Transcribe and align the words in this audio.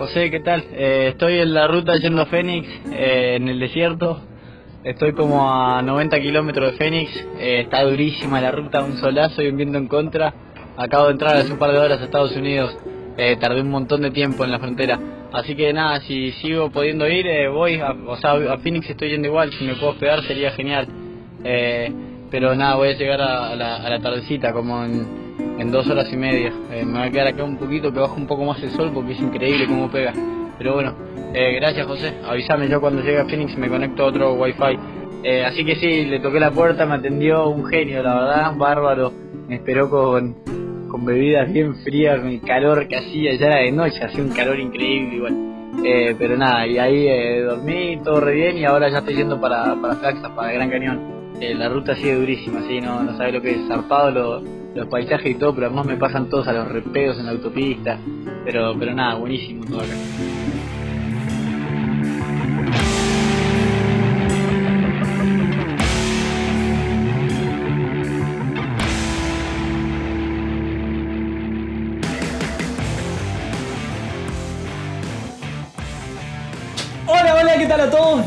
José, 0.00 0.30
¿qué 0.30 0.40
tal? 0.40 0.64
Eh, 0.72 1.08
estoy 1.10 1.40
en 1.40 1.52
la 1.52 1.66
ruta 1.66 1.94
yendo 1.98 2.22
a 2.22 2.24
Fénix, 2.24 2.66
eh, 2.90 3.34
en 3.36 3.48
el 3.48 3.60
desierto. 3.60 4.22
Estoy 4.82 5.12
como 5.12 5.52
a 5.52 5.82
90 5.82 6.18
kilómetros 6.20 6.72
de 6.72 6.78
Fénix. 6.78 7.14
Eh, 7.38 7.60
está 7.64 7.82
durísima 7.82 8.40
la 8.40 8.50
ruta, 8.50 8.82
un 8.82 8.96
solazo 8.96 9.42
y 9.42 9.48
un 9.48 9.58
viento 9.58 9.76
en 9.76 9.88
contra. 9.88 10.32
Acabo 10.78 11.04
de 11.04 11.12
entrar 11.12 11.36
hace 11.36 11.52
un 11.52 11.58
par 11.58 11.72
de 11.72 11.80
horas 11.80 12.00
a 12.00 12.04
Estados 12.04 12.34
Unidos. 12.34 12.74
tardé 13.40 13.60
un 13.60 13.68
montón 13.68 14.00
de 14.00 14.10
tiempo 14.10 14.42
en 14.42 14.52
la 14.52 14.58
frontera. 14.58 14.98
Así 15.34 15.54
que 15.54 15.70
nada, 15.74 16.00
si 16.00 16.32
sigo 16.32 16.70
pudiendo 16.70 17.06
ir, 17.06 17.26
voy. 17.50 17.74
A, 17.80 17.94
o 18.06 18.16
sea, 18.16 18.32
a 18.54 18.56
Phoenix 18.56 18.88
estoy 18.88 19.10
yendo 19.10 19.28
igual. 19.28 19.52
Si 19.52 19.64
me 19.64 19.74
puedo 19.74 19.90
hospedar 19.90 20.22
sería 20.22 20.50
genial. 20.52 20.88
pero 22.30 22.54
nada, 22.54 22.76
voy 22.76 22.88
a 22.88 22.94
llegar 22.94 23.20
a, 23.20 23.54
la, 23.54 23.76
a 23.76 23.90
la 23.90 24.00
tardecita, 24.00 24.54
como 24.54 24.82
en 24.82 25.19
en 25.60 25.70
dos 25.70 25.88
horas 25.88 26.10
y 26.10 26.16
media. 26.16 26.52
Eh, 26.72 26.84
me 26.84 26.98
va 26.98 27.04
a 27.04 27.10
quedar 27.10 27.28
acá 27.28 27.44
un 27.44 27.58
poquito 27.58 27.92
que 27.92 28.00
bajo 28.00 28.16
un 28.16 28.26
poco 28.26 28.44
más 28.44 28.62
el 28.62 28.70
sol 28.70 28.90
porque 28.94 29.12
es 29.12 29.20
increíble 29.20 29.66
cómo 29.66 29.90
pega. 29.90 30.12
Pero 30.56 30.74
bueno, 30.74 30.94
eh, 31.34 31.54
gracias 31.56 31.86
José. 31.86 32.14
Avísame 32.26 32.68
yo 32.68 32.80
cuando 32.80 33.02
llegue 33.02 33.20
a 33.20 33.26
Phoenix 33.26 33.56
me 33.58 33.68
conecto 33.68 34.04
a 34.04 34.06
otro 34.06 34.34
wifi. 34.34 34.78
Eh, 35.22 35.44
así 35.44 35.64
que 35.64 35.76
sí, 35.76 36.06
le 36.06 36.18
toqué 36.20 36.40
la 36.40 36.50
puerta, 36.50 36.86
me 36.86 36.94
atendió 36.94 37.48
un 37.48 37.66
genio, 37.66 38.02
la 38.02 38.14
verdad, 38.14 38.56
bárbaro. 38.56 39.12
Me 39.48 39.56
esperó 39.56 39.90
con, 39.90 40.34
con 40.88 41.04
bebidas 41.04 41.52
bien 41.52 41.74
frías, 41.76 42.20
con 42.20 42.28
el 42.28 42.40
calor 42.40 42.88
que 42.88 42.96
hacía, 42.96 43.34
ya 43.34 43.46
era 43.46 43.56
de 43.56 43.72
noche, 43.72 44.02
hacía 44.02 44.22
un 44.22 44.30
calor 44.30 44.58
increíble 44.58 45.16
igual. 45.16 46.16
pero 46.18 46.38
nada, 46.38 46.66
y 46.66 46.78
ahí 46.78 47.40
dormí, 47.42 48.00
todo 48.02 48.20
re 48.20 48.34
bien 48.34 48.56
y 48.56 48.64
ahora 48.64 48.88
ya 48.88 48.98
estoy 48.98 49.16
yendo 49.16 49.38
para, 49.38 49.74
para 49.74 49.96
para 50.34 50.52
Gran 50.52 50.70
Cañón. 50.70 51.32
la 51.38 51.68
ruta 51.68 51.94
sigue 51.96 52.14
durísima, 52.14 52.60
así 52.60 52.80
no, 52.80 53.02
no 53.02 53.14
sabe 53.16 53.32
lo 53.32 53.42
que 53.42 53.50
es 53.50 53.68
zarpado, 53.68 54.10
lo, 54.10 54.59
los 54.74 54.86
paisajes 54.86 55.32
y 55.32 55.34
todo, 55.34 55.54
pero 55.54 55.66
además 55.66 55.86
me 55.86 55.96
pasan 55.96 56.28
todos 56.28 56.46
a 56.48 56.52
los 56.52 56.68
repedos 56.68 57.18
en 57.18 57.26
la 57.26 57.32
autopista. 57.32 57.98
Pero, 58.44 58.74
pero 58.78 58.94
nada, 58.94 59.16
buenísimo 59.16 59.64
todo 59.64 59.80
acá. 59.80 59.94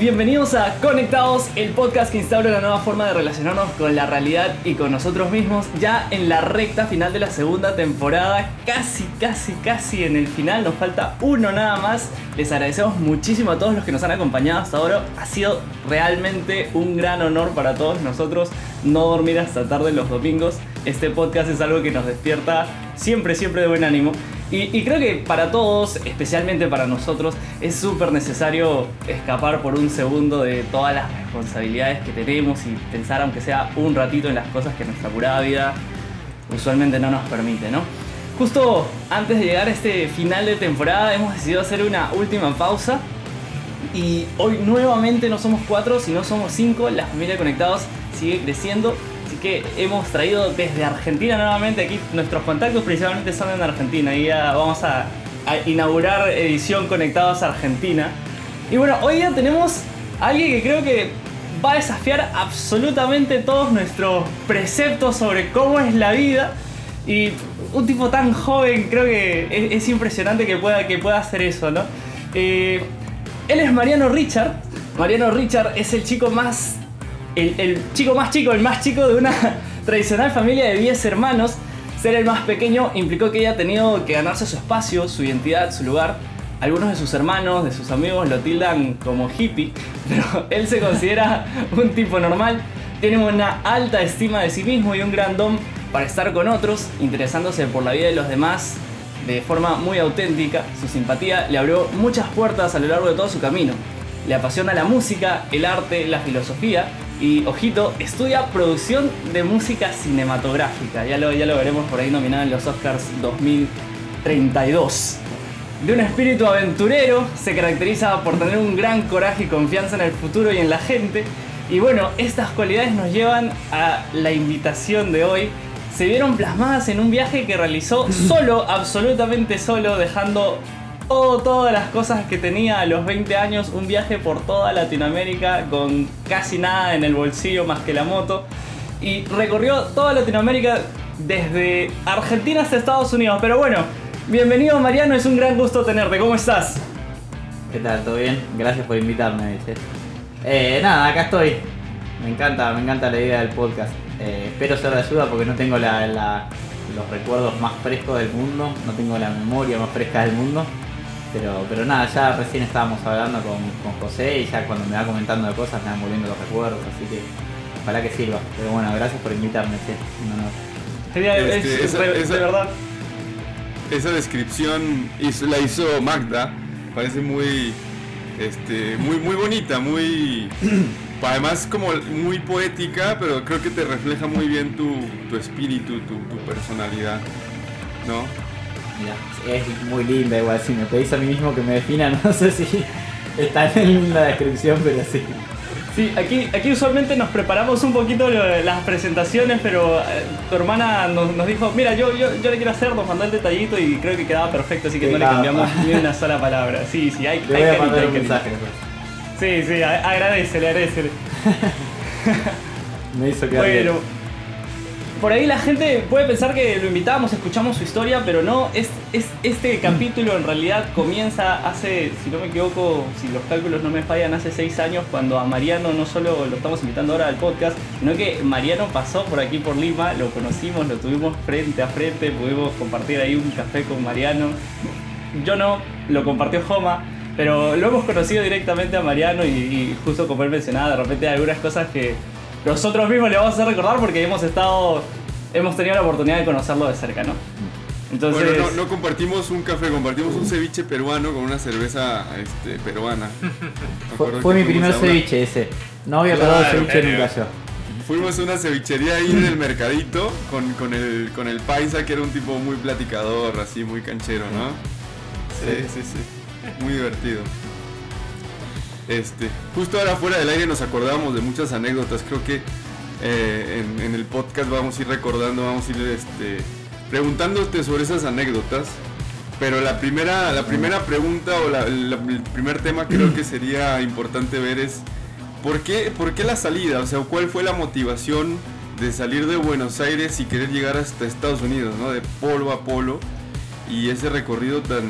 Bienvenidos 0.03 0.53
a 0.53 0.81
Conectados, 0.81 1.47
el 1.55 1.69
podcast 1.69 2.11
que 2.11 2.17
instaura 2.17 2.49
una 2.49 2.59
nueva 2.59 2.79
forma 2.79 3.05
de 3.05 3.13
relacionarnos 3.13 3.71
con 3.77 3.95
la 3.95 4.05
realidad 4.05 4.53
y 4.65 4.73
con 4.73 4.91
nosotros 4.91 5.31
mismos. 5.31 5.65
Ya 5.79 6.09
en 6.11 6.27
la 6.27 6.41
recta 6.41 6.87
final 6.87 7.13
de 7.13 7.19
la 7.19 7.29
segunda 7.29 7.77
temporada, 7.77 8.51
casi, 8.65 9.05
casi, 9.17 9.53
casi 9.63 10.03
en 10.03 10.17
el 10.17 10.27
final, 10.27 10.65
nos 10.65 10.73
falta 10.73 11.15
uno 11.21 11.53
nada 11.53 11.77
más. 11.77 12.09
Les 12.35 12.51
agradecemos 12.51 12.97
muchísimo 12.99 13.51
a 13.51 13.57
todos 13.57 13.75
los 13.75 13.85
que 13.85 13.93
nos 13.93 14.03
han 14.03 14.11
acompañado 14.11 14.59
hasta 14.59 14.75
ahora. 14.75 15.05
Ha 15.17 15.25
sido 15.25 15.61
realmente 15.87 16.69
un 16.73 16.97
gran 16.97 17.21
honor 17.21 17.51
para 17.51 17.75
todos 17.75 18.01
nosotros 18.01 18.49
no 18.83 19.05
dormir 19.05 19.39
hasta 19.39 19.69
tarde 19.69 19.93
los 19.93 20.09
domingos. 20.09 20.57
Este 20.83 21.11
podcast 21.11 21.49
es 21.49 21.61
algo 21.61 21.81
que 21.81 21.91
nos 21.91 22.05
despierta 22.05 22.67
siempre, 22.97 23.35
siempre 23.35 23.61
de 23.61 23.67
buen 23.69 23.85
ánimo. 23.85 24.11
Y, 24.51 24.83
creo 24.83 24.99
que 24.99 25.23
para 25.25 25.49
todos, 25.49 25.95
especialmente 26.05 26.67
para 26.67 26.85
nosotros, 26.85 27.33
es 27.59 27.75
súper 27.75 28.11
necesario 28.11 28.85
escapar 29.07 29.63
por 29.63 29.73
un 29.79 29.89
segundo 29.89 30.43
de 30.43 30.61
todas 30.63 30.93
las 30.93 31.11
responsabilidades 31.11 32.01
que 32.01 32.11
tenemos 32.11 32.59
y 32.67 32.75
pensar, 32.91 33.23
aunque 33.23 33.41
sea 33.41 33.71
un 33.75 33.95
ratito, 33.95 34.29
en 34.29 34.35
las 34.35 34.47
cosas 34.49 34.75
que 34.75 34.85
nuestra 34.85 35.09
curada 35.09 35.41
vida 35.41 35.73
usualmente 36.53 36.99
no 36.99 37.09
nos 37.09 37.27
permite, 37.29 37.71
¿no? 37.71 37.81
Justo 38.37 38.87
antes 39.09 39.39
de 39.39 39.45
llegar 39.45 39.67
a 39.67 39.71
este 39.71 40.07
final 40.07 40.45
de 40.45 40.55
temporada, 40.55 41.13
hemos 41.15 41.33
decidido 41.33 41.61
hacer 41.61 41.81
una 41.81 42.11
última 42.13 42.53
pausa. 42.55 42.99
Y 43.93 44.25
hoy 44.37 44.59
nuevamente 44.63 45.29
no 45.29 45.37
somos 45.37 45.61
cuatro, 45.67 45.99
sino 45.99 46.23
somos 46.23 46.51
cinco. 46.51 46.89
La 46.89 47.05
familia 47.05 47.37
Conectados 47.37 47.83
sigue 48.19 48.39
creciendo 48.39 48.95
que 49.43 49.61
hemos 49.77 50.07
traído 50.07 50.53
desde 50.53 50.85
Argentina 50.85 51.35
nuevamente. 51.35 51.85
Aquí 51.85 51.99
nuestros 52.13 52.43
contactos 52.43 52.81
principalmente 52.83 53.33
son 53.33 53.49
en 53.49 53.61
Argentina 53.61 54.15
y 54.15 54.25
ya 54.27 54.53
vamos 54.53 54.83
a, 54.83 55.05
inaugurar 55.65 56.29
edición 56.29 56.87
Conectados 56.87 57.43
a 57.43 57.49
Argentina. 57.49 58.09
Y 58.71 58.77
bueno, 58.77 58.95
hoy 59.01 59.19
ya 59.19 59.31
tenemos 59.31 59.81
a 60.21 60.27
alguien 60.27 60.51
que 60.51 60.61
creo 60.61 60.81
que 60.81 61.09
va 61.63 61.73
a 61.73 61.75
desafiar 61.75 62.31
absolutamente 62.33 63.39
todos 63.39 63.73
nuestros 63.73 64.23
preceptos 64.47 65.17
sobre 65.17 65.51
cómo 65.51 65.81
es 65.81 65.93
la 65.93 66.13
vida. 66.13 66.53
Y 67.05 67.31
un 67.73 67.85
tipo 67.85 68.07
tan 68.07 68.31
joven, 68.31 68.87
creo 68.89 69.03
que 69.03 69.69
es, 69.75 69.89
impresionante 69.89 70.45
que 70.45 70.55
pueda, 70.55 70.87
que 70.87 70.99
pueda 70.99 71.17
hacer 71.17 71.41
eso, 71.41 71.69
¿no? 71.69 71.81
Eh, 72.33 72.81
él 73.49 73.59
es 73.59 73.73
Mariano 73.73 74.07
Richard. 74.07 74.53
Mariano 74.97 75.31
Richard 75.31 75.73
es 75.75 75.93
el 75.93 76.05
chico 76.05 76.29
más 76.29 76.77
el, 77.35 77.81
chico 77.93 78.15
más 78.15 78.31
chico, 78.31 78.51
el 78.51 78.61
más 78.61 78.83
chico 78.83 79.07
de 79.07 79.15
una 79.15 79.31
tradicional 79.85 80.31
familia 80.31 80.65
de 80.65 80.77
10 80.77 81.05
hermanos. 81.05 81.55
Ser 82.01 82.15
el 82.15 82.25
más 82.25 82.41
pequeño 82.41 82.91
implicó 82.95 83.31
que 83.31 83.39
haya 83.39 83.55
tenido 83.55 84.05
que 84.05 84.13
ganarse 84.13 84.45
su 84.45 84.57
espacio, 84.57 85.07
su 85.07 85.23
identidad, 85.23 85.71
su 85.71 85.83
lugar. 85.83 86.17
Algunos 86.59 86.89
de 86.89 86.95
sus 86.95 87.13
hermanos, 87.13 87.63
de 87.65 87.71
sus 87.71 87.91
amigos 87.91 88.29
lo 88.29 88.39
tildan 88.39 88.93
como 88.95 89.29
hippie, 89.29 89.71
pero 90.09 90.47
él 90.49 90.67
se 90.67 90.79
considera 90.79 91.45
un 91.71 91.89
tipo 91.89 92.19
normal. 92.19 92.61
Tiene 92.99 93.17
una 93.17 93.61
alta 93.63 94.01
estima 94.01 94.41
de 94.41 94.49
sí 94.49 94.63
mismo 94.63 94.95
y 94.95 95.01
un 95.01 95.11
gran 95.11 95.35
don 95.35 95.57
para 95.91 96.05
estar 96.05 96.33
con 96.33 96.47
otros, 96.47 96.87
interesándose 96.99 97.65
por 97.67 97.83
la 97.83 97.91
vida 97.91 98.07
de 98.07 98.15
los 98.15 98.27
demás 98.27 98.77
de 99.27 99.41
forma 99.41 99.75
muy 99.75 99.99
auténtica. 99.99 100.63
Su 100.79 100.87
simpatía 100.87 101.47
le 101.49 101.57
abrió 101.57 101.87
muchas 101.99 102.27
puertas 102.29 102.75
a 102.75 102.79
lo 102.79 102.87
largo 102.87 103.07
de 103.09 103.15
todo 103.15 103.29
su 103.29 103.39
camino. 103.39 103.73
Le 104.27 104.35
apasiona 104.35 104.73
la 104.73 104.85
música, 104.85 105.45
el 105.51 105.65
arte, 105.65 106.07
la 106.07 106.19
filosofía 106.19 106.87
y 107.19 107.45
ojito, 107.45 107.93
estudia 107.99 108.45
producción 108.47 109.09
de 109.31 109.43
música 109.43 109.91
cinematográfica. 109.93 111.05
Ya 111.05 111.17
lo, 111.17 111.31
ya 111.31 111.45
lo 111.45 111.55
veremos 111.55 111.89
por 111.89 111.99
ahí 111.99 112.09
nominado 112.09 112.43
en 112.43 112.49
los 112.49 112.65
Oscars 112.67 113.03
2032. 113.21 115.17
De 115.85 115.93
un 115.93 115.99
espíritu 115.99 116.45
aventurero, 116.45 117.25
se 117.41 117.55
caracteriza 117.55 118.23
por 118.23 118.39
tener 118.39 118.57
un 118.57 118.75
gran 118.75 119.03
coraje 119.03 119.43
y 119.43 119.47
confianza 119.47 119.95
en 119.95 120.03
el 120.03 120.11
futuro 120.11 120.51
y 120.53 120.57
en 120.57 120.69
la 120.69 120.77
gente. 120.77 121.25
Y 121.69 121.79
bueno, 121.79 122.09
estas 122.17 122.49
cualidades 122.51 122.93
nos 122.93 123.11
llevan 123.11 123.51
a 123.71 124.03
la 124.13 124.31
invitación 124.31 125.11
de 125.11 125.25
hoy. 125.25 125.49
Se 125.93 126.05
vieron 126.05 126.37
plasmadas 126.37 126.87
en 126.87 126.99
un 126.99 127.11
viaje 127.11 127.45
que 127.45 127.57
realizó 127.57 128.11
solo, 128.27 128.63
absolutamente 128.69 129.57
solo, 129.57 129.97
dejando 129.97 130.59
todas 131.07 131.73
las 131.73 131.89
cosas 131.89 132.25
que 132.25 132.37
tenía 132.37 132.79
a 132.79 132.85
los 132.85 133.05
20 133.05 133.35
años, 133.35 133.69
un 133.73 133.87
viaje 133.87 134.17
por 134.17 134.41
toda 134.41 134.73
Latinoamérica 134.73 135.65
con 135.69 136.07
casi 136.27 136.57
nada 136.57 136.95
en 136.95 137.03
el 137.03 137.13
bolsillo 137.13 137.65
más 137.65 137.79
que 137.79 137.93
la 137.93 138.03
moto. 138.03 138.45
Y 139.01 139.25
recorrió 139.25 139.81
toda 139.95 140.13
Latinoamérica 140.13 140.79
desde 141.19 141.91
Argentina 142.05 142.61
hasta 142.61 142.77
Estados 142.77 143.11
Unidos. 143.13 143.37
Pero 143.41 143.57
bueno, 143.57 143.79
bienvenido 144.27 144.79
Mariano, 144.79 145.15
es 145.15 145.25
un 145.25 145.35
gran 145.35 145.57
gusto 145.57 145.83
tenerte. 145.83 146.17
¿Cómo 146.17 146.35
estás? 146.35 146.77
¿Qué 147.71 147.79
tal? 147.79 148.03
¿Todo 148.03 148.15
bien? 148.15 148.39
Gracias 148.57 148.85
por 148.85 148.97
invitarme, 148.97 149.57
eh, 150.45 150.79
nada, 150.81 151.07
acá 151.07 151.23
estoy. 151.23 151.55
Me 152.21 152.29
encanta, 152.29 152.73
me 152.73 152.81
encanta 152.81 153.09
la 153.09 153.19
idea 153.19 153.39
del 153.39 153.49
podcast. 153.49 153.91
Eh, 154.19 154.49
espero 154.51 154.77
ser 154.77 154.93
de 154.93 155.01
ayuda 155.01 155.25
porque 155.27 155.45
no 155.45 155.55
tengo 155.55 155.77
los 155.77 157.09
recuerdos 157.09 157.59
más 157.59 157.73
frescos 157.81 158.19
del 158.19 158.29
mundo, 158.29 158.69
no 158.85 158.91
tengo 158.93 159.17
la 159.17 159.29
memoria 159.29 159.77
más 159.77 159.89
fresca 159.89 160.25
del 160.25 160.33
mundo. 160.33 160.65
Pero, 161.33 161.65
pero 161.67 161.83
nada, 161.83 162.07
ya 162.13 162.37
recién 162.37 162.63
estábamos 162.63 163.03
hablando 163.05 163.39
con, 163.41 163.57
José 163.99 164.41
y 164.41 164.45
ya 164.45 164.67
cuando 164.67 164.85
me 164.85 164.95
va 164.95 165.03
comentando 165.03 165.47
de 165.47 165.53
cosas 165.53 165.81
me 165.83 165.89
van 165.89 166.01
volviendo 166.01 166.27
los 166.27 166.37
recuerdos, 166.37 166.79
así 166.79 167.05
que 167.05 167.21
ojalá 167.81 168.01
que 168.03 168.09
sirva. 168.11 168.39
Pero 168.57 168.71
bueno, 168.71 168.93
gracias 168.93 169.19
por 169.21 169.31
invitarme, 169.31 169.77
sí, 169.77 169.93
este, 171.15 171.85
esa, 171.85 171.99
de 171.99 172.39
verdad. 172.39 172.69
Esa 173.91 174.09
descripción 174.11 175.09
la 175.47 175.59
hizo 175.59 176.01
Magda, 176.01 176.53
parece 176.93 177.21
muy, 177.21 177.73
este, 178.39 178.97
muy, 178.97 179.17
muy 179.17 179.35
bonita, 179.35 179.79
muy, 179.79 180.49
además 181.21 181.67
como 181.69 181.87
muy 182.11 182.39
poética, 182.39 183.17
pero 183.19 183.43
creo 183.45 183.61
que 183.61 183.69
te 183.69 183.85
refleja 183.85 184.27
muy 184.27 184.47
bien 184.47 184.75
tu, 184.75 185.35
espíritu, 185.35 185.99
tu, 186.01 186.15
tu 186.15 186.37
personalidad, 186.45 187.19
¿no? 188.07 188.42
Es 189.47 189.83
muy 189.89 190.03
linda 190.03 190.37
igual, 190.37 190.59
si 190.59 190.73
me 190.73 190.85
pedís 190.85 191.11
a 191.13 191.17
mí 191.17 191.27
mismo 191.27 191.53
que 191.53 191.61
me 191.61 191.73
defina, 191.73 192.09
no 192.23 192.33
sé 192.33 192.51
si 192.51 192.83
está 193.37 193.71
en 193.73 194.13
la 194.13 194.23
descripción, 194.23 194.79
pero 194.83 195.03
sí. 195.11 195.23
Sí, 195.95 196.11
aquí, 196.17 196.49
aquí 196.51 196.71
usualmente 196.71 197.15
nos 197.15 197.29
preparamos 197.29 197.83
un 197.83 197.93
poquito 197.93 198.27
las 198.27 198.83
presentaciones, 198.83 199.59
pero 199.61 199.99
eh, 199.99 200.23
tu 200.49 200.55
hermana 200.55 201.07
nos, 201.07 201.45
dijo, 201.45 201.71
mira, 201.75 201.93
yo, 201.93 202.17
yo, 202.17 202.29
yo, 202.41 202.49
le 202.49 202.57
quiero 202.57 202.71
hacer, 202.71 202.95
nos 202.95 203.07
mandó 203.07 203.25
el 203.25 203.31
detallito 203.31 203.77
y 203.77 203.97
creo 203.97 204.17
que 204.17 204.25
quedaba 204.25 204.51
perfecto, 204.51 204.87
así 204.87 204.99
que 204.99 205.11
no 205.11 205.19
le 205.19 205.25
cambiamos 205.25 205.69
ni 205.85 205.93
una 205.93 206.13
sola 206.13 206.41
palabra. 206.41 206.83
Sí, 206.91 207.11
sí, 207.11 207.27
hay, 207.27 207.45
le 207.47 207.57
hay 207.57 207.77
voy 207.77 207.99
a 207.99 208.07
un 208.07 208.13
mensaje. 208.13 208.49
Sí, 209.39 209.63
sí, 209.67 209.83
agradecele, 209.83 210.69
agradecele. 210.69 211.11
Me 213.19 213.29
hizo 213.29 213.47
quedar 213.47 213.63
Bueno, 213.63 213.93
por 215.23 215.31
ahí 215.31 215.45
la 215.45 215.57
gente 215.57 216.03
puede 216.09 216.27
pensar 216.27 216.53
que 216.53 216.75
lo 216.79 216.87
invitamos, 216.87 217.31
escuchamos 217.31 217.77
su 217.77 217.83
historia, 217.83 218.23
pero 218.25 218.41
no, 218.41 218.67
es, 218.73 218.89
es, 219.13 219.25
este 219.41 219.79
capítulo 219.79 220.35
en 220.35 220.43
realidad 220.43 220.83
comienza 220.93 221.65
hace, 221.65 222.11
si 222.21 222.29
no 222.29 222.39
me 222.39 222.47
equivoco, 222.47 223.05
si 223.21 223.29
los 223.29 223.41
cálculos 223.43 223.81
no 223.83 223.89
me 223.89 224.03
fallan, 224.03 224.33
hace 224.33 224.51
seis 224.51 224.79
años 224.79 225.05
cuando 225.09 225.39
a 225.39 225.45
Mariano 225.45 225.93
no 225.93 226.05
solo 226.05 226.45
lo 226.45 226.57
estamos 226.57 226.81
invitando 226.81 227.13
ahora 227.13 227.29
al 227.29 227.35
podcast, 227.35 227.77
sino 227.99 228.17
que 228.17 228.39
Mariano 228.43 228.87
pasó 228.87 229.23
por 229.23 229.39
aquí 229.39 229.59
por 229.59 229.77
Lima, 229.77 230.11
lo 230.11 230.29
conocimos, 230.29 230.89
lo 230.89 230.95
tuvimos 230.95 231.37
frente 231.45 231.81
a 231.81 231.87
frente, 231.87 232.29
pudimos 232.31 232.73
compartir 232.73 233.21
ahí 233.21 233.35
un 233.35 233.49
café 233.51 233.83
con 233.83 234.03
Mariano. 234.03 234.47
Yo 235.45 235.55
no, 235.55 235.77
lo 236.09 236.25
compartió 236.25 236.61
Joma. 236.67 237.05
Pero 237.35 237.75
lo 237.75 237.87
hemos 237.87 238.05
conocido 238.05 238.43
directamente 238.43 238.95
a 238.95 239.01
Mariano 239.01 239.43
y, 239.43 239.95
justo 240.05 240.27
como 240.27 240.43
él 240.43 240.51
mencionaba, 240.51 240.91
de 240.91 240.97
repente 240.97 241.27
hay 241.27 241.33
algunas 241.33 241.57
cosas 241.57 241.87
que 241.87 242.13
nosotros 242.65 243.09
mismos 243.09 243.29
le 243.29 243.37
vamos 243.37 243.51
a 243.51 243.53
hacer 243.55 243.67
recordar 243.67 243.99
porque 243.99 244.23
hemos 244.23 244.41
estado, 244.43 245.03
hemos 245.53 245.75
tenido 245.75 245.95
la 245.95 246.01
oportunidad 246.01 246.39
de 246.39 246.45
conocerlo 246.45 246.87
de 246.87 246.95
cerca, 246.95 247.23
¿no? 247.23 247.33
Entonces... 248.11 248.43
Bueno, 248.43 248.71
no, 248.75 248.87
compartimos 248.87 249.49
un 249.49 249.63
café, 249.63 249.89
compartimos 249.89 250.35
un 250.35 250.45
ceviche 250.45 250.83
peruano 250.83 251.33
con 251.33 251.43
una 251.43 251.57
cerveza 251.57 252.25
este, 252.37 252.77
peruana. 252.79 253.29
fue, 254.41 254.53
mi 254.53 254.63
primer 254.63 254.93
ceviche 254.93 255.43
ese. 255.43 255.69
No 256.05 256.21
había 256.21 256.35
probado 256.35 256.65
ceviche 256.65 257.03
nunca 257.03 257.35
yo. 257.35 257.43
Fuimos 258.07 258.37
a 258.37 258.43
una 258.43 258.57
cevichería 258.57 259.15
ahí 259.15 259.31
en 259.31 259.45
el 259.45 259.55
mercadito 259.55 260.31
con, 260.51 260.73
con, 260.73 260.93
el, 260.93 261.31
con 261.33 261.47
el 261.47 261.61
paisa 261.61 262.05
que 262.05 262.13
era 262.13 262.21
un 262.21 262.31
tipo 262.31 262.59
muy 262.59 262.75
platicador, 262.75 263.57
así 263.59 263.83
muy 263.85 264.01
canchero, 264.01 264.43
¿no? 264.51 264.69
Sí, 265.59 265.85
sí, 265.93 266.01
sí. 266.01 266.83
Muy 266.83 266.93
divertido. 266.93 267.41
Este, 269.07 269.49
justo 269.75 269.99
ahora 269.99 270.15
fuera 270.15 270.37
del 270.37 270.49
aire 270.49 270.65
nos 270.65 270.81
acordábamos 270.81 271.35
de 271.35 271.41
muchas 271.41 271.73
anécdotas. 271.73 272.23
Creo 272.27 272.43
que 272.43 272.61
eh, 273.21 273.85
en, 274.01 274.15
el 274.15 274.25
podcast 274.25 274.69
vamos 274.69 274.97
a 274.97 275.01
ir 275.01 275.07
recordando, 275.07 275.65
vamos 275.65 275.87
a 275.87 275.91
ir 275.91 276.01
este, 276.07 276.57
preguntándote 277.09 277.83
sobre 277.83 278.03
esas 278.03 278.23
anécdotas. 278.25 278.87
Pero 279.59 279.81
la 279.81 279.99
primera, 279.99 280.51
la 280.51 280.65
primera 280.65 281.05
pregunta 281.05 281.51
o 281.55 281.75
el 281.75 282.41
primer 282.53 282.81
tema 282.81 283.07
creo 283.07 283.33
que 283.33 283.43
sería 283.43 284.01
importante 284.01 284.59
ver 284.59 284.79
es 284.79 285.01
¿por 285.61 285.81
qué, 285.81 286.11
¿por 286.15 286.33
qué 286.33 286.43
la 286.43 286.55
salida? 286.55 286.99
O 286.99 287.07
sea, 287.07 287.19
¿cuál 287.19 287.47
fue 287.47 287.63
la 287.63 287.71
motivación 287.71 288.57
de 288.99 289.11
salir 289.11 289.47
de 289.47 289.55
Buenos 289.55 289.99
Aires 290.01 290.39
y 290.39 290.45
querer 290.45 290.69
llegar 290.69 290.97
hasta 290.97 291.25
Estados 291.25 291.61
Unidos, 291.61 291.95
¿no? 291.97 292.11
De 292.11 292.21
polo 292.41 292.71
a 292.71 292.83
polo 292.83 293.19
y 293.89 294.09
ese 294.09 294.29
recorrido 294.29 294.81
tan, 294.81 295.03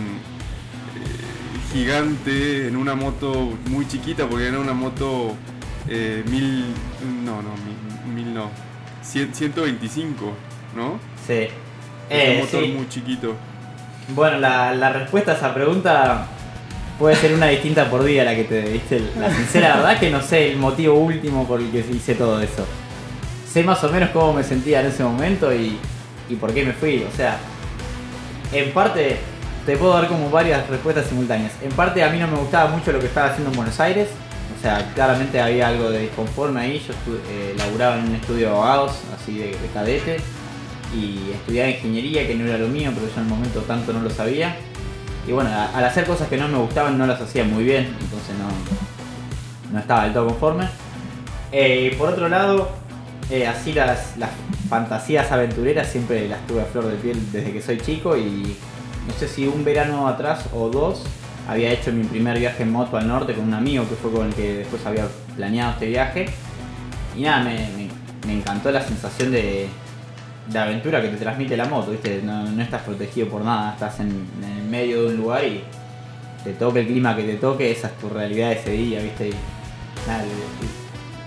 gigante 1.73 2.67
en 2.67 2.75
una 2.75 2.93
moto 2.93 3.51
muy 3.65 3.87
chiquita, 3.87 4.27
porque 4.29 4.47
era 4.47 4.59
una 4.59 4.73
moto 4.73 5.35
eh, 5.89 6.23
mil, 6.29 6.65
no, 7.25 7.41
no, 7.41 7.49
mil, 8.13 8.31
no, 8.31 8.49
125, 9.01 10.33
¿no? 10.75 10.99
Sí. 11.25 11.47
Eh, 12.09 12.35
un 12.35 12.45
motor 12.45 12.67
muy 12.67 12.87
chiquito. 12.89 13.35
Bueno, 14.09 14.37
la, 14.37 14.73
la, 14.75 14.93
respuesta 14.93 15.31
a 15.31 15.35
esa 15.35 15.53
pregunta 15.53 16.27
puede 16.99 17.15
ser 17.15 17.33
una 17.33 17.47
distinta 17.47 17.89
por 17.89 18.03
día 18.03 18.23
la 18.23 18.35
que 18.35 18.43
te 18.43 18.61
diste. 18.61 19.01
La 19.19 19.33
sincera 19.33 19.75
verdad 19.77 19.99
que 19.99 20.11
no 20.11 20.21
sé 20.21 20.51
el 20.51 20.57
motivo 20.57 20.93
último 20.93 21.47
por 21.47 21.59
el 21.59 21.71
que 21.71 21.79
hice 21.79 22.13
todo 22.13 22.39
eso. 22.39 22.67
Sé 23.51 23.63
más 23.63 23.83
o 23.83 23.89
menos 23.89 24.11
cómo 24.11 24.33
me 24.33 24.43
sentía 24.43 24.81
en 24.81 24.87
ese 24.87 25.03
momento 25.03 25.53
y, 25.53 25.77
y 26.29 26.35
por 26.35 26.53
qué 26.53 26.65
me 26.65 26.73
fui. 26.73 27.03
O 27.03 27.15
sea, 27.15 27.39
en 28.51 28.71
parte 28.71 29.17
te 29.65 29.77
puedo 29.77 29.93
dar 29.93 30.07
como 30.07 30.29
varias 30.29 30.67
respuestas 30.69 31.07
simultáneas. 31.07 31.53
En 31.61 31.71
parte 31.71 32.03
a 32.03 32.09
mí 32.09 32.19
no 32.19 32.27
me 32.27 32.37
gustaba 32.37 32.69
mucho 32.69 32.91
lo 32.91 32.99
que 32.99 33.07
estaba 33.07 33.27
haciendo 33.27 33.51
en 33.51 33.55
Buenos 33.55 33.79
Aires. 33.79 34.09
O 34.57 34.61
sea, 34.61 34.91
claramente 34.93 35.39
había 35.41 35.69
algo 35.69 35.89
de 35.89 35.99
disconforme 36.01 36.61
ahí. 36.61 36.85
Yo 36.85 36.93
eh, 37.29 37.53
laburaba 37.57 37.97
en 37.97 38.07
un 38.07 38.15
estudio 38.15 38.47
de 38.47 38.53
abogados, 38.53 38.91
así 39.15 39.37
de, 39.37 39.55
cadete. 39.73 40.17
Y 40.93 41.31
estudiaba 41.31 41.69
ingeniería, 41.69 42.27
que 42.27 42.35
no 42.35 42.45
era 42.45 42.57
lo 42.57 42.67
mío, 42.67 42.91
pero 42.93 43.07
yo 43.07 43.13
en 43.15 43.21
el 43.21 43.29
momento 43.29 43.61
tanto 43.61 43.93
no 43.93 44.01
lo 44.01 44.09
sabía. 44.09 44.55
Y 45.27 45.31
bueno, 45.31 45.49
al 45.73 45.85
hacer 45.85 46.05
cosas 46.05 46.27
que 46.27 46.37
no 46.37 46.47
me 46.47 46.57
gustaban 46.57 46.97
no 46.97 47.07
las 47.07 47.19
hacía 47.21 47.45
muy 47.45 47.63
bien, 47.63 47.85
entonces 47.99 48.35
no, 48.37 49.71
no 49.71 49.79
estaba 49.79 50.03
del 50.03 50.13
todo 50.13 50.27
conforme. 50.27 50.67
Eh, 51.51 51.95
por 51.97 52.09
otro 52.09 52.27
lado, 52.27 52.69
eh, 53.29 53.47
así 53.47 53.71
las, 53.71 54.17
las 54.17 54.31
fantasías 54.69 55.31
aventureras 55.31 55.87
siempre 55.87 56.27
las 56.27 56.45
tuve 56.45 56.61
a 56.61 56.65
flor 56.65 56.87
de 56.87 56.95
piel 56.97 57.31
desde 57.31 57.53
que 57.53 57.61
soy 57.61 57.79
chico 57.79 58.17
y 58.17 58.57
no 59.07 59.13
sé 59.13 59.27
si 59.27 59.47
un 59.47 59.63
verano 59.63 60.07
atrás 60.07 60.45
o 60.53 60.69
dos, 60.69 61.03
había 61.47 61.71
hecho 61.71 61.91
mi 61.91 62.03
primer 62.03 62.39
viaje 62.39 62.63
en 62.63 62.71
moto 62.71 62.97
al 62.97 63.07
norte 63.07 63.33
con 63.33 63.45
un 63.45 63.53
amigo 63.53 63.87
que 63.87 63.95
fue 63.95 64.11
con 64.11 64.27
el 64.27 64.33
que 64.33 64.53
después 64.59 64.85
había 64.85 65.07
planeado 65.35 65.73
este 65.73 65.87
viaje. 65.87 66.25
Y 67.17 67.21
nada, 67.21 67.43
me, 67.43 68.33
encantó 68.33 68.71
la 68.71 68.81
sensación 68.81 69.31
de, 69.31 69.67
aventura 70.55 71.01
que 71.01 71.09
te 71.09 71.17
transmite 71.17 71.57
la 71.57 71.65
moto, 71.65 71.91
¿viste? 71.91 72.21
No, 72.23 72.61
estás 72.61 72.83
protegido 72.83 73.27
por 73.27 73.43
nada, 73.43 73.73
estás 73.73 73.99
en, 73.99 74.27
medio 74.69 75.03
de 75.03 75.07
un 75.09 75.17
lugar 75.17 75.43
y 75.43 75.63
te 76.43 76.53
toque 76.53 76.79
el 76.79 76.87
clima 76.87 77.15
que 77.15 77.23
te 77.23 77.35
toque, 77.35 77.71
esa 77.71 77.87
es 77.87 77.97
tu 77.99 78.09
realidad 78.09 78.51
ese 78.51 78.71
día, 78.71 79.01
¿viste? 79.01 79.31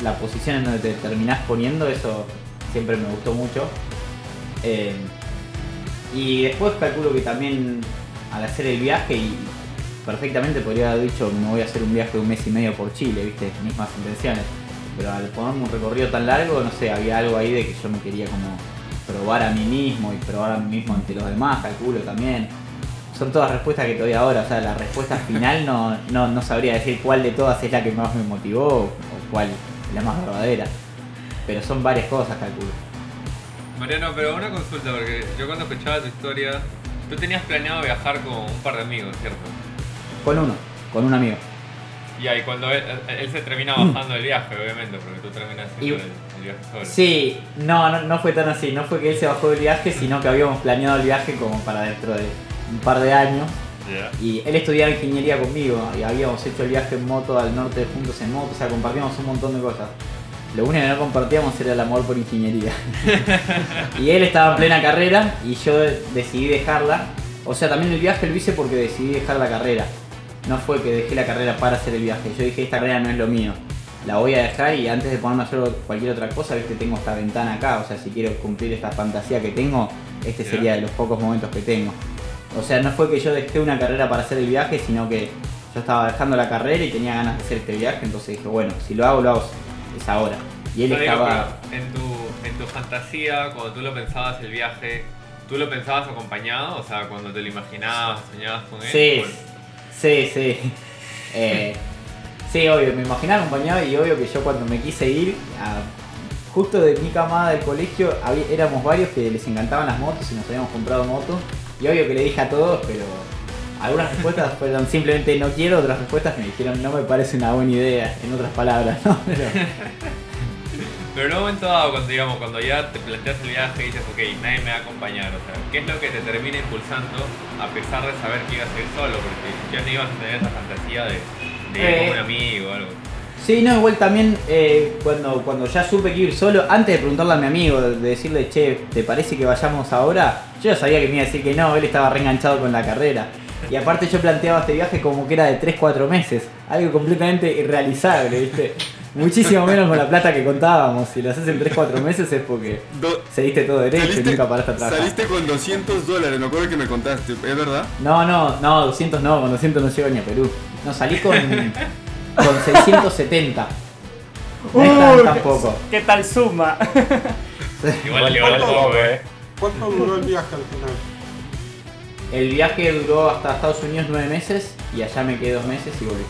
la 0.03 0.15
posición 0.19 0.57
en 0.57 0.65
donde 0.65 0.79
te 0.81 0.93
terminás 0.95 1.39
poniendo, 1.47 1.89
eso 1.89 2.27
siempre 2.73 2.97
me 2.97 3.09
gustó 3.09 3.33
mucho. 3.33 3.69
Eh, 4.63 4.95
y 6.17 6.43
después 6.45 6.73
calculo 6.81 7.13
que 7.13 7.21
también 7.21 7.81
al 8.33 8.43
hacer 8.43 8.67
el 8.67 8.81
viaje 8.81 9.17
y 9.17 9.37
perfectamente 10.05 10.61
podría 10.61 10.93
haber 10.93 11.11
dicho 11.11 11.31
me 11.43 11.51
voy 11.51 11.61
a 11.61 11.65
hacer 11.65 11.83
un 11.83 11.93
viaje 11.93 12.13
de 12.13 12.21
un 12.21 12.29
mes 12.29 12.47
y 12.47 12.51
medio 12.51 12.73
por 12.73 12.93
Chile, 12.95 13.25
viste, 13.25 13.51
mismas 13.63 13.89
intenciones. 13.99 14.43
Pero 14.97 15.13
al 15.13 15.25
ponerme 15.29 15.65
un 15.65 15.71
recorrido 15.71 16.09
tan 16.09 16.27
largo, 16.27 16.63
no 16.63 16.71
sé, 16.71 16.91
había 16.91 17.19
algo 17.19 17.37
ahí 17.37 17.53
de 17.53 17.67
que 17.67 17.75
yo 17.83 17.89
me 17.91 17.99
quería 17.99 18.25
como 18.25 18.57
probar 19.07 19.43
a 19.43 19.51
mí 19.51 19.65
mismo 19.65 20.11
y 20.13 20.17
probar 20.17 20.53
a 20.53 20.57
mí 20.57 20.77
mismo 20.77 20.95
ante 20.95 21.15
los 21.15 21.27
demás, 21.27 21.63
calculo 21.63 22.01
también. 22.01 22.49
Son 23.17 23.31
todas 23.31 23.51
respuestas 23.51 23.87
que 23.87 23.95
todavía 23.95 24.21
ahora, 24.21 24.41
o 24.43 24.49
sea, 24.49 24.61
la 24.63 24.75
respuesta 24.75 25.17
final 25.29 25.67
no, 25.67 25.99
no, 26.13 26.29
no 26.29 26.41
sabría 26.41 26.75
decir 26.75 27.01
cuál 27.03 27.23
de 27.23 27.33
todas 27.33 27.63
es 27.63 27.71
la 27.71 27.85
que 27.85 27.93
más 27.93 28.15
me 28.15 28.23
motivó 28.23 28.85
o 28.85 28.91
cuál 29.31 29.49
la 29.95 30.01
más 30.01 30.19
verdadera. 30.25 30.65
Pero 31.47 31.63
son 31.63 31.83
varias 31.83 32.07
cosas, 32.07 32.39
calculo. 32.39 32.86
Mariano, 33.79 34.13
pero 34.17 34.35
una 34.35 34.51
consulta, 34.51 34.91
porque 34.91 35.25
yo 35.39 35.47
cuando 35.47 35.67
escuchaba 35.67 36.01
tu 36.01 36.09
historia, 36.09 36.61
tú 37.11 37.17
tenías 37.17 37.43
planeado 37.43 37.83
viajar 37.83 38.21
con 38.23 38.35
un 38.35 38.63
par 38.63 38.77
de 38.77 38.83
amigos, 38.83 39.15
¿cierto? 39.21 39.39
Con 40.25 40.39
uno, 40.39 40.55
con 40.93 41.05
un 41.05 41.15
amigo. 41.15 41.37
Y 42.21 42.27
ahí 42.29 42.43
cuando 42.43 42.71
él, 42.71 42.83
se 43.31 43.43
termina 43.43 43.75
bajando 43.75 44.15
el 44.15 44.23
viaje, 44.23 44.57
obviamente, 44.57 44.97
porque 44.97 45.21
tú 45.21 45.29
terminas 45.29 45.67
haciendo 45.71 45.97
el, 45.97 46.43
viaje 46.43 46.59
solo. 46.73 46.85
Sí, 46.85 47.39
no, 47.59 48.03
no, 48.03 48.19
fue 48.21 48.33
tan 48.33 48.49
así, 48.49 48.73
no 48.73 48.85
fue 48.85 49.01
que 49.01 49.11
él 49.11 49.19
se 49.19 49.27
bajó 49.27 49.51
del 49.51 49.61
viaje, 49.61 49.93
sino 49.93 50.21
que 50.21 50.29
habíamos 50.29 50.61
planeado 50.63 50.97
el 50.97 51.03
viaje 51.03 51.35
como 51.35 51.61
para 51.61 51.83
dentro 51.83 52.15
de 52.15 52.25
un 52.71 52.79
par 52.79 53.01
de 53.01 53.13
años. 53.13 53.47
Y 54.21 54.43
él 54.45 54.57
estudiaba 54.57 54.91
ingeniería 54.91 55.39
conmigo 55.39 55.79
y 55.97 56.03
habíamos 56.03 56.45
hecho 56.45 56.65
el 56.65 56.71
viaje 56.71 56.97
en 56.97 57.07
moto 57.07 57.39
al 57.39 57.55
norte 57.55 57.87
juntos 57.95 58.21
en 58.21 58.33
moto, 58.33 58.51
o 58.53 58.59
sea, 58.59 58.67
compartíamos 58.67 59.17
un 59.19 59.27
montón 59.27 59.55
de 59.55 59.61
cosas. 59.61 59.89
Lo 60.57 60.65
único 60.65 60.81
que 60.81 60.89
no 60.89 60.99
compartíamos 60.99 61.61
era 61.61 61.75
el 61.75 61.81
amor 61.81 62.03
por 62.07 62.17
ingeniería. 62.17 62.73
y 64.01 64.09
él 64.09 64.23
estaba 64.23 64.53
en 64.53 64.57
plena 64.57 64.81
carrera 64.81 65.35
y 65.45 65.55
yo 65.55 65.79
decidí 66.15 66.49
dejarla. 66.49 67.09
O 67.45 67.55
sea, 67.55 67.69
también 67.69 67.93
el 67.93 68.01
viaje 68.01 68.27
lo 68.27 68.35
hice 68.35 68.53
porque 68.53 68.75
decidí 68.75 69.13
dejar 69.13 69.37
la 69.37 69.51
carrera. 69.51 69.85
No 70.49 70.57
fue 70.57 70.81
que 70.83 70.91
dejé 70.93 71.15
la 71.15 71.27
carrera 71.27 71.59
para 71.59 71.77
hacer 71.77 71.95
el 71.95 72.03
viaje. 72.03 72.33
Yo 72.39 72.45
dije, 72.45 72.63
esta 72.63 72.79
carrera 72.79 73.01
no 73.01 73.11
es 73.11 73.19
lo 73.19 73.27
mío. 73.27 73.53
La 74.07 74.17
voy 74.17 74.33
a 74.35 74.45
dejar 74.45 74.75
y 74.77 74.89
antes 74.89 75.11
de 75.11 75.19
ponerme 75.19 75.43
a 75.43 75.47
hacer 75.47 75.61
cualquier 75.87 76.13
otra 76.13 76.31
cosa, 76.31 76.55
viste, 76.55 76.75
tengo 76.77 76.97
esta 76.97 77.15
ventana 77.15 77.55
acá. 77.55 77.83
O 77.85 77.87
sea, 77.87 77.99
si 77.99 78.09
quiero 78.09 78.35
cumplir 78.37 78.73
esta 78.73 78.91
fantasía 78.91 79.43
que 79.43 79.51
tengo, 79.51 79.91
este 80.25 80.43
sería 80.43 80.77
de 80.77 80.81
los 80.81 80.91
pocos 80.93 81.21
momentos 81.21 81.51
que 81.51 81.61
tengo. 81.61 81.93
O 82.59 82.63
sea, 82.63 82.81
no 82.81 82.91
fue 82.93 83.11
que 83.11 83.21
yo 83.21 83.35
dejé 83.35 83.61
una 83.61 83.79
carrera 83.79 84.09
para 84.09 84.23
hacer 84.23 84.39
el 84.39 84.47
viaje, 84.47 84.79
sino 84.79 85.07
que 85.07 85.29
yo 85.75 85.81
estaba 85.81 86.11
dejando 86.11 86.35
la 86.35 86.49
carrera 86.49 86.83
y 86.83 86.91
tenía 86.91 87.17
ganas 87.17 87.37
de 87.37 87.45
hacer 87.45 87.59
este 87.59 87.77
viaje. 87.77 88.07
Entonces 88.07 88.39
dije, 88.39 88.49
bueno, 88.49 88.73
si 88.87 88.95
lo 88.95 89.05
hago, 89.05 89.21
lo 89.21 89.31
hago 89.31 89.43
es 89.99 90.09
ahora. 90.09 90.37
Y 90.77 90.85
él 90.85 90.93
estaba... 90.93 91.59
En 91.73 91.93
tu, 91.93 92.47
en 92.47 92.57
tu 92.59 92.67
fantasía, 92.67 93.51
cuando 93.55 93.73
tú 93.73 93.81
lo 93.81 93.95
pensabas 93.95 94.41
el 94.43 94.51
viaje, 94.51 95.05
¿tú 95.49 95.57
lo 95.57 95.69
pensabas 95.71 96.09
acompañado? 96.09 96.79
O 96.79 96.83
sea, 96.83 97.09
cuando 97.09 97.31
te 97.33 97.41
lo 97.41 97.49
imaginabas, 97.49 98.21
soñabas 98.33 98.65
con 98.65 98.83
él. 98.83 98.89
Sí, 98.91 99.25
sí, 99.99 100.31
sí. 100.33 100.73
Eh, 101.39 101.75
sí, 102.51 102.67
obvio, 102.69 102.95
me 102.95 103.03
imaginaba 103.03 103.43
acompañado 103.43 103.85
y 103.85 103.95
obvio 103.97 104.17
que 104.17 104.27
yo 104.27 104.43
cuando 104.43 104.65
me 104.65 104.81
quise 104.81 105.07
ir, 105.11 105.37
justo 106.55 106.81
de 106.81 106.97
mi 106.97 107.11
camada 107.11 107.51
del 107.51 107.61
colegio, 107.61 108.17
éramos 108.51 108.83
varios 108.83 109.11
que 109.11 109.31
les 109.31 109.47
encantaban 109.47 109.87
las 109.87 109.99
motos 109.99 110.33
y 110.33 110.37
nos 110.37 110.47
habíamos 110.47 110.71
comprado 110.71 111.05
motos. 111.05 111.37
Y 111.79 111.89
obvio 111.89 112.07
que 112.07 112.15
le 112.15 112.25
dije 112.25 112.41
a 112.41 112.49
todos, 112.49 112.81
pero 112.87 113.05
algunas 113.81 114.11
respuestas 114.11 114.55
fueron 114.59 114.87
simplemente 114.87 115.39
no 115.39 115.49
quiero, 115.51 115.79
otras 115.79 115.99
respuestas 115.99 116.39
me 116.39 116.45
dijeron 116.45 116.83
no 116.83 116.93
me 116.93 117.03
parece 117.03 117.37
una 117.37 117.53
buena 117.53 117.73
idea, 117.73 118.17
en 118.25 118.33
otras 118.33 118.51
palabras, 118.53 118.99
¿no? 119.05 119.19
Pero... 121.15 121.29
en 121.29 121.33
un 121.33 121.41
momento 121.41 121.65
dado, 121.65 121.93
cuando, 121.93 122.09
digamos, 122.09 122.37
cuando 122.37 122.61
ya 122.61 122.93
te 122.93 122.99
planteas 122.99 123.41
el 123.43 123.49
viaje 123.49 123.83
y 123.83 123.87
dices, 123.87 124.03
ok, 124.13 124.19
nadie 124.43 124.59
me 124.61 124.71
va 124.71 124.77
a 124.77 124.81
acompañar, 124.81 125.29
o 125.29 125.41
sea, 125.47 125.55
¿qué 125.73 125.79
es 125.79 125.87
lo 125.87 125.99
que 125.99 126.11
te 126.11 126.21
termina 126.21 126.59
impulsando 126.59 127.25
a 127.59 127.69
pesar 127.69 128.05
de 128.05 128.13
saber 128.21 128.43
que 128.43 128.57
ibas 128.57 128.69
a 128.69 128.79
ir 128.79 128.87
solo? 128.95 129.15
Porque 129.15 129.49
ya 129.73 129.81
no 129.81 129.89
ibas 129.89 130.09
a 130.11 130.21
tener 130.21 130.35
esa 130.37 130.51
fantasía 130.51 131.05
de, 131.07 131.21
de 131.73 132.11
un 132.11 132.19
amigo 132.19 132.69
o 132.69 132.73
algo. 132.75 132.91
Sí, 133.47 133.63
no, 133.63 133.77
igual 133.77 133.97
también 133.97 134.37
eh, 134.49 134.99
cuando, 135.05 135.41
cuando 135.43 135.67
ya 135.67 135.89
supe 135.89 136.13
que 136.13 136.19
ir 136.19 136.35
solo, 136.35 136.65
antes 136.69 136.97
de 136.97 136.99
preguntarle 136.99 137.35
a 137.35 137.37
mi 137.37 137.47
amigo, 137.47 137.81
de 137.81 137.97
decirle, 137.97 138.51
che, 138.51 138.81
¿te 138.93 139.05
parece 139.05 139.37
que 139.37 139.47
vayamos 139.47 139.93
ahora? 139.93 140.43
Yo 140.61 140.73
ya 140.73 140.77
sabía 140.77 141.01
que 141.01 141.07
me 141.07 141.15
iba 141.15 141.23
a 141.23 141.27
decir 141.27 141.45
que 141.45 141.55
no, 141.55 141.77
él 141.77 141.85
estaba 141.85 142.11
reenganchado 142.11 142.59
con 142.59 142.73
la 142.73 142.85
carrera. 142.85 143.29
Y 143.71 143.77
aparte 143.77 144.09
yo 144.09 144.21
planteaba 144.21 144.61
este 144.61 144.75
viaje 144.75 145.01
como 145.01 145.27
que 145.27 145.35
era 145.35 145.47
de 145.47 145.61
3-4 145.61 146.09
meses, 146.09 146.45
algo 146.69 146.93
completamente 146.93 147.53
irrealizable, 147.53 148.41
¿viste? 148.41 148.75
Muchísimo 149.15 149.67
menos 149.67 149.89
con 149.89 149.97
la 149.97 150.09
plata 150.09 150.33
que 150.33 150.45
contábamos. 150.45 151.09
Si 151.09 151.23
lo 151.23 151.31
haces 151.31 151.49
en 151.49 151.59
3-4 151.59 152.03
meses 152.03 152.31
es 152.31 152.43
porque 152.43 152.83
seguiste 153.33 153.63
todo 153.65 153.81
derecho 153.81 154.21
y 154.21 154.23
nunca 154.23 154.47
paraste 154.47 154.73
atrás. 154.73 154.95
Saliste 154.95 155.25
con 155.25 155.47
200 155.47 156.07
dólares, 156.07 156.39
me 156.39 156.47
acuerdo 156.47 156.69
que 156.69 156.77
me 156.77 156.87
contaste, 156.87 157.33
¿es 157.33 157.41
verdad? 157.41 157.85
No, 158.01 158.27
no, 158.27 158.61
no, 158.61 158.87
200 158.87 159.23
no, 159.23 159.41
con 159.41 159.51
200 159.51 159.83
no 159.83 159.89
llego 159.89 160.09
ni 160.11 160.19
a 160.19 160.23
Perú. 160.23 160.51
No, 160.85 160.93
salí 160.93 161.19
con 161.19 161.33
con 162.37 162.65
670. 162.65 163.69
No 164.75 164.85
es 164.85 165.25
tampoco. 165.25 165.75
¿Qué 165.91 166.01
tal 166.01 166.25
suma? 166.25 166.77
igual, 168.05 168.37
igual 168.37 168.63
eh. 168.63 169.15
eh. 169.15 169.21
¿Cuánto 169.59 169.91
duró 169.91 170.17
el 170.17 170.23
viaje 170.23 170.55
al 170.55 170.63
final? 170.63 171.16
El 172.33 172.51
viaje 172.53 172.93
duró 172.93 173.31
hasta 173.31 173.55
Estados 173.55 173.83
Unidos 173.83 174.07
nueve 174.11 174.29
meses 174.29 174.75
y 174.97 175.03
allá 175.03 175.23
me 175.23 175.39
quedé 175.39 175.53
dos 175.55 175.67
meses 175.67 175.95
y 176.01 176.05
volví. 176.05 176.25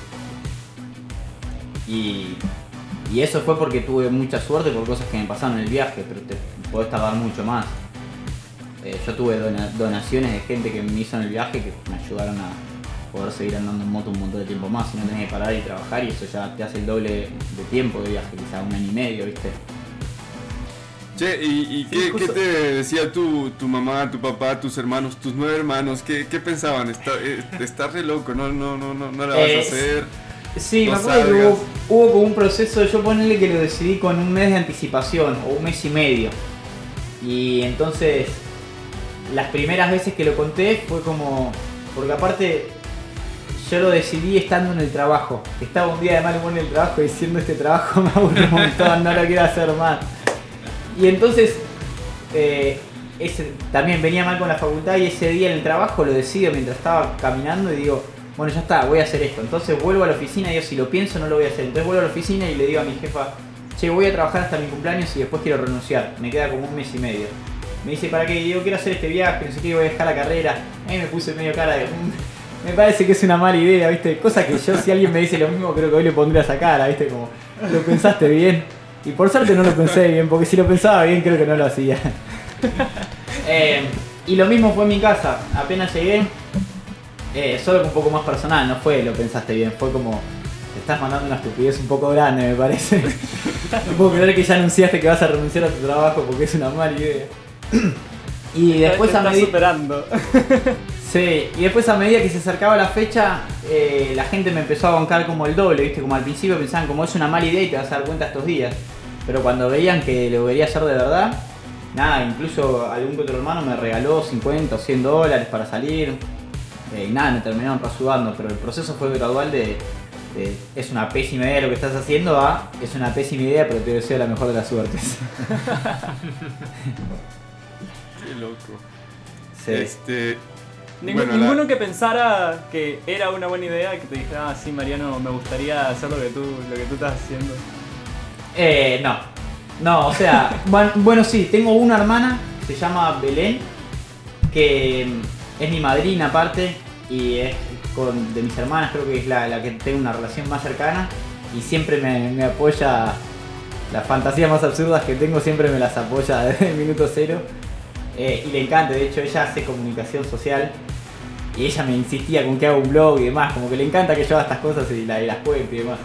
Y, 1.88 2.36
y 3.12 3.20
eso 3.20 3.40
fue 3.40 3.58
porque 3.58 3.80
tuve 3.80 4.10
mucha 4.10 4.40
suerte 4.40 4.70
por 4.70 4.84
cosas 4.84 5.06
que 5.06 5.18
me 5.18 5.24
pasaron 5.24 5.58
en 5.58 5.64
el 5.64 5.70
viaje, 5.70 6.04
pero 6.06 6.20
te 6.20 6.36
podés 6.70 6.90
tardar 6.90 7.14
mucho 7.14 7.44
más. 7.44 7.64
Eh, 8.84 8.96
yo 9.06 9.14
tuve 9.14 9.38
donaciones 9.78 10.32
de 10.32 10.40
gente 10.40 10.70
que 10.70 10.82
me 10.82 11.00
hizo 11.00 11.16
en 11.16 11.24
el 11.24 11.28
viaje 11.30 11.62
que 11.62 11.72
me 11.90 11.96
ayudaron 11.96 12.38
a, 12.38 12.50
poder 13.16 13.32
seguir 13.32 13.56
andando 13.56 13.82
en 13.82 13.90
moto 13.90 14.10
un 14.10 14.20
montón 14.20 14.40
de 14.40 14.46
tiempo 14.46 14.68
más, 14.68 14.90
si 14.90 14.98
no 14.98 15.04
tenés 15.04 15.26
que 15.26 15.32
parar 15.32 15.54
y 15.54 15.60
trabajar 15.60 16.04
y 16.04 16.08
eso 16.08 16.26
ya 16.30 16.54
te 16.54 16.62
hace 16.62 16.78
el 16.78 16.86
doble 16.86 17.28
de 17.56 17.64
tiempo 17.70 18.00
de 18.00 18.10
viaje, 18.10 18.36
quizá 18.36 18.62
un 18.62 18.72
año 18.72 18.88
y 18.90 18.94
medio, 18.94 19.24
¿viste? 19.24 19.50
Che, 21.16 21.42
¿y, 21.42 21.86
qué, 21.86 22.28
te 22.28 22.40
decía 22.74 23.10
tu, 23.10 23.50
tu 23.50 23.66
mamá, 23.66 24.10
tu 24.10 24.20
papá, 24.20 24.60
tus 24.60 24.76
hermanos, 24.76 25.16
tus 25.16 25.34
nueve 25.34 25.56
hermanos? 25.56 26.02
¿Qué, 26.02 26.26
qué 26.26 26.40
pensaban? 26.40 26.90
Está, 26.90 27.12
eh, 27.22 27.42
estás 27.58 27.94
re 27.94 28.02
loco, 28.02 28.34
no, 28.34 28.52
no, 28.52 28.76
no, 28.76 28.92
no, 28.92 29.10
no 29.10 29.26
la 29.26 29.34
vas 29.34 29.50
a 29.50 29.60
hacer. 29.60 30.04
Sí, 30.58 30.86
me 30.86 30.92
acuerdo 30.92 31.24
que 31.24 31.32
hubo, 31.32 31.58
hubo, 31.88 32.12
como 32.12 32.24
un 32.24 32.34
proceso, 32.34 32.84
yo 32.84 33.02
ponerle 33.02 33.38
que 33.38 33.48
lo 33.48 33.60
decidí 33.60 33.98
con 33.98 34.18
un 34.18 34.30
mes 34.30 34.50
de 34.50 34.56
anticipación 34.56 35.38
o 35.46 35.54
un 35.54 35.64
mes 35.64 35.82
y 35.86 35.88
medio. 35.88 36.30
Y 37.22 37.62
entonces, 37.62 38.28
las 39.34 39.48
primeras 39.48 39.90
veces 39.90 40.12
que 40.12 40.24
lo 40.24 40.36
conté 40.36 40.84
fue 40.86 41.00
como, 41.00 41.50
porque 41.94 42.12
aparte 42.12 42.68
yo 43.70 43.80
lo 43.80 43.90
decidí 43.90 44.36
estando 44.36 44.72
en 44.72 44.80
el 44.80 44.90
trabajo. 44.90 45.42
Estaba 45.60 45.94
un 45.94 46.00
día 46.00 46.16
de 46.16 46.20
mal 46.20 46.36
humor 46.36 46.52
en 46.52 46.58
el 46.58 46.68
trabajo 46.68 47.00
diciendo 47.00 47.38
este 47.38 47.54
trabajo 47.54 48.00
me 48.02 48.10
aburre 48.10 48.44
un 48.44 48.50
montón, 48.50 49.02
no 49.02 49.12
lo 49.12 49.26
quiero 49.26 49.42
hacer 49.42 49.72
más. 49.72 49.98
Y 50.98 51.08
entonces 51.08 51.56
eh, 52.34 52.78
también 53.72 54.02
venía 54.02 54.24
mal 54.24 54.38
con 54.38 54.48
la 54.48 54.56
facultad 54.56 54.96
y 54.96 55.06
ese 55.06 55.30
día 55.30 55.50
en 55.50 55.58
el 55.58 55.62
trabajo 55.62 56.04
lo 56.04 56.12
decido 56.12 56.52
mientras 56.52 56.76
estaba 56.76 57.16
caminando 57.16 57.72
y 57.72 57.76
digo, 57.76 58.02
bueno 58.36 58.52
ya 58.52 58.60
está, 58.60 58.84
voy 58.84 59.00
a 59.00 59.04
hacer 59.04 59.22
esto. 59.22 59.40
Entonces 59.40 59.80
vuelvo 59.82 60.04
a 60.04 60.06
la 60.06 60.14
oficina 60.14 60.48
y 60.48 60.54
digo, 60.54 60.64
si 60.64 60.76
lo 60.76 60.90
pienso 60.90 61.18
no 61.18 61.26
lo 61.26 61.36
voy 61.36 61.44
a 61.44 61.48
hacer. 61.48 61.60
Entonces 61.60 61.84
vuelvo 61.84 62.00
a 62.00 62.04
la 62.04 62.10
oficina 62.10 62.50
y 62.50 62.54
le 62.54 62.66
digo 62.66 62.80
a 62.80 62.84
mi 62.84 62.94
jefa, 62.94 63.34
che, 63.78 63.90
voy 63.90 64.06
a 64.06 64.12
trabajar 64.12 64.42
hasta 64.42 64.58
mi 64.58 64.66
cumpleaños 64.66 65.14
y 65.16 65.20
después 65.20 65.42
quiero 65.42 65.64
renunciar. 65.64 66.14
Me 66.20 66.30
queda 66.30 66.50
como 66.50 66.66
un 66.66 66.74
mes 66.74 66.94
y 66.94 66.98
medio. 66.98 67.26
Me 67.84 67.92
dice, 67.92 68.08
¿para 68.08 68.26
qué? 68.26 68.48
Yo 68.48 68.62
quiero 68.62 68.76
hacer 68.76 68.94
este 68.94 69.08
viaje, 69.08 69.44
no 69.46 69.52
sé 69.52 69.60
qué, 69.60 69.74
voy 69.74 69.86
a 69.86 69.90
dejar 69.90 70.06
la 70.06 70.14
carrera. 70.14 70.56
Ahí 70.88 70.98
me 70.98 71.06
puse 71.06 71.34
medio 71.34 71.52
cara 71.52 71.76
de... 71.76 71.86
Me 72.64 72.72
parece 72.72 73.06
que 73.06 73.12
es 73.12 73.22
una 73.22 73.36
mala 73.36 73.56
idea, 73.56 73.88
¿viste? 73.90 74.18
Cosa 74.18 74.44
que 74.44 74.58
yo, 74.58 74.76
si 74.76 74.90
alguien 74.90 75.12
me 75.12 75.20
dice 75.20 75.38
lo 75.38 75.46
mismo, 75.46 75.72
creo 75.72 75.88
que 75.88 75.94
hoy 75.94 76.02
le 76.02 76.10
pondría 76.10 76.42
esa 76.42 76.58
cara, 76.58 76.88
¿viste? 76.88 77.06
Como, 77.06 77.28
lo 77.70 77.80
pensaste 77.82 78.28
bien. 78.28 78.64
Y 79.06 79.12
por 79.12 79.30
suerte 79.30 79.54
no 79.54 79.62
lo 79.62 79.72
pensé 79.72 80.08
bien, 80.08 80.28
porque 80.28 80.44
si 80.44 80.56
lo 80.56 80.66
pensaba 80.66 81.04
bien, 81.04 81.22
creo 81.22 81.38
que 81.38 81.46
no 81.46 81.56
lo 81.56 81.66
hacía. 81.66 81.96
Eh, 83.48 83.84
y 84.26 84.34
lo 84.34 84.46
mismo 84.46 84.74
fue 84.74 84.82
en 84.82 84.88
mi 84.88 84.98
casa. 84.98 85.38
Apenas 85.54 85.94
llegué, 85.94 86.26
eh, 87.32 87.60
solo 87.64 87.82
que 87.82 87.86
un 87.86 87.94
poco 87.94 88.10
más 88.10 88.24
personal, 88.24 88.66
no 88.66 88.74
fue 88.74 89.04
lo 89.04 89.12
pensaste 89.12 89.54
bien, 89.54 89.72
fue 89.78 89.92
como, 89.92 90.20
te 90.74 90.80
estás 90.80 91.00
mandando 91.00 91.26
una 91.26 91.36
estupidez 91.36 91.78
un 91.78 91.86
poco 91.86 92.08
grande, 92.08 92.48
me 92.48 92.54
parece. 92.56 93.04
no 93.86 93.92
puedo 93.92 94.14
creer 94.14 94.34
que 94.34 94.42
ya 94.42 94.56
anunciaste 94.56 94.98
que 94.98 95.06
vas 95.06 95.22
a 95.22 95.28
renunciar 95.28 95.64
a 95.64 95.68
tu 95.68 95.86
trabajo 95.86 96.22
porque 96.22 96.42
es 96.42 96.54
una 96.56 96.70
mala 96.70 96.98
idea. 96.98 97.26
y 98.52 98.80
después 98.80 99.14
a 99.14 99.22
medida. 99.22 99.46
superando. 99.46 100.04
Sí, 101.12 101.48
y 101.56 101.62
después 101.62 101.88
a 101.88 101.96
medida 101.96 102.20
que 102.20 102.28
se 102.28 102.38
acercaba 102.38 102.76
la 102.76 102.88
fecha, 102.88 103.42
eh, 103.70 104.12
la 104.14 104.24
gente 104.24 104.50
me 104.50 104.60
empezó 104.60 104.88
a 104.88 104.90
bancar 104.90 105.24
como 105.24 105.46
el 105.46 105.54
doble, 105.54 105.84
¿viste? 105.84 106.02
Como 106.02 106.14
al 106.14 106.22
principio 106.22 106.58
pensaban 106.58 106.88
como 106.88 107.04
es 107.04 107.14
una 107.14 107.28
mala 107.28 107.46
idea 107.46 107.62
y 107.62 107.68
te 107.68 107.76
vas 107.76 107.86
a 107.86 107.96
dar 107.96 108.04
cuenta 108.04 108.26
estos 108.26 108.44
días. 108.44 108.74
Pero 109.26 109.42
cuando 109.42 109.68
veían 109.68 110.00
que 110.02 110.30
lo 110.30 110.46
quería 110.46 110.66
hacer 110.66 110.84
de 110.84 110.92
verdad, 110.92 111.32
nada, 111.94 112.24
incluso 112.24 112.90
algún 112.90 113.18
otro 113.18 113.36
hermano 113.36 113.62
me 113.62 113.76
regaló 113.76 114.22
50 114.22 114.74
o 114.74 114.78
100 114.78 115.02
dólares 115.02 115.48
para 115.48 115.66
salir. 115.66 116.16
Eh, 116.94 117.06
y 117.08 117.12
nada, 117.12 117.32
me 117.32 117.40
terminaron 117.40 117.80
rasudando, 117.80 118.32
pero 118.36 118.48
el 118.48 118.54
proceso 118.54 118.94
fue 118.94 119.12
gradual 119.12 119.50
de, 119.50 119.76
es 120.74 120.90
una 120.90 121.08
pésima 121.08 121.44
idea 121.44 121.62
lo 121.62 121.68
que 121.68 121.74
estás 121.74 121.94
haciendo 121.94 122.38
a 122.38 122.70
es 122.82 122.94
una 122.94 123.14
pésima 123.14 123.42
idea, 123.42 123.66
pero 123.66 123.80
te 123.80 123.92
deseo 123.92 124.18
la 124.18 124.26
mejor 124.26 124.48
de 124.48 124.54
las 124.54 124.68
suertes. 124.68 125.16
Qué 128.26 128.34
loco. 128.34 128.56
Sí. 129.64 129.72
Este, 129.72 130.36
ninguno 131.02 131.66
que 131.66 131.76
pensara 131.76 132.66
que 132.70 133.00
era 133.06 133.30
una 133.30 133.46
buena 133.46 133.64
idea, 133.66 133.92
que 133.92 134.06
te 134.06 134.16
dijera, 134.16 134.50
ah, 134.50 134.54
sí, 134.54 134.72
Mariano, 134.72 135.18
me 135.20 135.30
gustaría 135.30 135.88
hacer 135.88 136.10
lo 136.10 136.16
que 136.16 136.28
tú, 136.28 136.42
lo 136.68 136.76
que 136.76 136.84
tú 136.84 136.94
estás 136.94 137.14
haciendo. 137.14 137.54
Eh, 138.56 139.00
no. 139.02 139.16
No, 139.80 140.08
o 140.08 140.14
sea, 140.14 140.62
bueno, 140.96 141.22
sí, 141.22 141.48
tengo 141.50 141.72
una 141.72 141.98
hermana, 141.98 142.38
se 142.66 142.74
llama 142.74 143.18
Belén, 143.20 143.58
que 144.52 145.06
es 145.60 145.70
mi 145.70 145.80
madrina 145.80 146.26
aparte, 146.26 146.76
y 147.10 147.38
es 147.38 147.54
con, 147.94 148.34
de 148.34 148.42
mis 148.42 148.56
hermanas, 148.56 148.90
creo 148.92 149.04
que 149.04 149.18
es 149.18 149.26
la, 149.26 149.62
que 149.62 149.72
tengo 149.72 149.98
una 149.98 150.12
relación 150.12 150.48
más 150.48 150.62
cercana, 150.62 151.08
y 151.56 151.60
siempre 151.60 151.98
me, 151.98 152.42
apoya, 152.44 153.12
las 153.92 154.06
fantasías 154.06 154.50
más 154.50 154.64
absurdas 154.64 155.04
que 155.04 155.14
tengo 155.14 155.40
siempre 155.40 155.68
me 155.68 155.78
las 155.78 155.96
apoya 155.96 156.40
desde 156.44 156.70
el 156.70 156.76
minuto 156.76 157.08
cero. 157.12 157.40
Eh, 158.18 158.44
y 158.46 158.50
le 158.50 158.62
encanta, 158.62 158.94
de 158.94 159.08
hecho 159.08 159.20
ella 159.20 159.42
hace 159.42 159.62
comunicación 159.62 160.24
social 160.24 160.72
y 161.54 161.66
ella 161.66 161.82
me 161.84 161.94
insistía 161.94 162.46
con 162.46 162.58
que 162.58 162.66
haga 162.66 162.78
un 162.78 162.88
blog 162.88 163.20
y 163.20 163.24
demás, 163.24 163.52
como 163.52 163.68
que 163.68 163.76
le 163.76 163.84
encanta 163.84 164.14
que 164.14 164.24
yo 164.24 164.36
haga 164.36 164.44
estas 164.44 164.58
cosas 164.58 164.90
y, 164.90 165.04
las 165.04 165.36
cuente 165.44 165.76
y 165.76 165.78
demás. 165.80 165.98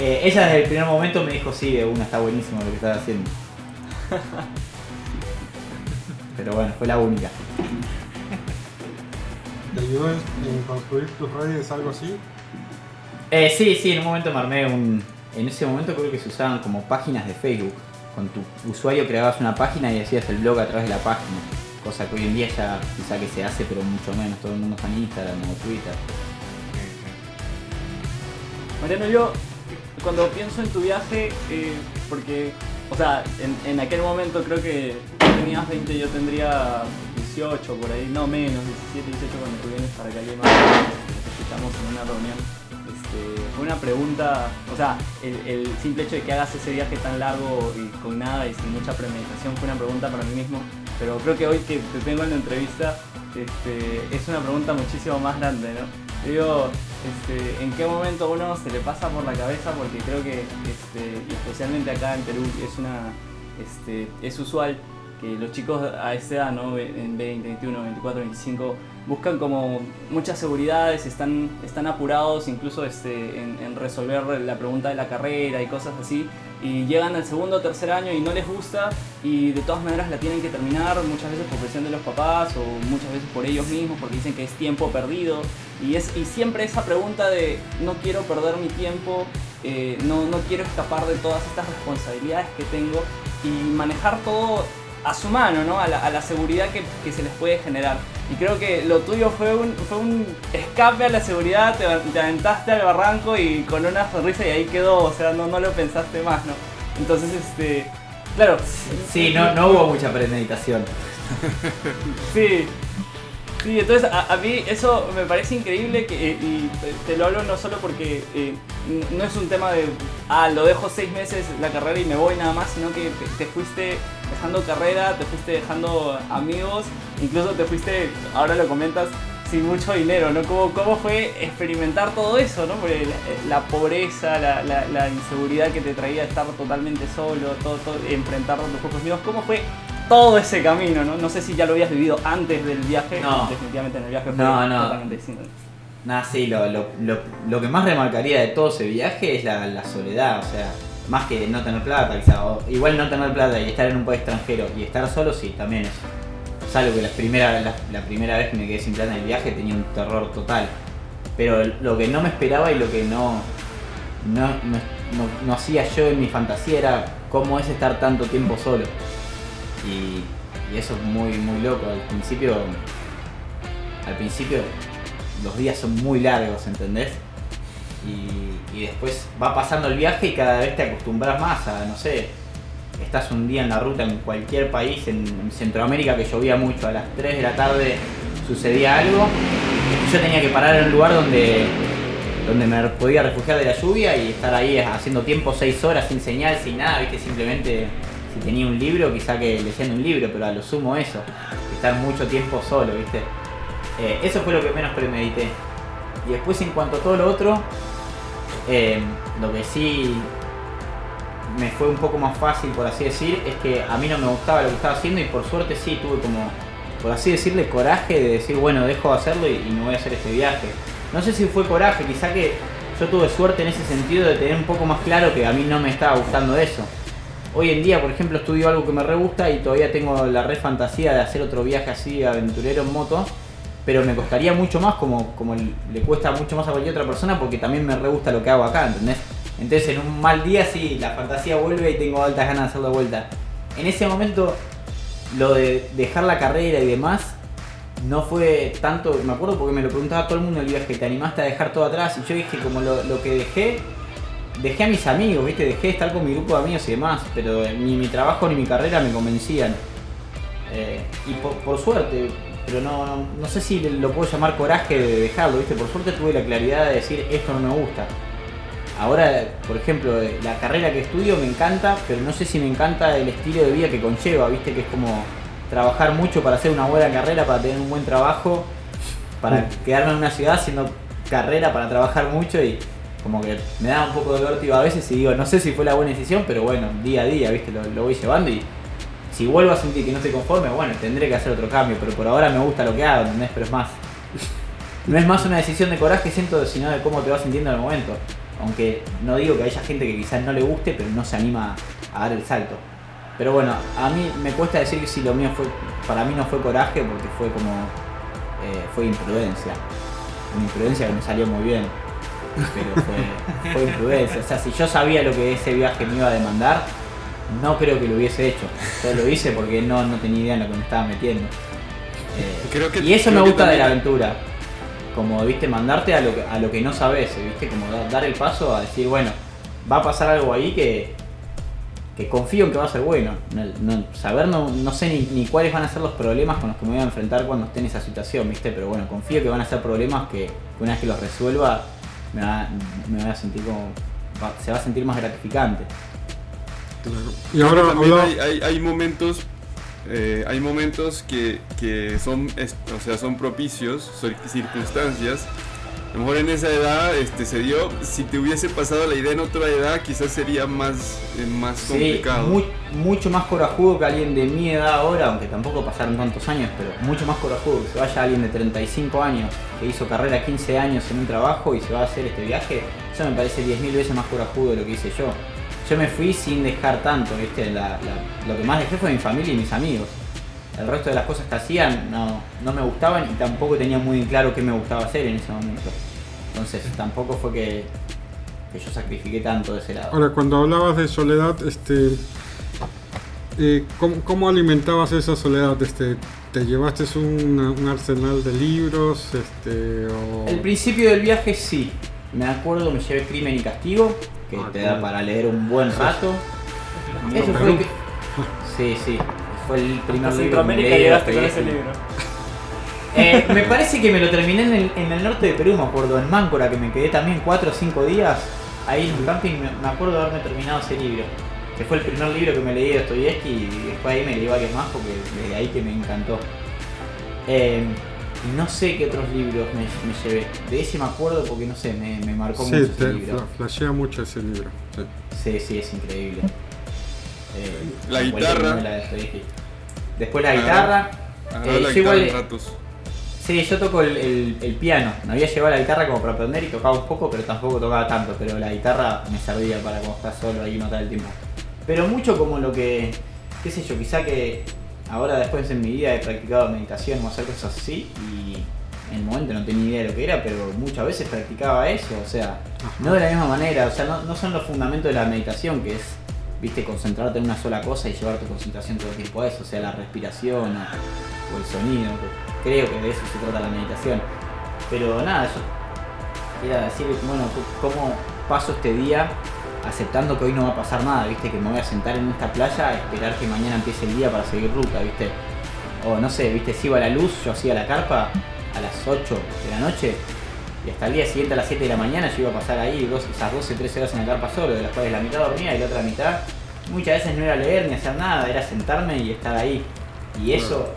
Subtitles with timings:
[0.00, 2.76] Eh, ella desde el primer momento me dijo, sí, de una, está buenísimo lo que
[2.76, 3.30] estás haciendo.
[6.38, 7.28] Pero bueno, fue la única.
[9.74, 12.16] ¿Te ayudó en construir tus redes, algo así?
[13.30, 15.02] Eh, sí, sí, en un momento me armé un...
[15.36, 17.74] En ese momento creo que se usaban como páginas de Facebook
[18.14, 21.38] con tu usuario creabas una página y hacías el blog a través de la página.
[21.84, 24.38] Cosa que hoy en día ya quizá que se hace, pero mucho menos.
[24.40, 25.92] Todo el mundo está en Instagram o Twitter.
[28.82, 29.32] Mariano, yo
[30.02, 31.74] cuando pienso en tu viaje, eh,
[32.08, 32.52] porque,
[32.90, 33.22] o sea,
[33.66, 36.82] en, aquel momento creo que tenías 20, yo tendría
[37.34, 38.64] 18 por ahí, no menos,
[38.94, 40.44] 17, 18 cuando tú vienes para Calima,
[41.40, 42.60] estamos en una reunión
[43.10, 47.18] este, fue una pregunta, o sea, el, simple hecho de que hagas ese viaje tan
[47.18, 50.60] largo y con nada y sin mucha premeditación fue una pregunta para mí mismo,
[50.98, 52.98] pero creo que hoy que te tengo en la entrevista
[53.34, 56.09] este, es una pregunta muchísimo más grande, ¿no?
[56.24, 56.68] Digo,
[57.08, 59.72] este, ¿en qué momento uno se le pasa por la cabeza?
[59.72, 60.44] Porque creo que,
[61.32, 63.12] especialmente acá en Perú, es una,
[64.22, 64.78] es usual
[65.20, 66.78] que los chicos a esa edad, ¿no?
[66.78, 68.74] en 20, 21, 24, 25,
[69.06, 75.08] buscan como muchas seguridades, están, están apurados incluso este, en, resolver la pregunta de la
[75.08, 76.28] carrera y cosas así,
[76.62, 78.90] y llegan al segundo o tercer año y no les gusta
[79.22, 82.54] y de todas maneras la tienen que terminar, muchas veces por presión de los papás
[82.56, 85.42] o muchas veces por ellos mismos porque dicen que es tiempo perdido,
[85.82, 89.26] y, es, y siempre esa pregunta de no quiero perder mi tiempo
[89.62, 93.02] eh, no, no quiero escapar de todas estas responsabilidades que tengo
[93.44, 94.64] y manejar todo
[95.04, 95.78] a su mano, ¿no?
[95.78, 97.96] A la, seguridad que, se les puede generar.
[98.30, 101.86] Y creo que lo tuyo fue un, fue un escape a la seguridad, te,
[102.18, 105.72] aventaste al barranco y con una sonrisa y ahí quedó, o sea, no, no lo
[105.72, 106.52] pensaste más, ¿no?
[106.98, 107.86] Entonces, este,
[108.36, 108.56] claro.
[109.12, 110.84] Sí, no, no hubo mucha premeditación.
[112.34, 112.66] sí,
[113.62, 116.70] Sí, entonces a, mí eso me parece increíble que, y
[117.06, 118.54] te lo hablo no solo porque eh,
[119.10, 119.84] no es un tema de,
[120.30, 123.44] ah, lo dejo seis meses la carrera y me voy nada más, sino que te,
[123.44, 123.98] fuiste
[124.30, 126.84] dejando carrera, te fuiste dejando amigos,
[127.22, 129.08] incluso te fuiste, ahora lo comentas,
[129.50, 130.42] sin mucho dinero, ¿no?
[130.42, 132.74] ¿Cómo, cómo fue experimentar todo eso, ¿no?
[132.74, 133.06] Porque
[133.48, 139.02] la, pobreza, la, inseguridad que te traía estar totalmente solo, todo, todo enfrentar los propios
[139.02, 139.60] miedos, ¿cómo fue
[140.08, 141.16] todo ese camino, ¿no?
[141.16, 143.20] No sé si ya lo habías vivido antes del viaje.
[143.20, 143.48] No.
[143.48, 144.82] Definitivamente en el viaje fue no, no.
[144.82, 145.42] totalmente distinto.
[146.04, 146.86] Nada, sí, lo, lo,
[147.48, 150.72] lo, que más remarcaría de todo ese viaje es la, la soledad, o sea,
[151.10, 154.20] más que no tener plata, quizá, igual no tener plata y estar en un país
[154.20, 155.90] extranjero y estar solo, sí, también es.
[156.72, 159.50] Salvo que la primera, la, primera vez que me quedé sin plata en el viaje
[159.50, 160.68] tenía un terror total.
[161.36, 163.42] Pero lo que no me esperaba y lo que no,
[164.32, 168.84] no, no, no hacía yo en mi fantasía era cómo es estar tanto tiempo solo.
[169.84, 170.22] Y,
[170.76, 171.86] eso es muy, muy loco.
[171.90, 172.54] Al principio,
[174.06, 174.58] al principio
[175.42, 177.10] los días son muy largos, ¿entendés?
[178.06, 182.28] Y, después va pasando el viaje y cada vez te acostumbras más a, no sé,
[183.04, 186.92] estás un día en la ruta en cualquier país, en, Centroamérica que llovía mucho, a
[186.92, 187.96] las 3 de la tarde
[188.48, 189.26] sucedía algo,
[190.10, 191.66] yo tenía que parar en un lugar donde,
[192.46, 196.20] donde me podía refugiar de la lluvia y estar ahí haciendo tiempo 6 horas sin
[196.20, 197.86] señal, sin nada, que simplemente
[198.32, 201.20] si tenía un libro, quizá que leyendo un libro, pero a lo sumo eso,
[201.74, 203.18] estar mucho tiempo solo, ¿viste?
[204.00, 205.48] Eh, eso fue lo que menos premedité.
[206.28, 207.62] Y después en cuanto a todo lo otro,
[208.70, 209.00] eh,
[209.40, 210.14] lo que sí
[211.58, 214.28] me fue un poco más fácil, por así decir, es que a mí no me
[214.28, 216.50] gustaba lo que estaba haciendo y por suerte sí tuve como,
[217.02, 219.98] por así decirle, coraje de decir, bueno, dejo de hacerlo y, y me voy a
[219.98, 220.68] hacer este viaje.
[221.12, 222.52] No sé si fue coraje, quizá que
[223.00, 225.64] yo tuve suerte en ese sentido de tener un poco más claro que a mí
[225.68, 226.82] no me estaba gustando eso.
[227.52, 230.44] Hoy en día, por ejemplo, estudio algo que me re gusta y todavía tengo la
[230.44, 233.26] re fantasía de hacer otro viaje así aventurero en moto,
[233.84, 237.38] pero me costaría mucho más como, como le cuesta mucho más a cualquier otra persona
[237.38, 239.16] porque también me re gusta lo que hago acá, ¿entendés?
[239.60, 242.80] Entonces en un mal día sí, la fantasía vuelve y tengo altas ganas de hacer
[242.80, 243.28] la vuelta.
[243.76, 244.56] En ese momento,
[245.38, 247.34] lo de dejar la carrera y demás,
[248.08, 251.04] no fue tanto, me acuerdo porque me lo preguntaba todo el mundo el viaje, te
[251.04, 253.78] animaste a dejar todo atrás y yo dije como lo, que dejé
[254.62, 255.64] dejé a mis amigos, ¿viste?
[255.64, 258.54] Dejé de estar con mi grupo de amigos y demás, pero ni mi trabajo ni
[258.54, 259.74] mi carrera me convencían.
[260.72, 261.32] Eh, y
[261.64, 262.28] por, suerte,
[262.66, 265.74] pero no, no, sé si lo puedo llamar coraje de dejarlo, ¿viste?
[265.74, 268.06] Por suerte tuve la claridad de decir esto no me gusta.
[268.98, 272.66] Ahora, por ejemplo, eh, la carrera que estudio me encanta, pero no sé si me
[272.66, 274.74] encanta el estilo de vida que conlleva, ¿viste?
[274.74, 275.24] Que es como
[275.70, 278.64] trabajar mucho para hacer una buena carrera, para tener un buen trabajo,
[279.40, 280.90] para quedarme en una ciudad haciendo
[281.30, 282.78] carrera, para trabajar mucho y
[283.22, 285.72] como que me da un poco de vértigo a veces y digo, no sé si
[285.72, 288.60] fue la buena decisión, pero bueno, día a día, viste, lo, voy llevando y
[289.40, 292.12] si vuelvo a sentir que no estoy conforme, bueno, tendré que hacer otro cambio, pero
[292.12, 293.48] por ahora me gusta lo que hago, ¿entendés?
[293.54, 293.88] Pero es más,
[295.06, 297.76] no es más una decisión de coraje, siento, sino de cómo te vas sintiendo en
[297.76, 298.12] el momento.
[298.60, 301.74] Aunque no digo que haya gente que quizás no le guste, pero no se anima
[302.14, 302.74] a dar el salto.
[303.38, 305.64] Pero bueno, a mí me cuesta decir que si lo mío fue,
[306.06, 307.70] para mí no fue coraje porque fue como,
[308.62, 309.72] eh, fue imprudencia.
[310.54, 311.84] Una imprudencia que me salió muy bien
[312.74, 314.40] pero fue, fue imprudencia.
[314.40, 316.82] O sea, si yo sabía lo que ese viaje me iba a demandar,
[317.62, 318.66] no creo que lo hubiese hecho.
[319.02, 321.42] Yo lo hice porque no, no tenía idea en lo que me estaba metiendo.
[322.38, 324.36] Eh, y eso me gusta de la aventura.
[325.14, 328.34] Como, viste, mandarte a lo que, a lo que no sabes, viste, como dar el
[328.34, 329.30] paso a decir, bueno,
[329.90, 331.14] va a pasar algo ahí que,
[332.16, 333.32] que confío en que va a ser bueno.
[334.14, 336.86] saber no, no sé ni, ni, cuáles van a ser los problemas con los que
[336.86, 339.60] me voy a enfrentar cuando esté en esa situación, viste, pero bueno, confío que van
[339.60, 341.82] a ser problemas que una vez que los resuelva
[342.32, 342.68] me va,
[343.08, 343.88] me a sentir como.
[344.64, 345.84] se va a sentir más gratificante.
[347.52, 349.40] Y ahora, también hay, hay, momentos.
[350.08, 354.10] Eh, hay momentos que, que son, o sea, son propicios,
[354.46, 355.46] circunstancias
[356.10, 357.88] a lo mejor en esa edad este, se dio.
[358.02, 362.48] Si te hubiese pasado la idea en otra edad, quizás sería más, eh, más complicado.
[362.92, 366.90] mucho más corajudo que alguien de mi edad ahora, aunque tampoco pasaron tantos años, pero
[367.02, 371.04] mucho más corajudo que se vaya alguien de 35 años que hizo carrera 15 años
[371.12, 372.82] en un trabajo y se va a hacer este viaje.
[373.14, 375.26] Eso me parece 10.000 veces más corajudo de lo que hice yo.
[375.90, 377.74] Yo me fui sin dejar tanto, ¿viste?
[378.46, 380.06] lo que más dejé fue mi familia y mis amigos.
[380.78, 384.22] El resto de las cosas que hacían no, no me gustaban y tampoco tenía muy
[384.22, 385.90] claro qué me gustaba hacer en ese momento.
[386.52, 387.84] Entonces tampoco fue que,
[388.72, 390.10] que yo sacrifiqué tanto de ese lado.
[390.12, 392.10] Ahora, cuando hablabas de soledad, este,
[393.58, 395.82] eh, ¿cómo, cómo alimentabas esa soledad?
[395.82, 396.14] Este,
[396.52, 399.34] ¿Te llevaste un, un arsenal de libros?
[399.34, 400.46] Este, o...
[400.46, 401.90] El principio del viaje sí.
[402.32, 404.16] Me acuerdo, me llevé Crimen y Castigo,
[404.50, 406.34] que Ah, te da para leer un buen rato.
[407.34, 407.86] Eso fue que-
[408.76, 409.18] Sí, sí.
[409.66, 411.84] Fue el primer libro que me de llegaste con ese libro.
[413.16, 415.82] Eh, me parece que me lo terminé en el, en el norte de Perú, me
[415.82, 418.38] acuerdo, en Máncora, que me quedé también 4 o 5 días
[418.86, 419.54] ahí en un camping.
[419.82, 421.24] Me, acuerdo de haberme terminado ese libro,
[421.76, 424.46] que fue el primer libro que me leí de Dostoyevsky y después ahí me leí
[424.46, 425.08] varios más porque
[425.42, 426.38] desde ahí que me encantó.
[427.48, 427.82] Eh,
[428.56, 430.46] no sé qué otros libros me, me llevé.
[430.70, 433.38] De ese me acuerdo porque no sé, me, me marcó Sí, mucho ese te libro.
[433.38, 434.70] fla- flashea mucho ese libro.
[434.96, 435.02] sí.
[435.42, 436.42] Sí, sí, es increíble.
[437.56, 438.74] Eh, La guitarra.
[438.76, 439.42] de.
[440.18, 441.10] Después la guitarra.
[441.50, 442.72] Agarrar Eh, la yo guitarra igual- ratos.
[443.44, 445.12] Sí, yo toco el, el- el piano.
[445.26, 448.06] Me había llevado la guitarra como para aprender y tocaba un poco, pero tampoco tocaba
[448.06, 448.36] tanto.
[448.38, 451.28] Pero la guitarra me servía para cuando estás solo ahí matar el tiempo.
[451.86, 453.10] Pero mucho como lo que,
[453.62, 454.62] qué sé yo, quizá que
[455.10, 458.62] ahora después en mi vida he practicado meditación o hacer cosas así y
[459.10, 462.14] en el momento no tenía idea de lo que era, pero muchas veces practicaba eso.
[462.24, 462.60] O sea,
[463.00, 463.86] no de la misma manera.
[463.86, 466.02] O sea, no, no son los fundamentos de la meditación que es,
[466.62, 469.62] viste, concentrarte en una sola cosa y llevar tu concentración todo el tiempo a eso.
[469.62, 472.12] O sea, la respiración o, o el sonido.
[472.62, 474.22] que Creo que de eso se trata la meditación.
[474.88, 477.44] Pero nada, yo quería decir, bueno,
[477.80, 478.14] cómo
[478.48, 479.28] paso este día
[479.84, 482.30] aceptando que hoy no va a pasar nada, viste, que me voy a sentar en
[482.30, 485.28] esta playa a esperar que mañana empiece el día para seguir ruta, viste.
[486.06, 488.30] O no sé, viste, si iba a la luz, yo hacía la carpa
[488.74, 490.14] a las 8 de la noche
[490.86, 492.78] y hasta el día siguiente a las 7 de la mañana yo iba a pasar
[492.78, 495.40] ahí dos, esas 12, 13 horas en la carpa solo, de las cuales la mitad
[495.40, 496.40] dormía y la otra mitad.
[496.90, 499.84] Muchas veces no era leer ni hacer nada, era sentarme y estar ahí.
[500.42, 500.88] Y eso,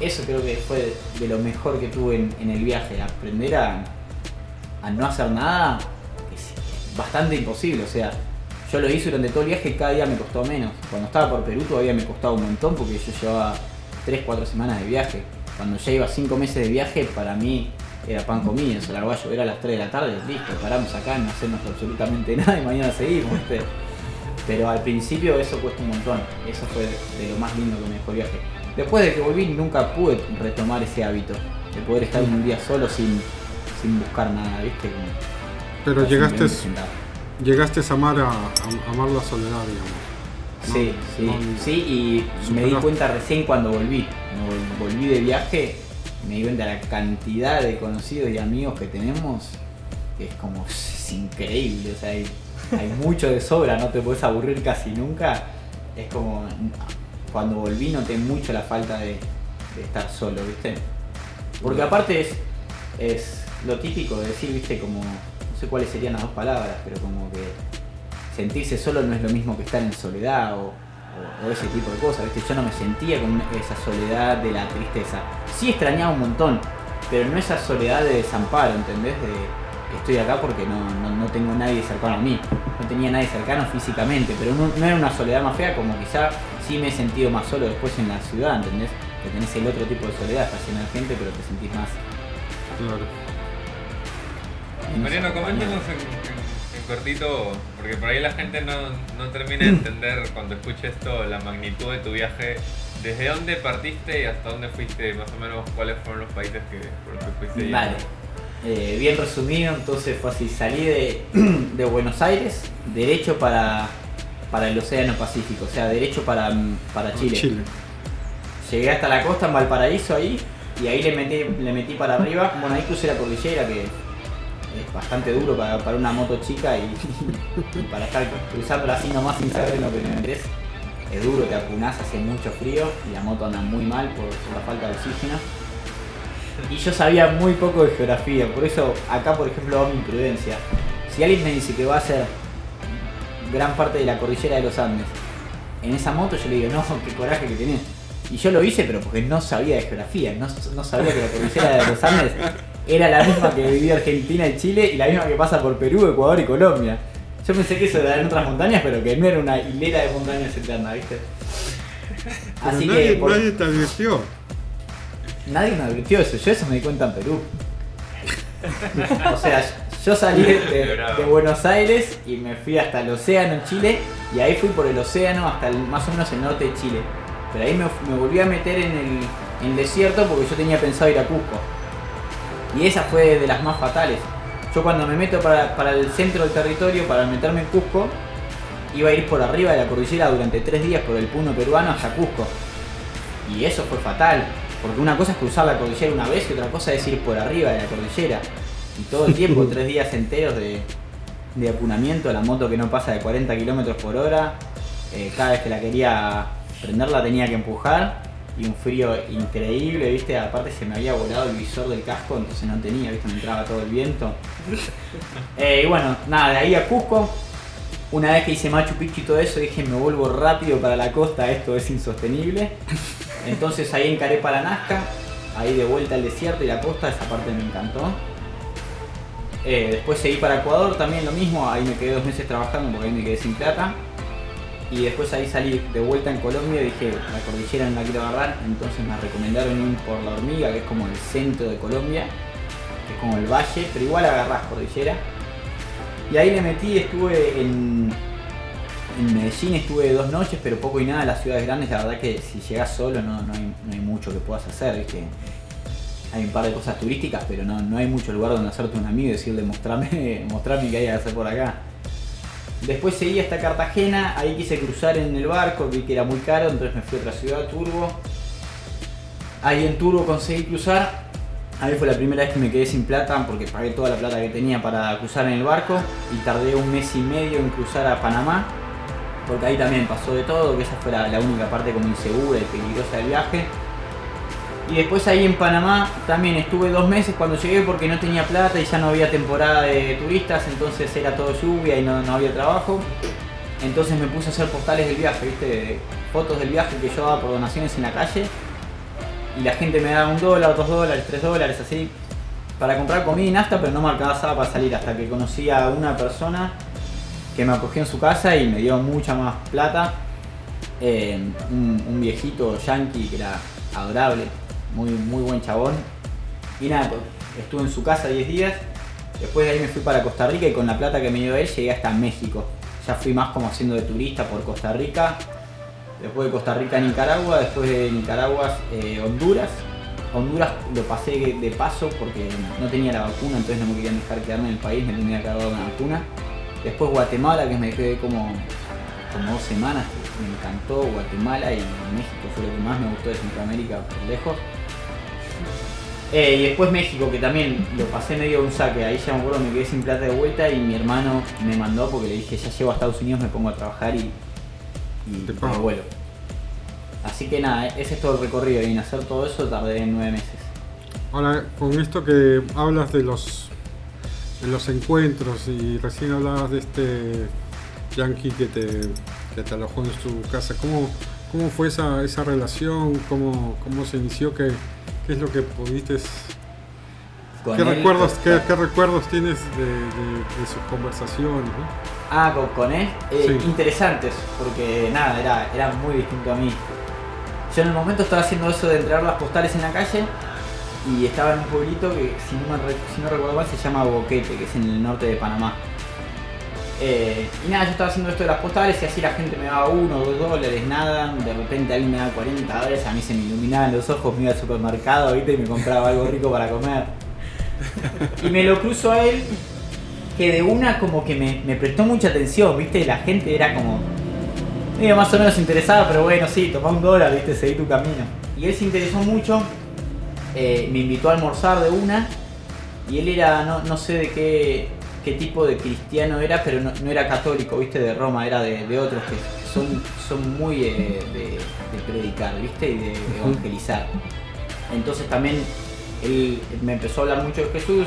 [0.00, 3.84] eso creo que fue de, lo mejor que tuve en, en el viaje, aprender a,
[4.82, 5.78] a no hacer nada
[6.98, 7.84] bastante imposible.
[7.84, 8.10] O sea,
[8.70, 10.72] yo lo hice durante todo el viaje cada día me costó menos.
[10.90, 13.54] Cuando estaba por Perú todavía me costaba un montón porque yo llevaba
[14.06, 15.22] 3-4 semanas de viaje.
[15.56, 17.70] Cuando ya iba 5 meses de viaje, para mí
[18.06, 18.78] era pan comido.
[18.78, 21.30] O sea, largaba a llover a las 3 de la tarde, listo, paramos acá, no
[21.30, 23.38] hacemos absolutamente nada y mañana seguimos.
[24.46, 26.20] Pero al principio eso cuesta un montón.
[26.46, 28.40] Eso fue de lo más lindo que me dejó el viaje.
[28.76, 31.34] Después de que volví nunca pude retomar ese hábito
[31.74, 33.20] de poder estar un día solo sin,
[33.82, 34.90] sin buscar nada, ¿viste?
[34.90, 35.37] Como
[35.94, 36.44] Pero llegaste,
[37.44, 39.92] llegaste a amar, a, a- amar la soledad, digamos.
[40.72, 44.06] Sí, sí, no, sí, y me di cuenta recién cuando volví.
[44.46, 45.76] Cuando volví de viaje,
[46.28, 49.44] me di cuenta de la cantidad de conocidos y amigos que tenemos,
[50.18, 52.26] es como, es increíble, o sea, hay,
[52.72, 55.44] hay mucho de sobra, no te puedes aburrir casi nunca.
[55.96, 56.44] Es como,
[57.32, 59.16] cuando volví noté mucho la falta de,
[59.76, 60.74] de estar solo, ¿viste?
[61.62, 62.28] Porque aparte es,
[62.98, 64.78] es lo típico de decir, ¿viste?
[64.78, 65.00] Como,
[65.58, 67.42] sé cuáles serían las dos palabras, pero como que
[68.36, 70.72] sentirse solo no es lo mismo que estar en soledad o,
[71.50, 72.42] ese tipo de cosas, ¿viste?
[72.48, 75.18] Yo no me sentía con esa soledad de la tristeza.
[75.58, 76.60] Sí extrañaba un montón,
[77.10, 79.14] pero no esa soledad de desamparo, ¿entendés?
[79.20, 82.38] De estoy acá porque no, no- no tengo nadie cercano a mí.
[82.80, 86.30] No tenía nadie cercano físicamente, pero no, no era una soledad más fea como quizá
[86.68, 88.90] sí me he sentido más solo después en la ciudad, ¿entendés?
[89.24, 91.88] Que tenés el otro tipo de soledad, estás llena de gente, pero te sentís más.
[92.78, 93.27] Claro.
[94.96, 98.72] Mariano, coméntanos en, en- en cortito, porque por ahí la gente no,
[99.16, 102.56] no termina de entender cuando escucha esto la magnitud de tu viaje.
[103.02, 105.14] ¿Desde dónde partiste y hasta dónde fuiste?
[105.14, 107.70] Más o menos, ¿cuáles fueron los países que, por los que fuiste?
[107.70, 107.92] Vale.
[108.66, 113.86] Eh, bien resumido, entonces fue así, salí de, de Buenos Aires, derecho para,
[114.50, 116.50] para el Océano Pacífico, o sea, derecho para,
[116.92, 117.36] para Chile.
[117.36, 117.62] Chile.
[118.68, 120.40] Llegué hasta la costa en Valparaíso ahí,
[120.82, 123.84] y ahí le metí, le metí para arriba, bueno, ahí crucé la cordillera que
[124.80, 126.94] es bastante duro para, para una moto chica y,
[127.90, 130.40] para estar cruzándola así nomás sin saber lo que te metes.
[131.12, 134.54] Es duro, te apunás, hace mucho frío y la moto anda muy mal por, por
[134.54, 135.38] la falta de oxígeno.
[136.70, 140.56] Y yo sabía muy poco de geografía, por eso acá por ejemplo va mi imprudencia.
[141.14, 142.26] Si alguien me dice que va a ser
[143.52, 145.06] gran parte de la cordillera de los Andes,
[145.82, 147.80] en esa moto yo le digo, no, qué coraje que tenés.
[148.30, 151.28] Y yo lo hice, pero porque no sabía de geografía, no, no sabía que la
[151.28, 152.32] cordillera de los Andes
[152.88, 156.06] era la misma que divide Argentina y Chile y la misma que pasa por Perú,
[156.06, 156.98] Ecuador y Colombia.
[157.46, 160.10] Yo pensé que eso era en otras montañas, pero que no era una hilera de
[160.12, 161.18] montañas eterna, ¿viste?
[162.62, 164.20] Pero Así nadie, que por- nadie te advirtió.
[165.46, 167.40] Nadie me advirtió eso, yo eso me di cuenta en Perú.
[169.32, 169.64] O sea,
[170.04, 173.98] yo salí de, de Buenos Aires y me fui hasta el océano en Chile
[174.34, 177.00] y ahí fui por el océano hasta el- más o menos el norte de Chile.
[177.52, 179.06] Pero ahí me, me volví a meter en el,
[179.62, 181.58] en el desierto porque yo tenía pensado ir a Cusco.
[182.76, 184.18] Y esa fue de las más fatales.
[184.74, 188.08] Yo cuando me meto para, para el centro del territorio, para meterme en Cusco,
[188.94, 191.90] iba a ir por arriba de la cordillera durante tres días por el Puno peruano
[191.90, 192.46] hasta Cusco.
[193.54, 194.44] Y eso fue fatal,
[194.82, 197.38] porque una cosa es cruzar la cordillera una vez y otra cosa es ir por
[197.38, 198.40] arriba de la cordillera.
[198.98, 200.82] Y todo el tiempo, tres días enteros de,
[201.54, 204.54] de apunamiento, la moto que no pasa de 40 kilómetros por hora,
[205.14, 206.46] eh, cada vez que la quería
[206.82, 208.27] prender la tenía que empujar
[208.58, 212.64] y un frío increíble, viste, aparte se me había volado el visor del casco, entonces
[212.68, 214.32] no tenía, viste, me entraba todo el viento.
[215.56, 217.28] Eh, y bueno, nada, de ahí a Cusco,
[218.12, 221.10] una vez que hice Machu Picchu y todo eso, dije me vuelvo rápido para la
[221.10, 222.70] costa, esto es insostenible.
[223.46, 225.02] Entonces ahí encaré para Nazca,
[225.56, 228.02] ahí de vuelta al desierto y la costa, esa parte me encantó.
[229.64, 233.08] Eh, después seguí para Ecuador, también lo mismo, ahí me quedé dos meses trabajando porque
[233.08, 233.94] ahí me quedé sin plata.
[234.90, 238.22] Y después ahí salí de vuelta en Colombia y dije, la cordillera no la quiero
[238.22, 242.24] agarrar, entonces me recomendaron ir por La Hormiga, que es como el centro de Colombia,
[243.06, 245.14] que es como el valle, pero igual agarrás cordillera.
[246.32, 248.10] Y ahí le metí, estuve en,
[249.34, 252.60] Medellín, estuve dos noches, pero poco y nada, las ciudades grandes, la verdad que si
[252.60, 255.24] llegas solo no, no, hay, no hay mucho que puedas hacer, ¿viste?
[256.32, 259.06] hay un par de cosas turísticas, pero no, no hay mucho lugar donde hacerte un
[259.06, 261.74] amigo y decirle mostrame, mostrame qué hay que hacer por acá.
[262.82, 266.70] Después seguí hasta Cartagena, ahí quise cruzar en el barco, vi que era muy caro,
[266.70, 268.08] entonces me fui a otra ciudad, Turbo.
[269.62, 271.24] Ahí en Turbo conseguí cruzar,
[271.80, 274.40] ahí fue la primera vez que me quedé sin plata porque pagué toda la plata
[274.40, 275.98] que tenía para cruzar en el barco
[276.32, 278.66] y tardé un mes y medio en cruzar a Panamá,
[279.46, 282.58] porque ahí también pasó de todo, que esa fue la, la única parte como insegura
[282.58, 283.66] y peligrosa del viaje.
[284.90, 288.80] Y después ahí en Panamá también estuve dos meses cuando llegué porque no tenía plata
[288.80, 292.54] y ya no había temporada de turistas, entonces era todo lluvia y no, no había
[292.54, 292.98] trabajo.
[293.82, 296.00] Entonces me puse a hacer postales del viaje, ¿viste?
[296.32, 298.46] Fotos del viaje que yo daba por donaciones en la calle.
[299.58, 302.10] Y la gente me daba un dólar, dos dólares, tres dólares, así.
[302.78, 305.88] Para comprar comida y nafta, pero no me alcanzaba para salir hasta que conocí a
[305.88, 306.72] una persona
[307.54, 310.14] que me acogió en su casa y me dio mucha más plata.
[311.00, 311.38] Eh,
[311.70, 313.56] un, un viejito yankee que era
[313.94, 314.44] adorable,
[314.94, 315.94] muy, muy buen chabón.
[316.80, 317.20] Y nada, pues,
[317.58, 318.74] estuve en su casa 10 días.
[319.40, 321.56] Después de ahí me fui para Costa Rica y con la plata que me dio
[321.56, 322.64] él llegué hasta México.
[323.06, 325.36] Ya fui más como haciendo de turista por Costa Rica.
[326.20, 329.70] Después de Costa Rica Nicaragua, después de Nicaragua eh, Honduras.
[330.34, 332.48] Honduras lo pasé de paso porque
[332.80, 335.40] no tenía la vacuna, entonces no me querían dejar quedarme en el país, me tenía
[335.40, 336.22] que dado una vacuna.
[336.84, 338.52] Después Guatemala, que me quedé como,
[339.32, 340.04] como dos semanas,
[340.40, 341.76] me encantó Guatemala y
[342.14, 344.56] México fue lo que más me gustó de Centroamérica lejos.
[346.32, 349.04] Eh, y después México, que también lo pasé medio un saque.
[349.04, 352.10] Ahí ya me acuerdo, me quedé sin plata de vuelta y mi hermano me mandó
[352.10, 354.30] porque le dije, ya llego a Estados Unidos, me pongo a trabajar y,
[355.26, 356.02] y Te me vuelo.
[357.24, 360.32] Así que nada, ese es todo el recorrido y en hacer todo eso tardé nueve
[360.32, 360.50] meses.
[361.32, 363.68] Ahora, con esto que hablas de los
[364.62, 367.46] de los encuentros y recién hablabas de este
[368.16, 368.86] yankee que te,
[369.54, 371.08] que te alojó en su casa, ¿cómo,
[371.52, 373.14] cómo fue esa, esa relación?
[373.28, 374.54] ¿Cómo, ¿Cómo se inició?
[374.54, 374.72] ¿Qué,
[375.28, 376.16] qué es lo que pudiste...
[377.76, 381.64] ¿Qué recuerdos, qué, qué recuerdos tienes de, de- de sus conversaciones?
[381.66, 381.84] ¿no?
[382.30, 383.66] Ah, con, con él, eh, Sí.
[383.68, 386.72] interesantes, porque nada, era, era muy distinto a mí.
[387.76, 390.24] Yo en el momento estaba haciendo eso de entregar las postales en la calle
[391.10, 392.34] y estaba en un pueblito que,
[392.68, 392.78] no,
[393.14, 395.74] si no recuerdo mal, se llama Boquete, que es en el norte de Panamá.
[397.00, 399.66] Eh, y nada, yo estaba haciendo esto de las postales y así la gente me
[399.66, 401.34] daba uno, dos dólares, nada.
[401.34, 404.42] De repente alguien me daba 40 dólares, a mí se me iluminaban los ojos, me
[404.44, 405.52] iba al supermercado, ¿viste?
[405.52, 407.04] Y me compraba algo rico para comer.
[408.42, 409.40] Y me lo cruzo a él
[410.36, 413.04] que de una como que me, me prestó mucha atención, ¿viste?
[413.04, 414.00] La gente era como
[414.98, 417.54] medio más o menos interesada, pero bueno, sí, toma un dólar, ¿viste?
[417.54, 418.24] Seguí tu camino.
[418.56, 419.62] Y él se interesó mucho,
[420.54, 422.28] eh, me invitó a almorzar de una,
[423.08, 424.88] y él era, no, no sé de qué,
[425.24, 427.98] qué tipo de cristiano era, pero no, no era católico, ¿viste?
[427.98, 429.36] De Roma, era de, de otros que
[429.72, 431.58] son, son muy eh, de,
[431.96, 432.90] de predicar, ¿viste?
[432.90, 434.06] Y de evangelizar.
[434.94, 435.56] Entonces también
[436.22, 438.06] él me empezó a hablar mucho de Jesús,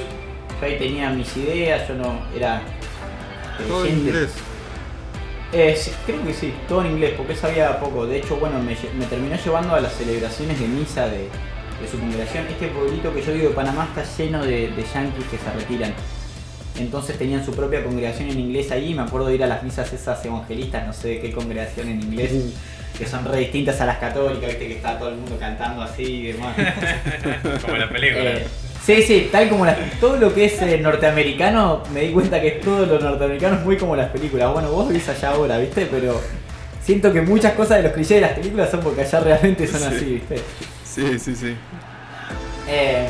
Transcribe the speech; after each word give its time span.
yo 0.60 0.68
ahí 0.68 0.78
tenía 0.78 1.10
mis 1.10 1.36
ideas, 1.38 1.88
yo 1.88 1.96
no 1.96 2.20
era 2.36 2.62
Todo 3.68 3.86
en 3.86 4.00
inglés. 4.00 4.32
Eh, 5.54 5.76
sí, 5.78 5.92
creo 6.06 6.24
que 6.26 6.34
sí, 6.34 6.54
todo 6.68 6.82
en 6.86 6.92
inglés, 6.92 7.14
porque 7.18 7.36
sabía 7.36 7.78
poco. 7.80 8.06
De 8.06 8.18
hecho, 8.18 8.38
bueno, 8.38 8.60
me, 8.60 8.76
terminó 9.06 9.36
llevando 9.36 9.76
a 9.76 9.82
las 9.82 9.94
celebraciones 9.94 10.60
de 10.60 10.68
misa 10.68 11.08
de, 11.08 11.28
de 11.82 11.88
su 11.92 12.00
congregación. 12.00 12.46
Este 12.48 12.68
pueblito 12.68 13.14
que 13.14 13.22
yo 13.22 13.34
digo 13.34 13.50
de 13.50 13.56
Panamá 13.56 13.90
está 13.90 14.04
lleno 14.18 14.46
de, 14.46 14.70
de 14.70 14.84
yanquis 14.94 15.26
que 15.26 15.38
se 15.38 15.52
retiran. 15.52 15.94
Entonces 16.80 17.18
tenían 17.18 17.46
su 17.46 17.54
propia 17.54 17.84
congregación 17.84 18.30
en 18.30 18.40
inglés 18.40 18.72
allí. 18.72 18.94
Me 18.94 19.02
acuerdo 19.04 19.28
de 19.28 19.36
ir 19.36 19.44
a 19.44 19.48
las 19.48 19.62
misas 19.64 19.92
esas 19.94 20.24
evangelistas, 20.26 20.86
no 20.88 20.94
sé 20.94 21.10
de 21.10 21.20
qué 21.20 21.32
congregación 21.32 21.90
en 21.90 22.02
inglés, 22.02 22.32
que 22.98 23.06
son 23.06 23.26
re 23.26 23.40
distintas 23.40 23.80
a 23.82 23.86
las 23.86 23.98
católicas, 23.98 24.48
viste 24.50 24.68
que 24.68 24.76
está 24.76 24.98
todo 24.98 25.10
el 25.10 25.16
mundo 25.16 25.38
cantando 25.40 25.82
así 25.82 26.04
y 26.04 26.32
demás. 26.34 26.56
Como 27.62 27.74
en 27.76 27.80
la 27.82 27.90
película. 27.90 28.24
Eh, 28.32 28.48
sí, 28.86 29.02
sí, 29.04 29.30
tal 29.32 29.50
como 29.50 29.66
las, 29.66 29.78
todo 30.00 30.18
lo 30.18 30.34
que 30.34 30.46
es 30.46 30.62
eh, 30.62 30.78
norteamericano, 30.80 31.84
me 31.94 32.02
di 32.02 32.12
cuenta 32.14 32.42
que 32.42 32.52
todo 32.52 32.86
lo 32.86 33.00
norteamericano 33.00 33.58
es 33.58 33.64
muy 33.66 33.78
como 33.78 33.96
las 33.96 34.10
películas. 34.10 34.52
Bueno, 34.54 34.72
vos 34.72 34.88
vivís 34.88 35.08
allá 35.10 35.30
ahora, 35.32 35.58
¿viste? 35.58 35.88
Pero 35.92 36.20
siento 36.84 37.12
que 37.14 37.22
muchas 37.22 37.54
cosas 37.54 37.78
de 37.78 37.84
los 37.84 37.92
clichés 37.94 38.16
de 38.16 38.22
las 38.22 38.32
películas 38.32 38.70
son 38.72 38.80
porque 38.82 39.02
allá 39.02 39.20
realmente 39.20 39.68
son 39.68 39.80
Sí. 39.82 39.86
así, 39.88 40.06
¿viste? 40.06 40.36
Sí, 40.86 41.20
sí, 41.20 41.36
sí. 41.36 41.56
Eh, 42.68 43.08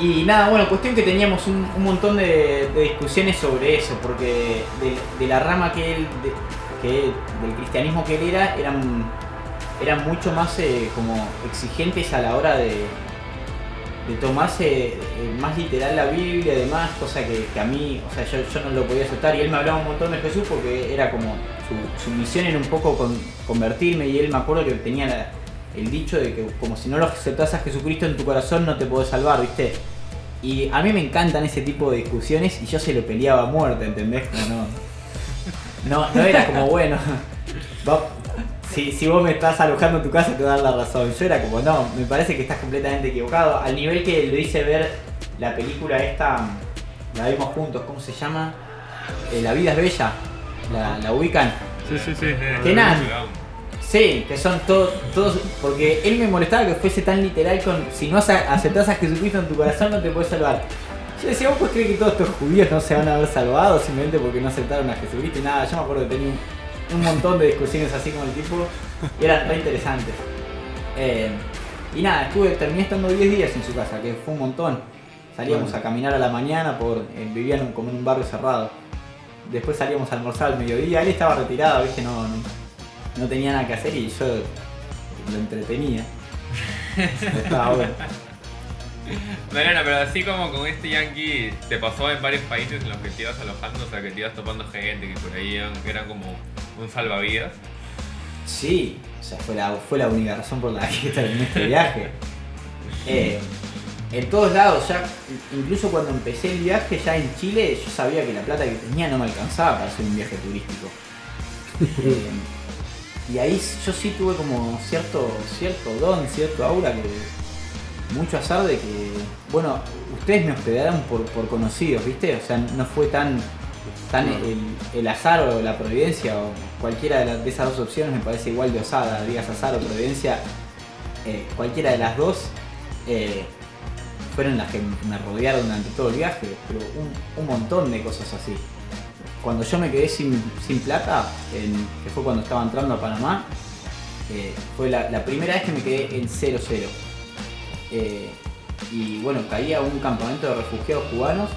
Y 0.00 0.24
nada, 0.24 0.48
bueno, 0.48 0.66
cuestión 0.66 0.94
que 0.94 1.02
teníamos 1.02 1.46
un, 1.46 1.66
montón 1.82 2.16
de, 2.16 2.70
discusiones 2.74 3.36
sobre 3.36 3.76
eso, 3.76 3.98
porque 4.02 4.62
de, 5.18 5.26
la 5.26 5.40
rama 5.40 5.72
que 5.72 5.96
él, 5.96 6.06
del 6.82 7.54
cristianismo 7.56 8.02
que 8.04 8.16
él 8.16 8.30
era, 8.30 8.56
eran, 8.56 9.04
eran 9.82 10.08
mucho 10.08 10.32
más 10.32 10.58
eh, 10.58 10.88
como 10.94 11.28
exigentes 11.46 12.14
a 12.14 12.22
la 12.22 12.36
hora 12.36 12.56
de, 12.56 12.86
tomarse 14.20 14.94
eh, 14.94 14.98
más 15.38 15.56
literal 15.56 15.94
la 15.94 16.06
Biblia 16.06 16.54
y 16.54 16.60
demás, 16.60 16.90
cosa 16.98 17.20
que, 17.24 17.46
a 17.60 17.64
mí, 17.64 18.00
o 18.10 18.14
sea, 18.14 18.24
yo, 18.24 18.60
no 18.62 18.70
lo 18.70 18.84
podía 18.86 19.04
aceptar. 19.04 19.36
Y 19.36 19.42
él 19.42 19.50
me 19.50 19.58
hablaba 19.58 19.78
un 19.78 19.86
montón 19.86 20.10
de 20.10 20.18
Jesús 20.18 20.44
porque 20.48 20.92
era 20.92 21.10
como, 21.10 21.36
su, 22.02 22.10
misión 22.10 22.46
era 22.46 22.56
un 22.56 22.64
poco 22.64 22.96
con, 22.96 23.16
convertirme 23.46 24.08
y 24.08 24.18
él 24.18 24.32
me 24.32 24.38
acuerdo 24.38 24.64
que 24.64 24.72
tenía 24.72 25.30
el 25.76 25.90
dicho 25.90 26.18
de 26.18 26.34
que 26.34 26.46
como 26.58 26.76
si 26.76 26.88
no 26.88 26.98
lo 26.98 27.06
aceptas 27.06 27.54
a 27.54 27.58
Jesucristo 27.58 28.06
en 28.06 28.16
tu 28.16 28.24
corazón 28.24 28.66
no 28.66 28.76
te 28.76 28.86
podés 28.86 29.08
salvar, 29.08 29.40
¿viste? 29.40 29.74
Y 30.42 30.70
a 30.72 30.82
mí 30.82 30.92
me 30.92 31.04
encantan 31.04 31.44
ese 31.44 31.60
tipo 31.60 31.90
de 31.90 31.98
discusiones 31.98 32.60
y 32.62 32.66
yo 32.66 32.78
se 32.78 32.94
lo 32.94 33.04
peleaba 33.04 33.42
a 33.42 33.46
muerte, 33.46 33.84
¿entendés? 33.84 34.24
No, 34.48 34.66
no, 35.88 36.14
no 36.14 36.22
era 36.22 36.46
como, 36.46 36.66
bueno, 36.66 36.96
si, 38.74 38.92
si 38.92 39.06
vos 39.06 39.22
me 39.22 39.32
estás 39.32 39.60
alojando 39.60 39.98
en 39.98 40.04
tu 40.04 40.10
casa 40.10 40.36
te 40.36 40.42
voy 40.42 40.52
a 40.52 40.56
dar 40.56 40.60
la 40.60 40.72
razón. 40.72 41.12
Yo 41.18 41.24
era 41.26 41.42
como, 41.42 41.60
no, 41.60 41.86
me 41.96 42.04
parece 42.06 42.36
que 42.36 42.42
estás 42.42 42.58
completamente 42.58 43.08
equivocado. 43.08 43.58
Al 43.58 43.74
nivel 43.74 44.02
que 44.02 44.26
lo 44.28 44.36
hice 44.36 44.62
ver 44.62 44.90
la 45.38 45.54
película 45.54 45.98
esta, 45.98 46.46
la 47.16 47.28
vimos 47.28 47.48
juntos, 47.54 47.82
¿cómo 47.86 48.00
se 48.00 48.12
llama? 48.12 48.54
Eh, 49.32 49.42
la 49.42 49.52
vida 49.52 49.72
es 49.72 49.76
bella, 49.76 50.12
la, 50.72 50.98
la 50.98 51.12
ubican. 51.12 51.52
Sí, 51.88 51.98
sí, 51.98 52.14
sí. 52.14 52.26
Que 52.62 52.74
nada, 52.74 52.96
Sí, 53.90 54.24
que 54.28 54.36
son 54.36 54.60
todos, 54.68 54.94
todos, 55.12 55.40
porque 55.60 56.00
él 56.04 56.20
me 56.20 56.28
molestaba 56.28 56.64
que 56.64 56.76
fuese 56.76 57.02
tan 57.02 57.20
literal 57.20 57.60
con, 57.60 57.84
si 57.92 58.06
no 58.08 58.18
aceptás 58.18 58.88
a 58.88 58.94
Jesucristo 58.94 59.40
en 59.40 59.48
tu 59.48 59.56
corazón 59.56 59.90
no 59.90 60.00
te 60.00 60.10
puedes 60.10 60.28
salvar. 60.30 60.62
Yo 61.20 61.28
decía, 61.28 61.48
vos 61.48 61.58
pues 61.58 61.72
crees 61.72 61.88
que 61.88 61.94
todos 61.94 62.12
estos 62.12 62.28
judíos 62.36 62.70
no 62.70 62.80
se 62.80 62.94
van 62.94 63.08
a 63.08 63.16
haber 63.16 63.26
salvado 63.26 63.80
simplemente 63.80 64.20
porque 64.20 64.40
no 64.40 64.46
aceptaron 64.46 64.88
a 64.90 64.94
Jesucristo 64.94 65.40
y 65.40 65.42
nada, 65.42 65.64
yo 65.64 65.76
me 65.76 65.82
acuerdo 65.82 66.02
que 66.04 66.14
tenía 66.14 66.32
un, 66.94 67.00
montón 67.02 67.40
de 67.40 67.46
discusiones 67.48 67.92
así 67.92 68.12
con 68.12 68.28
el 68.28 68.32
tipo 68.32 68.64
y 69.20 69.24
eran 69.24 69.48
re 69.48 69.56
interesantes. 69.56 70.14
Eh, 70.96 71.30
y 71.96 72.02
nada, 72.02 72.28
estuve, 72.28 72.50
terminé 72.50 72.82
estando 72.82 73.08
10 73.08 73.28
días 73.28 73.56
en 73.56 73.64
su 73.64 73.74
casa, 73.74 74.00
que 74.00 74.14
fue 74.24 74.34
un 74.34 74.40
montón. 74.40 74.78
Salíamos 75.36 75.74
a 75.74 75.82
caminar 75.82 76.14
a 76.14 76.18
la 76.20 76.28
mañana, 76.28 76.78
por, 76.78 76.98
eh, 76.98 77.28
vivían 77.34 77.72
como 77.72 77.90
en 77.90 77.96
un 77.96 78.04
barrio 78.04 78.22
cerrado. 78.22 78.70
Después 79.50 79.76
salíamos 79.76 80.12
a 80.12 80.14
almorzar 80.14 80.52
al 80.52 80.60
mediodía, 80.60 81.02
él 81.02 81.08
estaba 81.08 81.34
retirado, 81.34 81.82
viste, 81.82 82.02
no 82.02 82.22
no 82.22 82.59
tenía 83.28 83.52
nada 83.52 83.66
que 83.66 83.74
hacer 83.74 83.94
y 83.94 84.08
yo 84.08 84.26
lo 85.30 85.38
entretenía. 85.38 86.04
Estaba 86.96 87.74
bueno. 87.74 87.92
Mariana, 89.52 89.82
pero 89.84 89.98
así 89.98 90.22
como 90.22 90.52
con 90.52 90.66
este 90.66 90.90
Yankee, 90.90 91.52
¿te 91.68 91.78
pasó 91.78 92.10
en 92.10 92.22
varios 92.22 92.42
países 92.42 92.82
en 92.82 92.88
los 92.88 92.98
que 92.98 93.10
te 93.10 93.22
ibas 93.22 93.38
alojando? 93.40 93.84
O 93.84 93.90
sea, 93.90 94.00
que 94.00 94.10
te 94.10 94.20
ibas 94.20 94.34
topando 94.34 94.64
gente 94.68 95.12
que 95.12 95.20
por 95.20 95.32
ahí 95.32 95.56
eran, 95.56 96.06
como 96.06 96.36
un 96.80 96.88
salvavidas. 96.88 97.52
Sí, 98.46 98.98
o 99.20 99.24
sea, 99.24 99.38
fue 99.38 99.54
la, 99.54 99.76
fue 99.76 99.98
la 99.98 100.08
única 100.08 100.36
razón 100.36 100.60
por 100.60 100.72
la 100.72 100.88
que 100.88 101.10
terminé 101.10 101.44
este 101.44 101.66
viaje. 101.66 102.10
Eh, 103.06 103.40
en 104.12 104.28
todos 104.28 104.52
lados, 104.52 104.86
ya, 104.88 105.02
incluso 105.56 105.90
cuando 105.90 106.10
empecé 106.10 106.52
el 106.52 106.58
viaje, 106.58 107.00
ya 107.02 107.16
en 107.16 107.34
Chile, 107.36 107.78
yo 107.82 107.90
sabía 107.90 108.26
que 108.26 108.34
la 108.34 108.42
plata 108.42 108.64
que 108.64 108.72
tenía 108.72 109.08
no 109.08 109.16
me 109.16 109.24
alcanzaba 109.24 109.78
para 109.78 109.90
hacer 109.90 110.04
un 110.04 110.16
viaje 110.16 110.36
turístico. 110.36 110.88
Eh, 111.80 112.30
y 113.32 113.38
ahí 113.38 113.60
yo 113.86 113.92
sí 113.92 114.14
tuve 114.18 114.34
como 114.34 114.78
cierto, 114.88 115.30
cierto 115.58 115.92
don, 116.00 116.26
cierto 116.26 116.64
aura 116.64 116.92
que. 116.92 117.02
Mucho 118.14 118.38
azar 118.38 118.66
de 118.66 118.76
que. 118.76 119.12
Bueno, 119.52 119.78
ustedes 120.18 120.44
me 120.44 120.52
hospedaron 120.52 121.00
por, 121.02 121.24
por 121.26 121.48
conocidos, 121.48 122.04
¿viste? 122.04 122.34
O 122.36 122.40
sea, 122.44 122.58
no 122.58 122.84
fue 122.84 123.06
tan. 123.06 123.40
tan 124.10 124.26
el, 124.94 125.06
azar 125.06 125.40
o 125.48 125.62
la 125.62 125.78
providencia 125.78 126.36
o 126.38 126.50
cualquiera 126.80 127.24
de, 127.24 127.48
esas 127.48 127.70
dos 127.70 127.86
opciones 127.86 128.14
me 128.14 128.20
parece 128.20 128.50
igual 128.50 128.72
de 128.72 128.80
osada. 128.80 129.24
Digas 129.24 129.48
azar 129.48 129.74
o 129.76 129.78
providencia, 129.78 130.38
eh, 131.24 131.46
cualquiera 131.56 131.92
de 131.92 131.98
las 131.98 132.16
dos. 132.16 132.46
Eh, 133.06 133.44
fueron 134.34 134.56
las 134.56 134.70
que 134.70 134.80
me 135.08 135.18
rodearon 135.18 135.62
durante 135.62 135.90
todo 135.90 136.08
el 136.08 136.16
viaje, 136.16 136.48
pero 136.66 136.80
un, 136.80 137.42
un 137.42 137.46
montón 137.46 137.90
de 137.90 138.02
cosas 138.02 138.32
así 138.32 138.54
cuando 139.42 139.64
yo 139.64 139.78
me 139.78 139.90
quedé 139.90 140.08
sin, 140.08 140.42
plata, 140.84 141.26
que 141.52 142.10
fue 142.10 142.22
cuando 142.22 142.42
estaba 142.42 142.62
entrando 142.62 142.94
a 142.94 143.00
Panamá, 143.00 143.44
eh, 144.30 144.54
fue 144.76 144.90
la, 144.90 145.24
primera 145.24 145.54
vez 145.54 145.64
que 145.64 145.72
me 145.72 145.82
quedé 145.82 146.16
en 146.16 146.28
0-0. 146.28 146.60
Eh, 147.92 148.30
y 148.92 149.20
bueno, 149.20 149.40
caí 149.50 149.74
a 149.74 149.80
un 149.80 149.98
campamento 149.98 150.48
de 150.48 150.54
refugiados 150.54 151.04
cubanos 151.04 151.50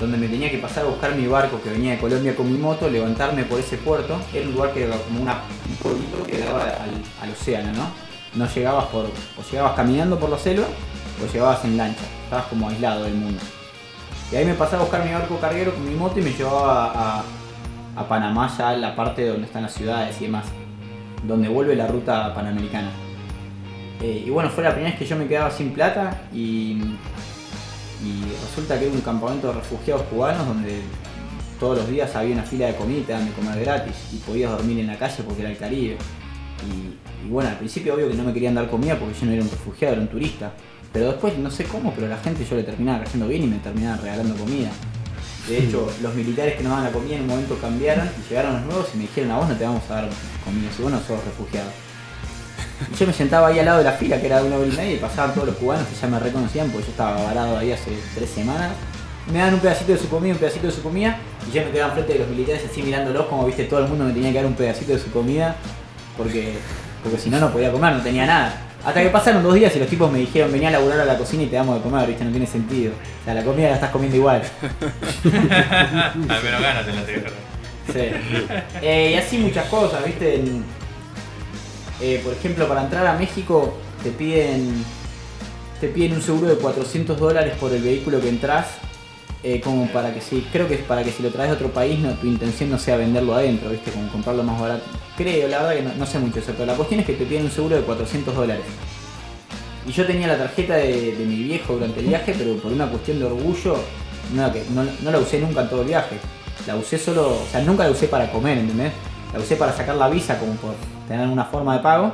donde 0.00 0.18
me 0.18 0.28
tenía 0.28 0.50
que 0.50 0.58
pasar 0.58 0.84
a 0.84 0.88
buscar 0.88 1.14
mi 1.14 1.26
barco 1.26 1.60
que 1.62 1.70
venía 1.70 1.92
de 1.92 1.98
Colombia 1.98 2.36
con 2.36 2.52
mi 2.52 2.58
moto, 2.58 2.88
levantarme 2.88 3.44
por 3.44 3.58
ese 3.58 3.78
puerto. 3.78 4.20
Era 4.32 4.46
un 4.46 4.54
lugar 4.54 4.72
que 4.72 4.84
era 4.84 4.96
como 4.98 5.22
una, 5.22 5.40
un 5.68 5.76
pueblito 5.76 6.22
que 6.24 6.38
daba 6.38 6.64
al, 7.22 7.30
océano, 7.30 7.72
¿no? 7.72 7.90
No 8.34 8.52
llegabas 8.52 8.86
por. 8.86 9.06
o 9.06 9.50
llegabas 9.50 9.74
caminando 9.74 10.18
por 10.18 10.28
la 10.28 10.38
selva 10.38 10.66
o 11.22 11.32
llegabas 11.32 11.64
en 11.64 11.76
lancha. 11.78 12.02
Estabas 12.24 12.46
como 12.46 12.68
aislado 12.68 13.04
del 13.04 13.14
mundo. 13.14 13.40
Y 14.32 14.36
ahí 14.36 14.44
me 14.44 14.54
pasaba 14.54 14.82
a 14.82 14.84
buscar 14.84 15.04
mi 15.04 15.12
barco 15.12 15.38
carguero 15.38 15.72
con 15.72 15.88
mi 15.88 15.94
moto 15.94 16.18
y 16.18 16.22
me 16.22 16.32
llevaba 16.32 17.20
a, 17.20 18.08
Panamá, 18.08 18.52
ya 18.58 18.76
la 18.76 18.94
parte 18.94 19.26
donde 19.26 19.46
están 19.46 19.62
las 19.62 19.72
ciudades 19.72 20.20
y 20.20 20.24
demás, 20.24 20.44
donde 21.24 21.48
vuelve 21.48 21.74
la 21.74 21.86
ruta 21.86 22.34
panamericana. 22.34 22.90
Eh, 24.02 24.24
y 24.26 24.30
bueno, 24.30 24.50
fue 24.50 24.64
la 24.64 24.70
primera 24.70 24.90
vez 24.90 24.98
que 24.98 25.06
yo 25.06 25.16
me 25.16 25.26
quedaba 25.26 25.50
sin 25.50 25.72
plata 25.72 26.22
y, 26.32 26.78
resulta 28.42 28.78
que 28.78 28.86
era 28.86 28.94
un 28.94 29.00
campamento 29.00 29.48
de 29.48 29.54
refugiados 29.54 30.02
cubanos 30.02 30.46
donde 30.46 30.80
todos 31.58 31.78
los 31.78 31.88
días 31.88 32.14
había 32.14 32.34
una 32.34 32.42
fila 32.42 32.66
de 32.66 32.76
comida 32.76 32.98
y 32.98 33.02
te 33.02 33.32
comer 33.32 33.64
gratis 33.64 33.94
y 34.12 34.18
podías 34.18 34.50
dormir 34.52 34.80
en 34.80 34.88
la 34.88 34.96
calle 34.96 35.22
porque 35.24 35.40
era 35.40 35.50
el 35.50 35.56
Caribe. 35.56 35.96
Y 37.24 37.28
bueno, 37.28 37.50
al 37.50 37.56
principio 37.56 37.94
obvio 37.94 38.08
que 38.08 38.14
no 38.14 38.24
me 38.24 38.32
querían 38.32 38.54
dar 38.54 38.68
comida 38.68 38.96
porque 38.98 39.18
yo 39.18 39.26
no 39.26 39.32
era 39.32 39.42
un 39.42 39.50
refugiado, 39.50 39.94
era 39.94 40.02
un 40.02 40.08
turista. 40.08 40.52
Pero 40.96 41.08
después, 41.08 41.36
no 41.36 41.50
sé 41.50 41.64
cómo, 41.64 41.92
pero 41.92 42.08
la 42.08 42.16
gente 42.16 42.42
yo 42.48 42.56
le 42.56 42.62
terminaba 42.62 43.04
cayendo 43.04 43.28
bien 43.28 43.42
y 43.42 43.46
me 43.48 43.58
terminaba 43.58 43.98
regalando 43.98 44.34
comida. 44.34 44.70
De 45.46 45.58
hecho, 45.58 45.92
los 46.00 46.14
militares 46.14 46.54
que 46.54 46.62
nos 46.62 46.70
daban 46.70 46.86
la 46.86 46.90
comida 46.90 47.16
en 47.16 47.20
un 47.20 47.26
momento 47.26 47.58
cambiaron 47.60 48.08
y 48.18 48.30
llegaron 48.30 48.54
los 48.54 48.62
nuevos 48.62 48.88
y 48.94 48.96
me 48.96 49.02
dijeron 49.02 49.30
a 49.32 49.36
vos 49.36 49.46
no 49.46 49.56
te 49.56 49.64
vamos 49.64 49.82
a 49.90 49.94
dar 49.94 50.08
comida, 50.42 50.70
si 50.74 50.82
vos 50.82 50.90
no 50.90 50.98
sos 51.00 51.22
refugiado. 51.22 51.68
Y 52.90 52.96
yo 52.96 53.06
me 53.06 53.12
sentaba 53.12 53.48
ahí 53.48 53.58
al 53.58 53.66
lado 53.66 53.78
de 53.78 53.84
la 53.84 53.92
fila, 53.92 54.18
que 54.18 54.24
era 54.24 54.40
de 54.40 54.46
una 54.46 54.56
hora 54.56 54.68
y 54.68 54.72
media, 54.74 54.94
y 54.94 54.96
pasaban 54.96 55.34
todos 55.34 55.48
los 55.48 55.56
cubanos 55.56 55.86
que 55.86 55.96
ya 56.00 56.08
me 56.08 56.18
reconocían, 56.18 56.70
porque 56.70 56.86
yo 56.86 56.92
estaba 56.92 57.22
varado 57.24 57.58
ahí 57.58 57.72
hace 57.72 57.90
tres 58.14 58.30
semanas. 58.30 58.72
Me 59.30 59.40
dan 59.40 59.52
un 59.52 59.60
pedacito 59.60 59.92
de 59.92 59.98
su 59.98 60.08
comida, 60.08 60.32
un 60.32 60.38
pedacito 60.38 60.66
de 60.66 60.72
su 60.72 60.82
comida, 60.82 61.18
y 61.46 61.54
yo 61.54 61.62
me 61.62 61.72
quedaba 61.72 61.90
enfrente 61.90 62.14
de 62.14 62.18
los 62.20 62.28
militares 62.30 62.62
así 62.70 62.82
mirándolos, 62.82 63.26
como 63.26 63.44
viste, 63.44 63.64
todo 63.64 63.80
el 63.80 63.88
mundo 63.88 64.04
me 64.04 64.12
tenía 64.14 64.30
que 64.30 64.36
dar 64.36 64.46
un 64.46 64.54
pedacito 64.54 64.94
de 64.94 64.98
su 64.98 65.10
comida, 65.10 65.56
porque, 66.16 66.54
porque 67.02 67.18
si 67.18 67.28
no, 67.28 67.38
no 67.38 67.52
podía 67.52 67.70
comer, 67.70 67.92
no 67.92 68.02
tenía 68.02 68.24
nada. 68.24 68.65
Hasta 68.84 69.02
que 69.02 69.10
pasaron 69.10 69.42
dos 69.42 69.54
días 69.54 69.74
y 69.74 69.78
los 69.80 69.88
tipos 69.88 70.10
me 70.12 70.18
dijeron, 70.18 70.52
venía 70.52 70.68
a 70.68 70.72
laburar 70.72 71.00
a 71.00 71.04
la 71.04 71.18
cocina 71.18 71.42
y 71.42 71.46
te 71.46 71.56
damos 71.56 71.76
de 71.76 71.82
comer, 71.82 72.06
viste, 72.06 72.24
no 72.24 72.30
tiene 72.30 72.46
sentido. 72.46 72.92
O 72.92 73.24
sea, 73.24 73.34
la 73.34 73.42
comida 73.42 73.68
la 73.68 73.74
estás 73.74 73.90
comiendo 73.90 74.16
igual. 74.16 74.42
Al 75.24 76.18
menos 76.42 76.60
ganas 76.60 76.88
en 76.88 76.96
la 76.96 77.04
tierra. 77.04 77.30
Sí. 77.92 78.10
Eh, 78.82 79.10
y 79.12 79.14
así 79.14 79.38
muchas 79.38 79.66
cosas, 79.66 80.04
viste. 80.04 80.42
Eh, 82.00 82.20
por 82.22 82.32
ejemplo, 82.32 82.68
para 82.68 82.82
entrar 82.82 83.06
a 83.06 83.14
México 83.14 83.76
te 84.02 84.10
piden 84.10 84.84
te 85.80 85.88
piden 85.88 86.12
un 86.12 86.22
seguro 86.22 86.48
de 86.48 86.56
400 86.56 87.18
dólares 87.18 87.54
por 87.60 87.72
el 87.72 87.82
vehículo 87.82 88.20
que 88.20 88.28
entras 88.28 88.66
eh, 89.42 89.60
como 89.60 89.86
para 89.88 90.12
que 90.12 90.20
si, 90.20 90.40
creo 90.52 90.66
que 90.66 90.74
es 90.74 90.80
para 90.80 91.04
que 91.04 91.12
si 91.12 91.22
lo 91.22 91.30
traes 91.30 91.50
de 91.50 91.56
otro 91.56 91.70
país, 91.70 91.98
no, 92.00 92.12
tu 92.14 92.26
intención 92.26 92.70
no 92.70 92.78
sea 92.78 92.96
venderlo 92.96 93.34
adentro, 93.34 93.70
¿viste? 93.70 93.90
Como 93.90 94.10
comprarlo 94.10 94.42
más 94.42 94.60
barato. 94.60 94.84
Creo, 95.16 95.48
la 95.48 95.62
verdad 95.62 95.76
que 95.76 95.98
no, 95.98 96.06
sé 96.06 96.18
mucho 96.18 96.40
eso, 96.40 96.52
pero 96.52 96.66
la 96.66 96.74
cuestión 96.74 97.00
es 97.00 97.06
que 97.06 97.14
te 97.14 97.24
piden 97.24 97.44
un 97.44 97.50
seguro 97.50 97.76
de 97.76 97.82
400 97.82 98.34
dólares. 98.34 98.64
Y 99.86 99.92
yo 99.92 100.04
tenía 100.04 100.26
la 100.26 100.36
tarjeta 100.36 100.74
de, 100.74 101.14
mi 101.26 101.44
viejo 101.44 101.74
durante 101.74 102.00
el 102.00 102.06
viaje, 102.06 102.34
pero 102.36 102.56
por 102.56 102.72
una 102.72 102.86
cuestión 102.86 103.18
de 103.18 103.24
orgullo, 103.24 103.76
no, 104.34 104.52
no, 105.02 105.10
la 105.10 105.18
usé 105.18 105.40
nunca 105.40 105.62
en 105.62 105.70
todo 105.70 105.82
el 105.82 105.88
viaje. 105.88 106.16
La 106.66 106.76
usé 106.76 106.98
solo, 106.98 107.28
o 107.28 107.46
sea, 107.50 107.62
nunca 107.62 107.84
la 107.84 107.90
usé 107.90 108.08
para 108.08 108.30
comer, 108.30 108.58
¿entendés? 108.58 108.92
La 109.32 109.38
usé 109.38 109.56
para 109.56 109.72
sacar 109.72 109.96
la 109.96 110.08
visa 110.08 110.38
como 110.38 110.52
por 110.54 110.74
tener 111.08 111.26
una 111.28 111.44
forma 111.44 111.76
de 111.76 111.82
pago. 111.82 112.12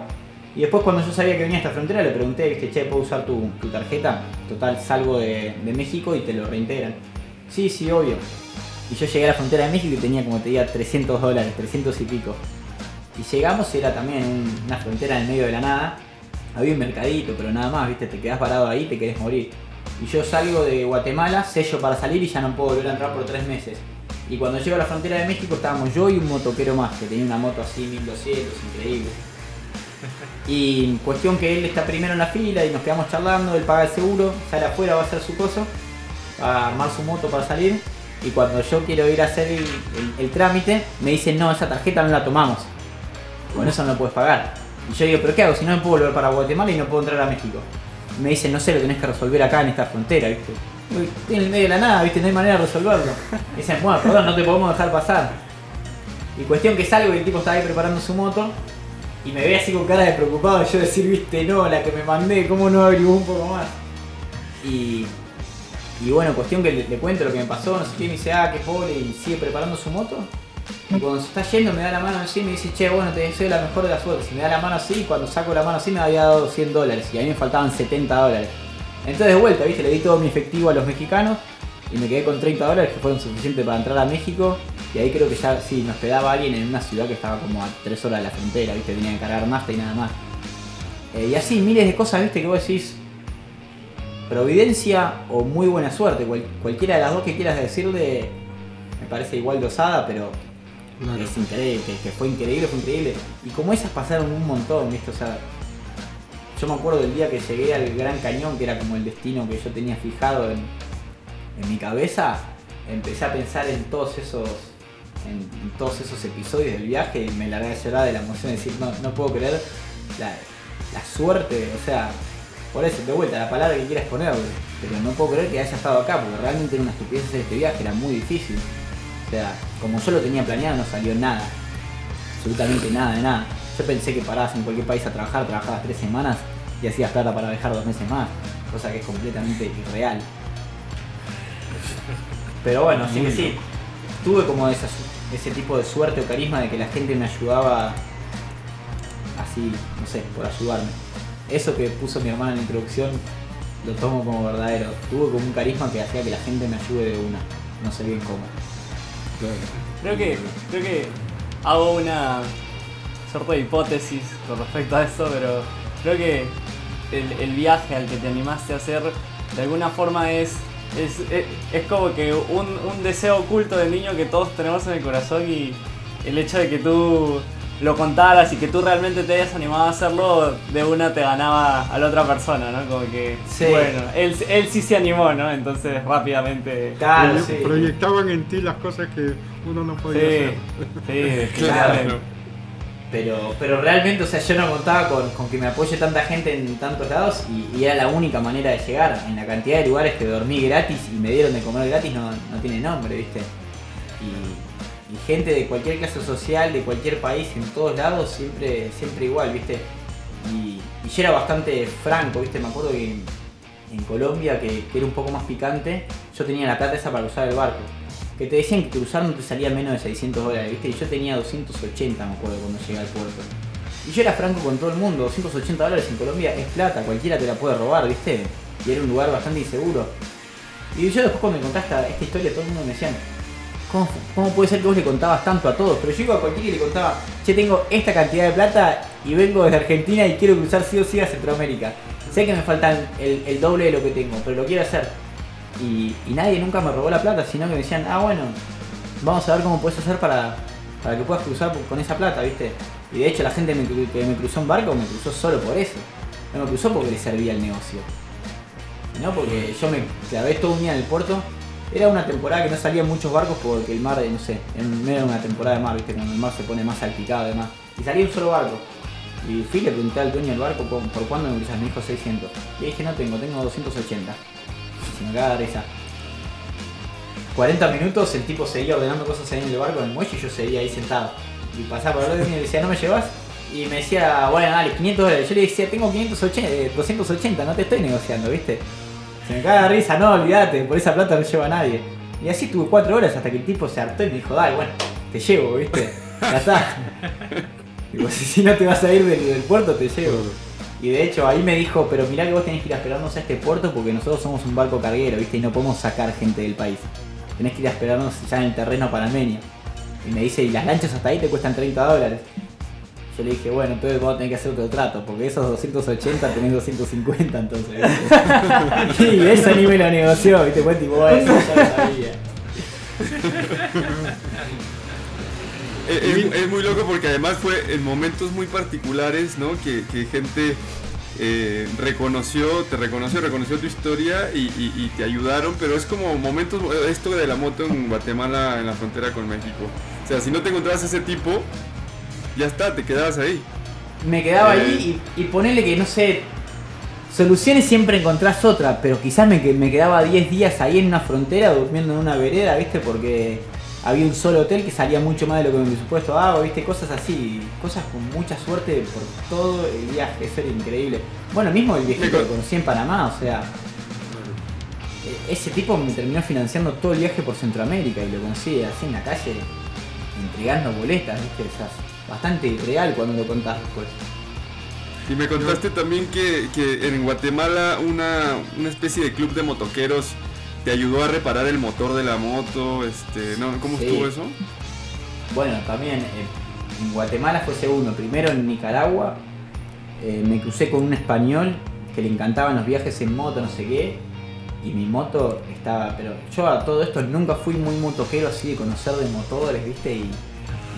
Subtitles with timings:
[0.55, 3.03] Y después cuando yo sabía que venía a esta frontera le pregunté, ¿viste, che, ¿puedo
[3.03, 4.21] usar tu, tarjeta?
[4.49, 6.95] Total, salgo de, de México y te lo reintegran.
[7.51, 8.17] Sí, sí, obvio.
[8.91, 11.55] Y yo llegué a la frontera de México y tenía como te diga 300 dólares,
[11.57, 12.35] 300 y pico.
[13.19, 15.97] Y llegamos, era también una frontera en medio de la nada.
[16.57, 19.51] Había un mercadito, pero nada más, viste, te quedás parado ahí, te querés morir.
[20.03, 23.13] Y yo salgo de Guatemala, sello para salir y ya no puedo volver a entrar
[23.15, 23.79] por tres meses.
[24.31, 27.07] Y cuando llego a la frontera de México estábamos yo y un motoquero más, que
[27.07, 28.45] tenía una moto así 1200,
[28.75, 29.11] increíble.
[30.49, 33.85] Y cuestión que él está primero en la fila y nos quedamos charlando, él paga
[33.85, 35.67] el seguro, sale afuera, va a hacer su coso,
[36.43, 37.81] va a armar su moto para salir.
[38.25, 41.69] Y cuando yo quiero ir a hacer el, el- el trámite, me dicen, no, esa
[41.69, 42.59] tarjeta no la tomamos.
[43.55, 44.55] Con eso no puedes pagar.
[44.91, 46.87] Y yo digo, pero ¿qué hago si no me puedo volver para Guatemala y no
[46.87, 47.59] puedo entrar a México?
[48.21, 50.53] Me dicen, no sé, lo tenés que resolver acá en esta frontera, ¿viste?
[50.91, 52.21] Estoy en el medio de la nada, ¿viste?
[52.21, 53.13] No hay manera de resolverlo.
[53.53, 55.31] Me dicen, bueno, perdón, no te podemos dejar pasar.
[56.39, 58.51] Y cuestión que salgo y el tipo estaba ahí preparando su moto
[59.25, 60.65] y me ve así con cara de preocupado.
[60.71, 63.67] Yo decir, viste, no, la que me mandé, ¿cómo no averiguó un poco más?
[64.65, 65.07] Y,
[66.05, 68.13] y bueno, cuestión que le, cuento lo que me pasó, no sé qué, y me
[68.15, 70.17] dice, ah, qué pobre, y sigue preparando su moto.
[70.91, 73.11] Y cuando se está yendo me da la mano así y me dice, che, bueno,
[73.13, 74.29] te deseo la mejor de las suertes.
[74.31, 76.49] Y me da la mano así y cuando saco la mano así me había dado
[76.49, 78.49] 100 dólares y a mí me faltaban 70 dólares.
[79.07, 81.39] Entonces de vuelta, viste, le di todo mi efectivo a los mexicanos
[81.93, 84.57] y me quedé con 30 dólares que fueron suficientes para entrar a México.
[84.95, 87.63] Y ahí creo que ya sí, nos quedaba alguien en una ciudad que estaba como
[87.65, 90.11] a 3 horas de la frontera, viste, tenía que cargar nafta y nada más.
[91.15, 92.95] Eh, y así miles de cosas, viste, que vos decís,
[94.29, 98.29] providencia o muy buena suerte, cual- cualquiera de las dos que quieras decirle,
[99.01, 100.31] me parece igual de osada, pero
[101.03, 101.23] Claro.
[101.23, 103.15] es increíble, que, fue increíble, fue increíble.
[103.45, 105.11] Y como esas pasaron un montón, ¿viste?
[105.11, 105.39] O sea,
[106.61, 109.49] yo me acuerdo del día que llegué al Gran Cañón, que era como el destino
[109.49, 110.59] que yo tenía fijado en,
[111.61, 112.39] en mi cabeza,
[112.89, 114.49] empecé a pensar en todos esos
[115.27, 118.53] en, en todos esos episodios del viaje y me largué a llorar de la emoción
[118.53, 119.61] de decir, no, no puedo creer
[120.19, 120.35] la,
[120.93, 122.11] la suerte, o sea,
[122.73, 124.33] por eso, de vuelta, la palabra que quieras poner,
[124.81, 127.57] pero no puedo creer que haya estado acá, porque realmente era una estupidez hacer este
[127.57, 128.57] viaje, era muy difícil.
[129.33, 131.41] Sea, como yo lo tenía planeado, no salió nada.
[132.37, 133.47] Absolutamente nada de nada.
[133.79, 136.37] Yo pensé que parabas en cualquier país a trabajar, trabajabas tres semanas
[136.83, 138.29] y hacías plata para viajar dos meses más.
[138.71, 140.19] Cosa que es completamente irreal.
[142.63, 143.55] Pero bueno, sí que sí.
[144.23, 144.87] Tuve como esa
[145.35, 147.95] ese tipo de suerte o carisma de que la gente me ayudaba
[149.43, 150.91] así, no sé, por ayudarme.
[151.49, 153.13] Eso que puso mi hermana en la introducción
[153.87, 154.91] lo tomo como verdadero.
[155.11, 157.39] Tuve como un carisma que hacía que la gente me ayude de una.
[157.83, 158.62] No sé bien cómo.
[160.03, 160.39] Creo que,
[160.71, 161.07] creo que
[161.65, 162.43] hago una
[163.31, 165.63] suerte de hipótesis con respecto a eso, pero
[166.03, 166.47] creo que
[167.13, 169.03] el, viaje al que te animaste a hacer
[169.55, 170.55] de alguna forma es,
[170.99, 174.95] es, es, es como que un, un deseo oculto del niño que todos tenemos en
[174.95, 175.73] el corazón y
[176.25, 177.41] el hecho de que tú
[177.83, 181.83] lo contaras y que tú realmente te hayas animado a hacerlo, de una te ganaba
[181.93, 182.85] a la otra persona, ¿no?
[182.89, 183.67] Como que, Sí.
[183.69, 185.51] bueno, él, él sí se animó, ¿no?
[185.51, 186.95] Entonces rápidamente...
[186.99, 187.55] Claro, sí.
[187.63, 189.33] Proyectaban en ti las cosas que
[189.69, 190.27] uno no podía Sí,
[191.05, 191.49] hacer.
[191.55, 191.61] sí.
[191.65, 192.19] Claro.
[193.11, 196.55] Pero, pero realmente, o sea, yo no contaba con, con que me apoye tanta gente
[196.59, 199.23] en tantos lados y, y era la única manera de llegar.
[199.29, 202.31] En la cantidad de lugares que dormí gratis y me dieron de comer gratis no,
[202.31, 203.41] no tiene nombre, ¿viste?
[204.21, 204.72] Y,
[205.13, 209.53] y gente de cualquier clase social, de cualquier país, en todos lados, siempre, siempre igual,
[209.53, 209.79] ¿viste?
[210.53, 212.59] Y, yo era bastante franco, ¿viste?
[212.59, 213.17] Me acuerdo que
[213.93, 216.07] en, Colombia, que, era un poco más picante,
[216.37, 217.81] yo tenía la plata esa para usar el barco.
[218.39, 220.89] Que te decían que cruzar no te salía menos de 600 dólares, ¿viste?
[220.89, 223.43] Y yo tenía 280, me acuerdo, cuando llegué al puerto.
[224.09, 227.37] Y yo era franco con todo el mundo, 280 dólares en Colombia es plata, cualquiera
[227.37, 228.45] te la puede robar, ¿viste?
[228.87, 230.07] Y era un lugar bastante inseguro.
[230.97, 233.15] Y yo después cuando me contaste esta, historia, todo el mundo me decían,
[233.93, 235.99] ¿cómo, ¿cómo puede ser que vos le contabas tanto a todos?
[236.01, 237.15] Pero yo iba a cualquiera y le contaba,
[237.45, 241.05] che, tengo esta cantidad de plata y vengo desde Argentina y quiero cruzar sí o
[241.05, 241.93] sí a Centroamérica.
[242.33, 245.09] Sé que me faltan el, doble de lo que tengo, pero lo quiero hacer.
[245.81, 248.41] Y, y nadie nunca me robó la plata, sino que me decían, ah, bueno,
[249.23, 250.57] vamos a ver cómo puedes hacer para,
[251.03, 252.73] para que puedas cruzar con esa plata, ¿viste?
[253.13, 255.77] Y de hecho la gente me- que me cruzó en barco me cruzó solo por
[255.77, 255.93] eso.
[256.55, 258.01] No me cruzó porque le servía el negocio.
[259.21, 259.99] No porque yo me
[260.31, 261.43] clavé todo un día en el puerto.
[261.95, 265.11] Era una temporada que no salían muchos barcos porque el mar, no sé, en- no
[265.11, 266.15] era una temporada de mar, ¿viste?
[266.15, 267.69] Cuando el mar se pone más salpicado además.
[268.01, 268.79] Y salía un solo barco.
[269.49, 272.51] Y fui le pregunté al dueño del barco por, cuándo me me dijo 600.
[272.81, 274.33] Y dije, no tengo, tengo 280.
[274.33, 275.83] Y se me caga de risa.
[277.57, 280.41] 40 minutos el tipo seguía ordenando cosas ahí en el barco en el muelle y
[280.41, 281.33] yo seguía ahí sentado.
[281.79, 283.27] Y pasaba por el lado y me decía, ¿no me llevas?
[283.75, 285.49] Y me decía, bueno, dale, 500 dólares.
[285.49, 288.79] Yo le decía, tengo 580, eh, 280, no te estoy negociando, ¿viste?
[289.47, 292.01] Se me caga de risa, no, olvídate, por esa plata no lleva a nadie.
[292.45, 294.77] Y así tuve 4 horas hasta que el tipo se hartó y me dijo, dale,
[294.77, 294.91] bueno,
[295.31, 296.13] te llevo, ¿viste?
[296.41, 296.97] Ya está.
[298.13, 300.39] Digo, si, no te vas a ir del, del puerto, te llevo.
[301.01, 303.35] Y de hecho ahí me dijo, pero mirá que vos tenés que ir a esperarnos
[303.37, 305.57] a este puerto porque nosotros somos un barco carguero, ¿viste?
[305.57, 306.99] Y no podemos sacar gente del país.
[307.57, 309.59] Tenés que ir a esperarnos ya en el terreno panameño.
[310.29, 312.41] Y me dice, y las lanchas hasta ahí te cuestan 30 dólares.
[313.37, 316.55] Yo le dije, bueno, entonces vamos a tener que hacer otro trato, porque esos 280
[316.55, 317.95] tenés 250 entonces.
[319.09, 319.37] ¿viste?
[319.37, 320.83] y eso ni me lo negoció, ¿viste?
[320.83, 322.33] Fue tipo, bueno, eso ya lo sabía.
[326.09, 329.71] es, muy loco porque además fue en momentos muy particulares, ¿no?
[329.83, 330.75] Que, gente
[331.39, 337.31] eh, reconoció, te reconoció, reconoció tu historia y, te ayudaron, pero es como momentos, esto
[337.31, 339.89] de la moto en Guatemala, en la frontera con México.
[340.23, 341.63] O sea, si no te encontrabas ese tipo,
[342.57, 343.63] ya está, te quedabas ahí.
[344.29, 346.43] Me quedaba ahí y, y ponele que, no sé,
[347.35, 351.73] Soluciones siempre encontrás otra, pero quizás me, me quedaba 10 días ahí en una frontera
[351.73, 353.01] durmiendo en una vereda, ¿viste?
[353.01, 353.59] Porque
[354.05, 356.85] había un solo hotel que salía mucho más de lo que mi presupuesto hago, ¿viste?
[356.85, 361.21] Cosas así, cosas con mucha suerte por todo el viaje, eso era increíble.
[361.55, 363.63] Bueno, mismo el viejito que conocí en Panamá, o sea,
[365.49, 369.13] ese tipo me terminó financiando todo el viaje por Centroamérica y lo conocí así en
[369.13, 369.55] la calle,
[370.39, 371.63] entregando boletas, ¿viste?
[371.63, 374.07] O bastante real cuando lo contás después.
[375.29, 376.69] Y me contaste también que,
[377.07, 378.57] en Guatemala una,
[378.89, 380.33] especie de club de motoqueros
[380.85, 383.05] te ayudó a reparar el motor de la moto.
[383.07, 383.79] Este, ¿no?
[383.81, 384.43] ¿Cómo estuvo eso?
[385.55, 388.13] Bueno, también eh, en Guatemala fue segundo.
[388.15, 389.37] Primero en Nicaragua
[390.25, 391.77] eh, me crucé con un español
[392.15, 394.17] que le encantaban los viajes en moto, no sé qué.
[394.85, 398.77] Y mi moto estaba, pero yo a todo esto nunca fui muy motoquero así de
[398.77, 400.15] conocer de motores, ¿viste?
[400.15, 400.31] Y,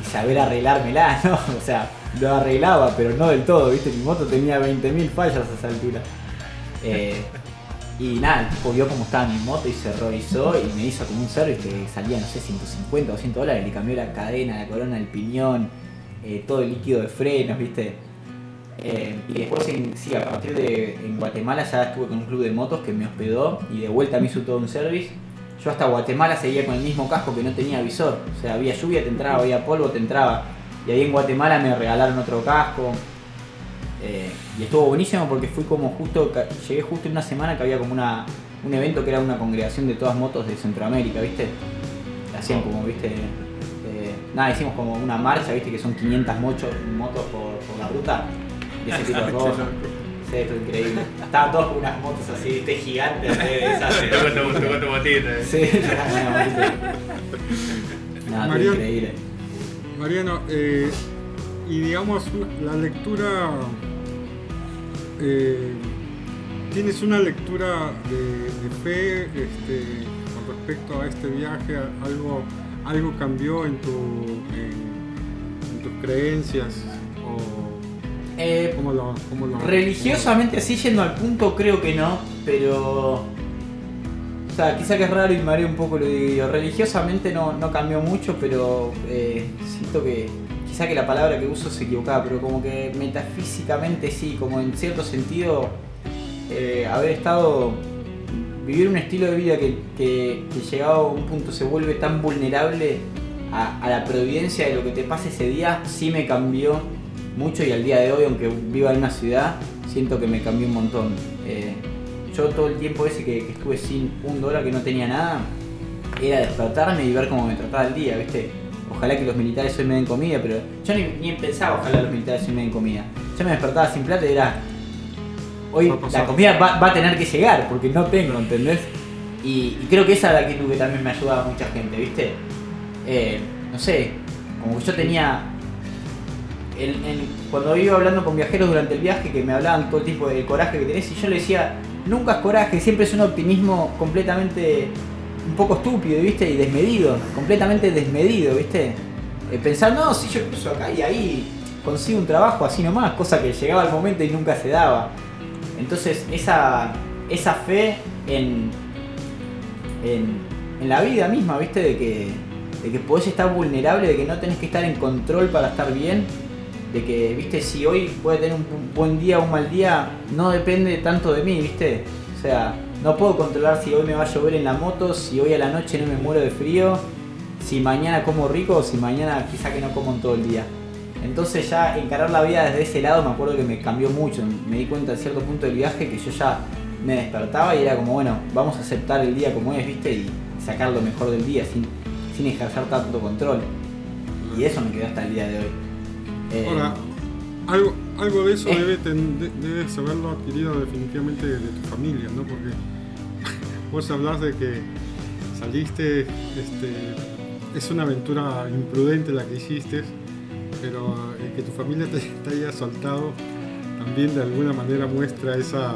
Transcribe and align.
saber 0.04 0.38
arreglármela, 0.38 1.20
¿no? 1.24 1.34
O 1.34 1.60
sea, 1.64 1.90
lo 2.20 2.34
arreglaba, 2.34 2.94
pero 2.96 3.16
no 3.16 3.28
del 3.28 3.44
todo, 3.44 3.70
¿viste? 3.70 3.90
Mi 3.90 4.02
moto 4.02 4.24
tenía 4.26 4.60
20.000 4.60 5.10
fallas 5.10 5.38
a 5.38 5.54
esa 5.58 5.68
altura. 5.68 6.00
Eh, 6.82 7.22
y 7.98 8.16
nada, 8.16 8.42
el 8.42 8.48
tipo 8.48 8.72
vio 8.72 8.88
cómo 8.88 9.04
estaba 9.04 9.26
mi 9.26 9.38
moto 9.38 9.68
y 9.68 9.72
se 9.72 9.92
revisó 9.92 10.54
y 10.58 10.72
me 10.74 10.86
hizo 10.86 11.04
como 11.04 11.22
un 11.22 11.28
service 11.28 11.60
que 11.60 11.86
salía, 11.88 12.18
no 12.18 12.26
sé, 12.26 12.40
150 12.40 13.12
o 13.12 13.16
100 13.16 13.32
dólares. 13.32 13.64
Le 13.64 13.72
cambió 13.72 13.94
la 13.94 14.12
cadena, 14.12 14.58
la 14.58 14.68
corona 14.68 14.96
del 14.96 15.06
piñón, 15.06 15.68
eh, 16.24 16.44
todo 16.46 16.62
el 16.62 16.70
líquido 16.70 17.02
de 17.02 17.08
frenos, 17.08 17.58
¿viste? 17.58 17.94
Eh, 18.78 19.16
y 19.28 19.32
después, 19.34 19.64
sí, 19.94 20.14
a 20.14 20.24
partir 20.24 20.54
de 20.54 20.96
en 20.96 21.18
Guatemala 21.18 21.64
ya 21.64 21.84
estuve 21.84 22.08
con 22.08 22.18
un 22.18 22.24
club 22.24 22.42
de 22.42 22.50
motos 22.50 22.80
que 22.80 22.92
me 22.92 23.06
hospedó 23.06 23.60
y 23.72 23.80
de 23.80 23.88
vuelta 23.88 24.18
me 24.18 24.26
hizo 24.26 24.40
todo 24.40 24.58
un 24.58 24.68
service. 24.68 25.10
Yo 25.64 25.70
hasta 25.70 25.86
Guatemala 25.86 26.36
seguía 26.36 26.66
con 26.66 26.74
el 26.74 26.82
mismo 26.82 27.08
casco 27.08 27.34
que 27.34 27.42
no 27.42 27.52
tenía 27.52 27.80
visor. 27.80 28.18
O 28.36 28.40
sea, 28.40 28.54
había 28.54 28.74
lluvia, 28.74 29.02
te 29.02 29.08
entraba, 29.08 29.42
había 29.42 29.64
polvo, 29.64 29.88
te 29.88 29.98
entraba. 29.98 30.42
Y 30.86 30.90
ahí 30.90 31.02
en 31.02 31.12
Guatemala 31.12 31.58
me 31.58 31.74
regalaron 31.74 32.18
otro 32.18 32.44
casco. 32.44 32.92
Eh, 34.02 34.30
y 34.58 34.64
estuvo 34.64 34.86
buenísimo 34.86 35.26
porque 35.26 35.48
fui 35.48 35.64
como 35.64 35.88
justo, 35.90 36.30
llegué 36.68 36.82
justo 36.82 37.06
en 37.06 37.12
una 37.12 37.22
semana 37.22 37.56
que 37.56 37.62
había 37.62 37.78
como 37.78 37.92
una, 37.92 38.26
un 38.62 38.74
evento 38.74 39.02
que 39.02 39.10
era 39.10 39.20
una 39.20 39.38
congregación 39.38 39.86
de 39.86 39.94
todas 39.94 40.14
motos 40.14 40.46
de 40.46 40.54
Centroamérica, 40.54 41.22
¿viste? 41.22 41.48
Hacían 42.38 42.60
como, 42.60 42.84
¿viste? 42.84 43.06
Eh, 43.06 44.14
nada, 44.34 44.50
hicimos 44.50 44.74
como 44.74 44.92
una 44.92 45.16
marcha, 45.16 45.54
¿viste? 45.54 45.70
Que 45.70 45.78
son 45.78 45.94
500 45.94 46.40
motos 46.40 46.68
por, 47.32 47.78
la 47.78 47.88
ruta. 47.88 48.26
Y 48.86 48.90
ese 48.90 49.04
tipo 49.04 49.20
de 49.20 49.32
cosas. 49.32 49.66
Sí, 50.34 50.40
increíble. 50.66 51.02
Estaban 51.22 51.52
todos 51.52 51.68
con 51.68 51.76
unas 51.78 52.00
motos 52.00 52.28
así, 52.30 52.48
¿viste? 52.48 52.74
Gigantes. 52.76 53.38
Esas, 53.38 54.02
con 54.02 54.34
tu 54.80 54.86
motita. 54.86 55.44
Sí, 55.44 55.60
Nada, 58.30 58.58
increíble. 58.58 59.12
Mariano, 59.98 60.40
eh, 60.48 60.90
y 61.68 61.80
digamos, 61.80 62.24
la 62.62 62.72
lectura, 62.74 63.50
eh, 65.20 65.74
¿tienes 66.72 67.02
una 67.02 67.18
lectura 67.20 67.92
de, 68.10 68.48
fe 68.82 69.26
este, 69.26 70.04
con 70.34 70.48
respecto 70.56 71.00
a 71.00 71.06
este 71.06 71.28
viaje? 71.28 71.76
¿Algo, 72.04 72.42
algo 72.84 73.14
cambió 73.18 73.64
en, 73.64 73.80
tu, 73.80 74.24
en, 74.54 75.82
tus 75.82 75.92
creencias? 76.02 76.84
Eh, 78.36 78.76
religiosamente 79.64 80.56
así 80.58 80.76
yendo 80.76 81.02
al 81.02 81.14
punto 81.14 81.54
creo 81.54 81.80
que 81.80 81.94
no, 81.94 82.18
pero... 82.44 83.24
O 84.50 84.56
sea, 84.56 84.76
quizá 84.76 84.96
que 84.96 85.04
es 85.04 85.10
raro 85.10 85.32
y 85.32 85.38
me 85.38 85.64
un 85.64 85.74
poco 85.74 85.98
lo 85.98 86.06
digo. 86.06 86.46
Religiosamente 86.46 87.32
no, 87.32 87.52
no 87.54 87.72
cambió 87.72 88.00
mucho, 88.00 88.36
pero 88.38 88.92
siento 89.66 90.04
que 90.04 90.28
quizá 90.74 90.88
que 90.88 90.94
la 90.96 91.06
palabra 91.06 91.38
que 91.38 91.46
uso 91.46 91.70
se 91.70 91.84
equivocaba, 91.84 92.24
pero 92.24 92.40
como 92.40 92.60
que 92.60 92.92
metafísicamente 92.98 94.10
sí, 94.10 94.36
como 94.38 94.58
en 94.58 94.76
cierto 94.76 95.04
sentido 95.04 95.68
eh, 96.50 96.84
haber 96.90 97.12
estado, 97.12 97.72
vivir 98.66 98.88
un 98.88 98.96
estilo 98.96 99.26
de 99.26 99.36
vida 99.36 99.56
que, 99.56 99.78
que, 99.96 100.44
llegado 100.70 100.94
a 100.94 101.12
un 101.12 101.26
punto 101.26 101.52
se 101.52 101.62
vuelve 101.62 101.94
tan 101.94 102.20
vulnerable 102.20 102.98
a, 103.52 103.88
la 103.88 104.04
providencia 104.04 104.66
de 104.66 104.74
lo 104.74 104.82
que 104.82 104.90
te 104.90 105.04
pasa 105.04 105.28
ese 105.28 105.48
día, 105.48 105.80
sí 105.84 106.10
me 106.10 106.26
cambió 106.26 106.80
mucho 107.36 107.64
y 107.64 107.72
al 107.72 107.84
día 107.84 108.00
de 108.00 108.12
hoy, 108.12 108.24
aunque 108.24 108.48
viva 108.48 108.92
en 108.92 108.98
una 108.98 109.10
ciudad, 109.10 109.56
siento 109.86 110.20
que 110.20 110.26
me 110.26 110.42
cambió 110.42 110.66
un 110.66 110.74
montón. 110.74 111.12
Eh, 111.46 111.74
yo 112.34 112.44
todo 112.48 112.68
el 112.68 112.76
tiempo 112.76 113.06
ese 113.06 113.24
que, 113.24 113.46
que 113.46 113.52
estuve 113.52 113.76
sin 113.76 114.12
un 114.24 114.40
dólar, 114.40 114.64
que 114.64 114.72
no 114.72 114.80
tenía 114.80 115.06
nada, 115.06 115.40
era 116.22 116.40
despertarme 116.40 117.04
y 117.04 117.12
ver 117.12 117.28
cómo 117.28 117.46
me 117.46 117.54
trataba 117.54 117.86
el 117.88 117.94
día, 117.94 118.16
¿viste? 118.16 118.50
ojalá 118.96 119.16
que 119.16 119.24
los 119.24 119.36
militares 119.36 119.78
hoy 119.78 119.84
me 119.84 119.94
den 119.94 120.06
comida, 120.06 120.38
pero 120.40 120.56
yo 120.84 120.94
ni, 120.94 121.32
pensaba 121.32 121.80
ojalá 121.80 122.02
los 122.02 122.10
militares 122.10 122.42
hoy 122.48 122.54
me 122.54 122.62
den 122.62 122.70
comida. 122.70 123.04
Yo 123.38 123.44
me 123.44 123.50
despertaba 123.50 123.90
sin 123.90 124.02
plata 124.02 124.26
y 124.26 124.32
era, 124.32 124.54
hoy 125.72 125.92
la 126.12 126.24
comida 126.24 126.58
va, 126.58 126.86
a 126.86 126.92
tener 126.92 127.18
que 127.18 127.24
llegar, 127.24 127.68
porque 127.68 127.88
no 127.88 128.04
tengo, 128.06 128.38
¿entendés? 128.38 128.80
Y, 129.42 129.86
creo 129.90 130.06
que 130.06 130.14
esa 130.14 130.28
es 130.28 130.34
la 130.34 130.40
actitud 130.40 130.70
que 130.70 130.76
también 130.76 131.02
me 131.02 131.10
ayudaba 131.10 131.44
a 131.44 131.48
mucha 131.48 131.66
gente, 131.66 131.96
¿viste? 131.96 132.32
Eh, 133.06 133.40
no 133.70 133.78
sé, 133.78 134.12
como 134.62 134.78
que 134.78 134.84
yo 134.84 134.94
tenía 134.94 135.42
cuando 137.50 137.76
iba 137.76 137.96
hablando 137.96 138.24
con 138.24 138.36
viajeros 138.36 138.68
durante 138.68 138.94
el 138.94 139.00
viaje 139.00 139.30
que 139.30 139.42
me 139.42 139.52
hablaban 139.52 139.90
todo 139.90 140.02
tipo 140.02 140.28
de 140.28 140.44
coraje 140.44 140.80
que 140.80 140.86
tenés 140.86 141.10
y 141.12 141.14
yo 141.14 141.28
le 141.28 141.36
decía, 141.36 141.76
nunca 142.06 142.32
es 142.32 142.38
coraje, 142.38 142.80
siempre 142.80 143.04
es 143.04 143.14
un 143.14 143.20
optimismo 143.20 143.94
completamente 143.98 144.88
un 145.46 145.54
poco 145.54 145.74
estúpido, 145.74 146.20
¿viste? 146.20 146.50
Y 146.50 146.56
desmedido, 146.56 147.16
completamente 147.34 147.90
desmedido, 147.90 148.56
¿viste? 148.56 148.92
Eh, 149.52 149.58
pensar, 149.62 149.92
no, 149.92 150.12
si 150.14 150.28
yo 150.28 150.44
cruzo 150.46 150.70
acá 150.70 150.90
y 150.90 151.02
ahí 151.02 151.48
consigo 151.84 152.18
un 152.18 152.26
trabajo 152.26 152.64
así 152.64 152.82
nomás, 152.82 153.12
cosa 153.12 153.42
que 153.42 153.52
llegaba 153.52 153.84
el 153.84 153.92
momento 153.92 154.24
y 154.24 154.30
nunca 154.30 154.56
se 154.56 154.70
daba. 154.70 155.10
Entonces, 155.78 156.26
esa, 156.32 156.92
esa 157.28 157.54
fe 157.54 157.96
en, 158.26 158.70
en, 160.04 160.54
la 160.88 161.00
vida 161.00 161.28
misma, 161.28 161.58
¿viste? 161.58 161.80
De 161.80 161.96
que, 161.96 162.28
de 162.82 162.90
que 162.90 162.98
podés 162.98 163.26
estar 163.28 163.54
vulnerable, 163.54 164.08
de 164.08 164.16
que 164.16 164.24
no 164.26 164.38
tenés 164.38 164.58
que 164.58 164.66
estar 164.66 164.84
en 164.84 164.94
control 164.96 165.48
para 165.48 165.68
estar 165.68 165.92
bien, 165.94 166.26
de 166.94 167.04
que, 167.04 167.34
¿viste? 167.34 167.60
Si 167.60 167.84
hoy 167.84 168.08
puede 168.22 168.38
tener 168.38 168.54
un, 168.54 168.64
buen 168.94 169.18
día 169.18 169.40
o 169.40 169.44
un 169.44 169.50
mal 169.50 169.68
día, 169.68 170.10
no 170.34 170.50
depende 170.50 170.96
tanto 170.98 171.32
de 171.32 171.42
mí, 171.42 171.60
¿viste? 171.60 172.04
O 172.38 172.40
sea, 172.40 172.76
no 173.02 173.16
puedo 173.16 173.36
controlar 173.36 173.82
si 173.82 173.92
hoy 173.92 174.06
me 174.06 174.14
va 174.14 174.22
a 174.22 174.32
llover 174.32 174.54
en 174.54 174.64
la 174.64 174.74
moto, 174.74 175.12
si 175.12 175.40
hoy 175.40 175.52
a 175.52 175.58
la 175.58 175.70
noche 175.70 175.98
no 175.98 176.06
me 176.06 176.16
muero 176.16 176.40
de 176.40 176.50
frío, 176.50 176.96
si 177.62 177.80
mañana 177.80 178.22
como 178.22 178.46
rico 178.46 178.76
o 178.76 178.82
si 178.82 178.96
mañana 178.96 179.44
quizá 179.50 179.72
que 179.72 179.80
no 179.80 179.90
como 179.90 180.14
en 180.14 180.20
todo 180.20 180.36
el 180.36 180.48
día. 180.48 180.64
Entonces 181.24 181.68
ya 181.68 181.98
encarar 181.98 182.30
la 182.30 182.42
vida 182.42 182.64
desde 182.64 182.82
ese 182.82 183.02
lado 183.02 183.24
me 183.24 183.30
acuerdo 183.30 183.56
que 183.56 183.64
me 183.64 183.80
cambió 183.80 184.08
mucho. 184.10 184.42
Me 184.68 184.78
di 184.78 184.86
cuenta 184.86 185.12
en 185.12 185.18
cierto 185.18 185.40
punto 185.40 185.66
del 185.66 185.74
viaje 185.74 186.08
que 186.08 186.16
yo 186.16 186.30
ya 186.30 186.60
me 187.04 187.16
despertaba 187.16 187.74
y 187.74 187.82
era 187.82 187.96
como, 187.96 188.12
bueno, 188.12 188.38
vamos 188.54 188.76
a 188.76 188.80
aceptar 188.80 189.20
el 189.22 189.34
día 189.34 189.52
como 189.52 189.72
es, 189.72 189.84
¿viste? 189.84 190.12
Y 190.12 190.30
sacar 190.64 190.90
lo 190.92 191.00
mejor 191.00 191.30
del 191.30 191.44
día 191.44 191.64
sin, 191.64 191.86
sin 192.36 192.46
ejercer 192.46 192.84
tanto 192.84 193.18
control. 193.18 193.62
Y 194.56 194.62
eso 194.62 194.80
me 194.80 194.92
quedó 194.92 195.06
hasta 195.06 195.24
el 195.24 195.34
día 195.34 195.48
de 195.48 195.58
hoy. 195.58 195.83
Eh, 196.52 196.66
algo, 197.66 197.94
algo 198.18 198.46
de 198.46 198.54
eso 198.54 198.68
eh. 198.68 198.98
debes 199.02 199.98
haberlo 199.98 200.30
adquirido 200.30 200.80
definitivamente 200.80 201.46
de 201.46 201.58
tu 201.58 201.88
familia, 201.88 202.28
¿no? 202.34 202.42
Porque 202.42 202.70
vos 203.92 204.10
hablas 204.10 204.40
de 204.40 204.52
que 204.52 204.80
saliste, 205.58 206.20
este, 206.20 207.14
es 207.74 207.90
una 207.90 208.02
aventura 208.02 208.68
imprudente 208.68 209.32
la 209.32 209.44
que 209.44 209.56
hiciste, 209.56 210.04
pero 210.82 211.14
eh, 211.40 211.52
que 211.56 211.62
tu 211.62 211.72
familia 211.72 212.06
te, 212.06 212.50
haya 212.50 212.72
soltado 212.72 213.32
también 213.98 214.34
de 214.34 214.42
alguna 214.42 214.72
manera 214.72 215.06
muestra 215.06 215.56
esa, 215.56 215.94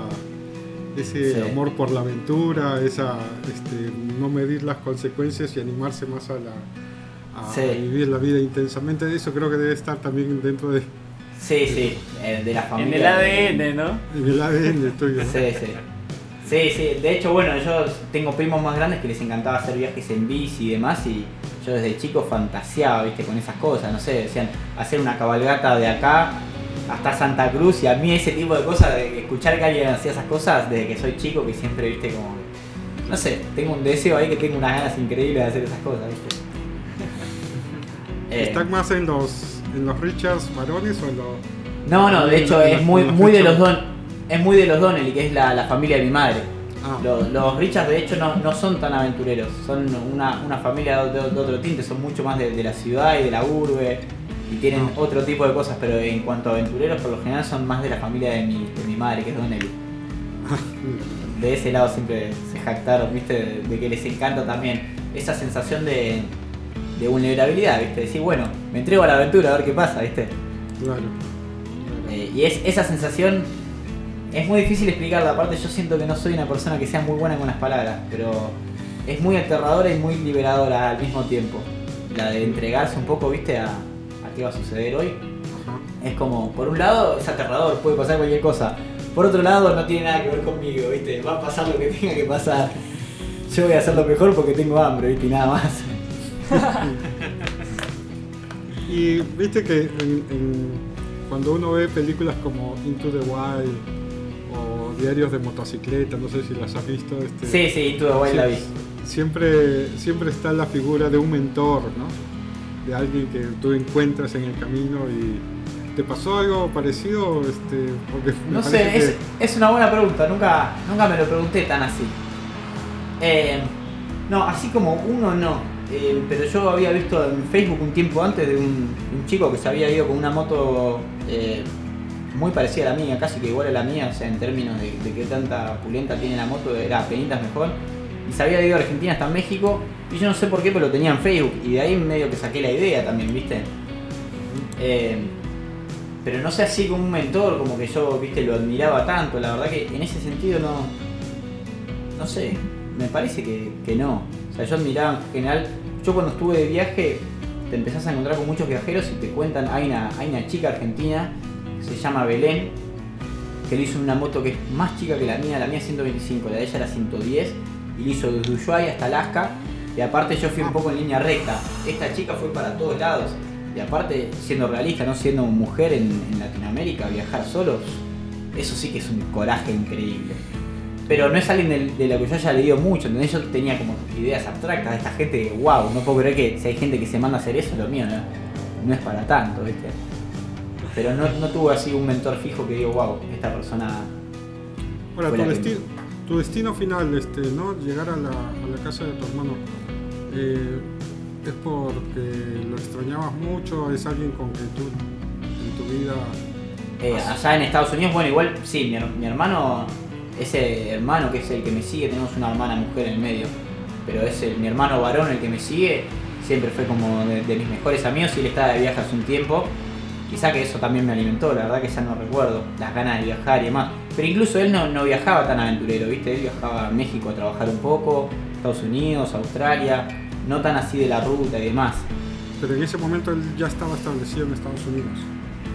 ese 0.96 1.42
amor 1.42 1.72
por 1.74 1.90
la 1.90 2.00
aventura, 2.00 2.80
esa 2.80 3.18
este, 3.42 3.92
no 4.18 4.30
medir 4.30 4.62
las 4.62 4.78
consecuencias 4.78 5.56
y 5.56 5.60
animarse 5.60 6.06
más 6.06 6.30
a 6.30 6.34
la, 6.34 6.52
a 7.38 7.72
vivir 7.72 8.08
la 8.08 8.18
vida 8.18 8.38
intensamente. 8.38 9.14
Eso 9.14 9.32
creo 9.32 9.50
que 9.50 9.56
debe 9.56 9.74
estar 9.74 9.96
también 9.96 10.40
dentro 10.42 10.70
de... 10.70 10.82
Sí, 11.40 11.66
sí, 11.66 11.98
de 12.44 12.54
la 12.54 12.62
familia. 12.62 12.96
En 12.96 13.60
el 13.60 13.70
ADN, 13.70 13.76
¿no? 13.76 13.98
En 14.14 14.28
el 14.28 14.42
ADN 14.42 14.90
tuyo. 14.98 15.22
Sí, 15.22 15.52
sí. 15.58 15.72
Sí, 16.48 16.70
sí, 16.74 17.00
de 17.02 17.18
hecho, 17.18 17.34
bueno, 17.34 17.58
yo 17.58 17.84
tengo 18.10 18.32
primos 18.32 18.62
más 18.62 18.74
grandes 18.74 19.00
que 19.00 19.08
les 19.08 19.20
encantaba 19.20 19.58
hacer 19.58 19.76
viajes 19.76 20.08
en 20.08 20.26
bici 20.26 20.68
y 20.68 20.70
demás, 20.70 21.06
y 21.06 21.26
yo 21.66 21.74
desde 21.74 21.98
chico 21.98 22.22
fantaseaba, 22.22 23.04
viste, 23.04 23.22
con 23.22 23.36
esas 23.36 23.54
cosas, 23.56 23.92
no 23.92 24.00
sé, 24.00 24.14
decían, 24.22 24.48
hacer 24.78 24.98
una 24.98 25.18
cabalgata 25.18 25.78
de 25.78 25.86
acá 25.86 26.32
hasta 26.88 27.12
Santa 27.12 27.50
Cruz, 27.52 27.82
y 27.82 27.86
a 27.86 27.96
mí 27.96 28.14
ese 28.14 28.32
tipo 28.32 28.56
de 28.56 28.64
cosas, 28.64 28.94
de 28.94 29.20
escuchar 29.20 29.58
que 29.58 29.64
alguien 29.66 29.88
hacía 29.88 30.12
esas 30.12 30.24
cosas 30.24 30.70
desde 30.70 30.88
que 30.88 30.96
soy 30.96 31.18
chico, 31.18 31.44
que 31.44 31.52
siempre, 31.52 31.90
viste, 31.90 32.12
como, 32.12 32.34
no 33.10 33.16
sé, 33.18 33.40
tengo 33.54 33.74
un 33.74 33.84
deseo 33.84 34.16
ahí 34.16 34.30
que 34.30 34.36
tengo 34.36 34.56
unas 34.56 34.72
ganas 34.72 34.96
increíbles 34.98 35.42
de 35.42 35.48
hacer 35.50 35.64
esas 35.64 35.80
cosas, 35.80 36.08
viste. 36.08 36.36
¿Están 38.30 38.68
eh. 38.68 38.70
más 38.70 38.90
en 38.90 39.06
los, 39.06 39.60
en 39.74 39.86
los 39.86 40.00
Richards 40.00 40.54
varones 40.54 41.02
o 41.02 41.08
en 41.08 41.16
los... 41.16 41.26
No, 41.88 42.10
no, 42.10 42.26
de 42.26 42.44
hecho 42.44 42.60
es 42.62 42.82
muy, 42.82 43.04
muy 43.04 43.32
de 43.32 43.42
los 43.42 43.58
dos 43.58 43.78
es 44.28 44.40
muy 44.40 44.56
de 44.56 44.66
los 44.66 44.80
Donnelly, 44.80 45.12
que 45.12 45.26
es 45.26 45.32
la, 45.32 45.64
familia 45.68 45.96
de 45.96 46.04
mi 46.04 46.10
madre. 46.10 46.42
Ah. 46.84 46.98
Los, 47.02 47.56
Richards, 47.56 47.88
de 47.88 47.98
hecho, 47.98 48.16
no, 48.16 48.52
son 48.52 48.80
tan 48.80 48.92
aventureros. 48.92 49.48
Son 49.66 49.86
una, 50.12 50.58
familia 50.62 51.04
de, 51.06 51.20
otro 51.20 51.58
tinte, 51.60 51.82
son 51.82 52.00
mucho 52.02 52.22
más 52.22 52.38
de, 52.38 52.62
la 52.62 52.72
ciudad 52.72 53.18
y 53.18 53.24
de 53.24 53.30
la 53.30 53.44
urbe. 53.44 54.00
Y 54.50 54.56
tienen 54.56 54.90
ah. 54.94 55.00
otro 55.00 55.22
tipo 55.24 55.46
de 55.46 55.54
cosas, 55.54 55.76
pero 55.80 55.98
en 55.98 56.20
cuanto 56.20 56.50
a 56.50 56.52
aventureros, 56.52 57.00
por 57.00 57.12
lo 57.12 57.22
general 57.22 57.44
son 57.44 57.66
más 57.66 57.82
de 57.82 57.90
la 57.90 57.96
familia 57.96 58.32
de 58.32 58.42
mi, 58.46 58.96
madre, 58.96 59.24
que 59.24 59.30
es 59.30 59.36
Donnelly. 59.36 59.70
de 61.40 61.54
ese 61.54 61.72
lado 61.72 61.88
siempre 61.88 62.30
se 62.52 62.58
jactaron, 62.60 63.12
¿viste? 63.12 63.62
De, 63.68 63.80
que 63.80 63.88
les 63.88 64.04
encanta 64.04 64.44
también 64.44 64.94
esa 65.14 65.34
sensación 65.34 65.84
de, 65.84 66.22
vulnerabilidad, 67.06 67.80
¿viste? 67.80 68.00
Decir, 68.00 68.20
bueno, 68.20 68.48
me 68.72 68.80
entrego 68.80 69.04
a 69.04 69.06
la 69.06 69.14
aventura 69.14 69.50
a 69.50 69.58
ver 69.58 69.66
qué 69.66 69.72
pasa, 69.72 70.00
¿viste? 70.00 70.26
Claro. 70.82 71.02
Eh, 72.10 72.32
y 72.34 72.42
es 72.42 72.60
esa 72.64 72.82
sensación 72.82 73.44
es 74.32 74.46
muy 74.46 74.60
difícil 74.60 74.88
explicarla, 74.88 75.30
aparte 75.30 75.56
yo 75.56 75.68
siento 75.68 75.96
que 75.96 76.04
no 76.04 76.14
soy 76.14 76.34
una 76.34 76.46
persona 76.46 76.78
que 76.78 76.86
sea 76.86 77.00
muy 77.00 77.18
buena 77.18 77.36
con 77.36 77.46
las 77.46 77.56
palabras, 77.56 77.98
pero 78.10 78.30
es 79.06 79.20
muy 79.20 79.36
aterradora 79.36 79.90
y 79.90 79.98
muy 79.98 80.16
liberadora 80.16 80.90
al 80.90 81.00
mismo 81.00 81.22
tiempo. 81.22 81.58
La 82.14 82.30
de 82.30 82.44
entregarse 82.44 82.98
un 82.98 83.04
poco, 83.04 83.30
viste, 83.30 83.56
a, 83.56 83.70
qué 84.36 84.42
va 84.42 84.50
a 84.50 84.52
suceder 84.52 84.94
hoy. 84.96 85.14
Es 86.04 86.14
como, 86.14 86.52
por 86.52 86.68
un 86.68 86.78
lado 86.78 87.18
es 87.18 87.26
aterrador, 87.26 87.78
puede 87.78 87.96
pasar 87.96 88.18
cualquier 88.18 88.40
cosa. 88.40 88.76
Por 89.14 89.24
otro 89.26 89.42
lado 89.42 89.74
no 89.74 89.86
tiene 89.86 90.04
nada 90.04 90.22
que 90.22 90.28
ver 90.28 90.42
conmigo, 90.42 90.90
viste, 90.90 91.22
va 91.22 91.32
a 91.32 91.40
pasar 91.40 91.66
lo 91.66 91.78
que 91.78 91.86
tenga 91.86 92.14
que 92.14 92.24
pasar. 92.24 92.68
Yo 93.54 93.64
voy 93.64 93.72
a 93.72 93.78
hacer 93.78 93.94
lo 93.94 94.04
mejor 94.04 94.34
porque 94.34 94.52
tengo 94.52 94.78
hambre, 94.78 95.08
viste, 95.08 95.26
y 95.26 95.30
nada 95.30 95.46
más. 95.46 95.82
y 98.88 99.20
viste 99.20 99.62
que 99.62 99.88
cuando 101.28 101.54
uno 101.54 101.72
ve 101.72 101.88
películas 101.88 102.34
como 102.42 102.74
Into 102.84 103.10
the 103.10 103.18
Wild 103.18 103.98
diarios 104.98 105.32
de 105.32 105.38
motocicleta, 105.38 106.16
no 106.16 106.28
sé 106.28 106.42
si 106.42 106.54
las 106.54 106.74
has 106.74 106.86
visto. 106.86 107.16
Este, 107.18 107.46
sí, 107.46 107.70
sí, 107.72 107.96
tú 107.98 108.06
de 108.06 108.34
la 108.34 108.46
vi. 108.46 108.56
Siempre, 109.04 109.88
siempre 109.96 110.30
está 110.30 110.52
la 110.52 110.66
figura 110.66 111.08
de 111.08 111.16
un 111.16 111.30
mentor, 111.30 111.82
¿no? 111.96 112.06
De 112.86 112.94
alguien 112.94 113.28
que 113.28 113.40
tú 113.60 113.72
encuentras 113.72 114.34
en 114.34 114.44
el 114.44 114.58
camino 114.58 115.00
y 115.08 115.96
¿te 115.96 116.04
pasó 116.04 116.38
algo 116.38 116.68
parecido? 116.68 117.40
Este, 117.42 117.92
porque 118.12 118.34
no 118.50 118.62
sé, 118.62 119.16
es, 119.40 119.56
una 119.56 119.70
buena 119.70 119.90
pregunta, 119.90 120.28
nunca, 120.28 120.72
nunca 120.88 121.08
me 121.08 121.16
lo 121.16 121.24
pregunté 121.24 121.62
tan 121.62 121.82
así. 121.82 122.04
Eh, 123.20 123.60
no, 124.28 124.44
así 124.44 124.68
como 124.68 124.94
uno 124.94 125.34
no. 125.34 125.77
Eh, 125.90 126.22
pero 126.28 126.44
yo 126.44 126.70
había 126.70 126.90
visto 126.92 127.24
en 127.24 127.44
Facebook 127.44 127.78
un 127.80 127.92
tiempo 127.92 128.22
antes 128.22 128.46
de 128.46 128.56
un, 128.56 128.94
chico 129.26 129.50
que 129.50 129.58
se 129.58 129.68
había 129.68 129.90
ido 129.90 130.06
con 130.06 130.16
una 130.16 130.30
moto 130.30 131.00
eh, 131.28 131.62
muy 132.34 132.50
parecida 132.50 132.90
a 132.90 132.92
la 132.94 132.96
mía, 132.96 133.18
casi 133.18 133.40
que 133.40 133.48
igual 133.48 133.68
a 133.68 133.72
la 133.72 133.82
mía, 133.82 134.08
o 134.10 134.14
sea, 134.14 134.28
en 134.28 134.38
términos 134.38 134.80
de, 134.80 134.92
de 135.02 135.12
qué 135.12 135.24
tanta 135.24 135.78
pulenta 135.80 136.16
tiene 136.16 136.36
la 136.36 136.46
moto, 136.46 136.74
era 136.76 137.06
penitas 137.08 137.42
mejor. 137.42 137.68
Y 138.28 138.32
se 138.32 138.42
había 138.42 138.64
ido 138.64 138.76
a 138.76 138.80
Argentina 138.80 139.12
hasta 139.12 139.28
México, 139.28 139.80
y 140.12 140.18
yo 140.18 140.28
no 140.28 140.34
sé 140.34 140.46
por 140.46 140.62
qué, 140.62 140.70
pero 140.70 140.86
lo 140.86 140.92
tenía 140.92 141.10
en 141.10 141.18
Facebook, 141.18 141.52
y 141.64 141.72
de 141.72 141.80
ahí 141.80 141.96
medio 141.96 142.30
que 142.30 142.36
saqué 142.36 142.60
la 142.60 142.70
idea 142.70 143.04
también, 143.04 143.32
¿viste? 143.32 143.62
Eh, 144.80 145.18
pero 146.24 146.42
no 146.42 146.50
sé 146.50 146.62
así 146.62 146.86
como 146.88 147.04
un 147.04 147.10
mentor, 147.10 147.58
como 147.58 147.78
que 147.78 147.86
yo, 147.86 148.18
¿viste? 148.18 148.42
Lo 148.42 148.54
admiraba 148.54 149.06
tanto, 149.06 149.40
la 149.40 149.52
verdad 149.52 149.70
que 149.70 149.86
en 149.86 150.02
ese 150.02 150.20
sentido 150.20 150.58
no. 150.58 150.86
No 152.18 152.26
sé, 152.26 152.52
me 152.98 153.06
parece 153.06 153.42
que, 153.42 153.72
que 153.86 153.94
no. 153.94 154.22
Sea, 154.58 154.66
yo 154.66 154.76
admiraba 154.76 155.18
en 155.18 155.32
general. 155.32 155.66
Yo 156.04 156.14
cuando 156.14 156.32
estuve 156.32 156.58
de 156.58 156.66
viaje, 156.66 157.18
te 157.70 157.76
empezás 157.76 158.06
a 158.06 158.12
encontrar 158.12 158.36
con 158.36 158.46
muchos 158.46 158.68
viajeros 158.68 159.06
y 159.10 159.20
te 159.20 159.30
cuentan, 159.30 159.68
hay 159.68 159.86
una, 159.86 160.10
hay 160.18 160.28
una 160.28 160.46
chica 160.46 160.68
argentina 160.68 161.32
se 161.82 161.96
llama 161.96 162.24
Belén, 162.24 162.70
que 163.68 163.76
le 163.76 163.82
hizo 163.82 163.98
una 163.98 164.14
moto 164.14 164.42
que 164.42 164.50
es 164.50 164.56
más 164.74 164.98
chica 164.98 165.18
que 165.18 165.26
la 165.26 165.38
mía, 165.38 165.58
la 165.58 165.66
mía 165.66 165.80
125, 165.80 166.48
la 166.48 166.56
de 166.56 166.64
ella 166.64 166.76
era 166.76 166.86
110, 166.86 167.52
y 167.98 168.02
le 168.02 168.10
hizo 168.10 168.32
desde 168.32 168.52
Ushuaia 168.52 168.92
hasta 168.92 169.06
Alaska, 169.06 169.50
y 169.96 170.00
aparte 170.00 170.36
yo 170.36 170.48
fui 170.48 170.62
un 170.62 170.72
poco 170.72 170.90
en 170.90 170.96
línea 170.98 171.18
recta. 171.18 171.58
Esta 171.86 172.12
chica 172.14 172.34
fue 172.34 172.52
para 172.52 172.76
todos 172.76 172.98
lados, 172.98 173.30
y 173.74 173.80
aparte, 173.80 174.30
siendo 174.40 174.68
realista, 174.68 175.04
no 175.04 175.14
siendo 175.14 175.44
mujer 175.44 175.92
en, 175.92 176.38
Latinoamérica, 176.38 177.08
viajar 177.08 177.44
solo, 177.44 177.78
eso 178.56 178.74
sí 178.74 178.90
que 178.90 178.98
es 178.98 179.10
un 179.10 179.20
coraje 179.32 179.72
increíble. 179.72 180.34
Pero 181.08 181.30
no 181.30 181.38
es 181.38 181.48
alguien 181.48 181.96
de, 181.96 182.06
la 182.06 182.18
que 182.18 182.26
yo 182.26 182.34
haya 182.34 182.52
leído 182.52 182.76
mucho, 182.76 183.08
entonces 183.08 183.32
yo 183.32 183.42
tenía 183.44 183.78
como 183.78 183.94
ideas 184.18 184.46
abstractas 184.46 184.92
de 184.92 184.98
esta 184.98 185.10
gente, 185.12 185.52
wow, 185.58 185.90
no 185.94 186.00
puedo 186.00 186.18
creer 186.18 186.36
que 186.36 186.58
si 186.58 186.68
hay 186.68 186.76
gente 186.76 187.00
que 187.00 187.06
se 187.06 187.18
manda 187.18 187.38
a 187.38 187.40
hacer 187.40 187.56
eso, 187.56 187.74
lo 187.76 187.88
mío 187.88 188.04
no, 188.04 188.16
no 188.86 188.94
es 188.94 189.00
para 189.00 189.26
tanto, 189.26 189.64
¿viste? 189.64 189.88
Pero 190.94 191.14
no, 191.14 191.28
no 191.40 191.48
tuve 191.48 191.74
así 191.74 191.92
un 191.94 192.06
mentor 192.06 192.36
fijo 192.36 192.66
que 192.66 192.74
digo, 192.74 192.92
wow, 192.92 193.18
esta 193.32 193.54
persona. 193.54 194.00
Bueno, 195.14 195.32
tu, 196.26 196.38
destino, 196.38 196.74
final, 196.74 197.16
este, 197.16 197.40
¿no? 197.52 197.78
Llegar 197.78 198.10
a 198.10 198.16
la, 198.16 198.30
casa 198.84 199.04
de 199.04 199.12
tu 199.12 199.26
hermano. 199.26 199.52
Eh, 200.34 200.80
¿Es 201.46 201.54
porque 201.64 202.66
lo 202.68 202.76
extrañabas 202.76 203.32
mucho? 203.32 203.90
¿Es 203.90 204.04
alguien 204.04 204.32
con 204.32 204.52
que 204.52 204.58
tú 204.76 204.82
en 204.82 205.76
tu 205.76 205.84
vida... 205.84 206.14
Eh, 207.00 207.16
allá 207.16 207.56
en 207.56 207.62
Estados 207.62 207.92
Unidos, 207.92 208.12
bueno, 208.12 208.28
igual 208.28 208.54
sí, 208.64 208.92
mi, 209.18 209.26
hermano, 209.26 209.86
ese 210.40 210.90
hermano 210.90 211.30
que 211.30 211.38
es 211.38 211.50
el 211.50 211.62
que 211.62 211.70
me 211.70 211.82
sigue, 211.82 212.08
tenemos 212.08 212.36
una 212.36 212.50
hermana 212.50 212.76
mujer 212.76 213.08
en 213.08 213.14
el 213.14 213.18
medio, 213.18 213.46
pero 214.06 214.22
es 214.22 214.42
mi 214.58 214.66
hermano 214.66 215.00
varón 215.00 215.30
el 215.30 215.38
que 215.38 215.48
me 215.48 215.58
sigue, 215.58 216.04
siempre 216.46 216.70
fue 216.70 216.84
como 216.84 217.24
de, 217.26 217.42
de 217.42 217.56
mis 217.56 217.68
mejores 217.68 218.04
amigos 218.04 218.32
y 218.36 218.40
él 218.40 218.46
estaba 218.46 218.72
de 218.72 218.80
viaje 218.80 219.00
hace 219.00 219.14
un 219.14 219.22
tiempo 219.22 219.64
Quizá 220.30 220.52
que 220.52 220.62
eso 220.62 220.78
también 220.78 221.06
me 221.06 221.12
alimentó, 221.12 221.54
la 221.54 221.62
verdad 221.62 221.80
que 221.80 221.88
ya 221.88 222.02
no 222.02 222.14
recuerdo 222.14 222.62
las 222.78 222.94
ganas 222.94 223.20
de 223.20 223.26
viajar 223.26 223.62
y 223.62 223.66
demás. 223.66 223.90
Pero 224.14 224.28
incluso 224.28 224.58
él 224.58 224.70
no, 224.70 225.04
viajaba 225.04 225.46
tan 225.46 225.58
aventurero, 225.58 226.08
¿viste? 226.08 226.34
Él 226.34 226.40
viajaba 226.42 226.88
a 226.88 226.90
México 226.90 227.30
a 227.30 227.34
trabajar 227.34 227.68
un 227.68 227.78
poco, 227.78 228.28
Estados 228.56 228.82
Unidos, 228.82 229.32
Australia, 229.34 230.06
no 230.46 230.60
tan 230.60 230.76
así 230.76 230.98
de 230.98 231.08
la 231.08 231.22
ruta 231.22 231.58
y 231.58 231.66
demás. 231.66 231.94
Pero 232.60 232.74
en 232.74 232.82
ese 232.82 232.98
momento 232.98 233.30
él 233.30 233.42
ya 233.56 233.68
estaba 233.68 233.94
establecido 233.94 234.46
en 234.46 234.52
Estados 234.52 234.86
Unidos. 234.86 235.18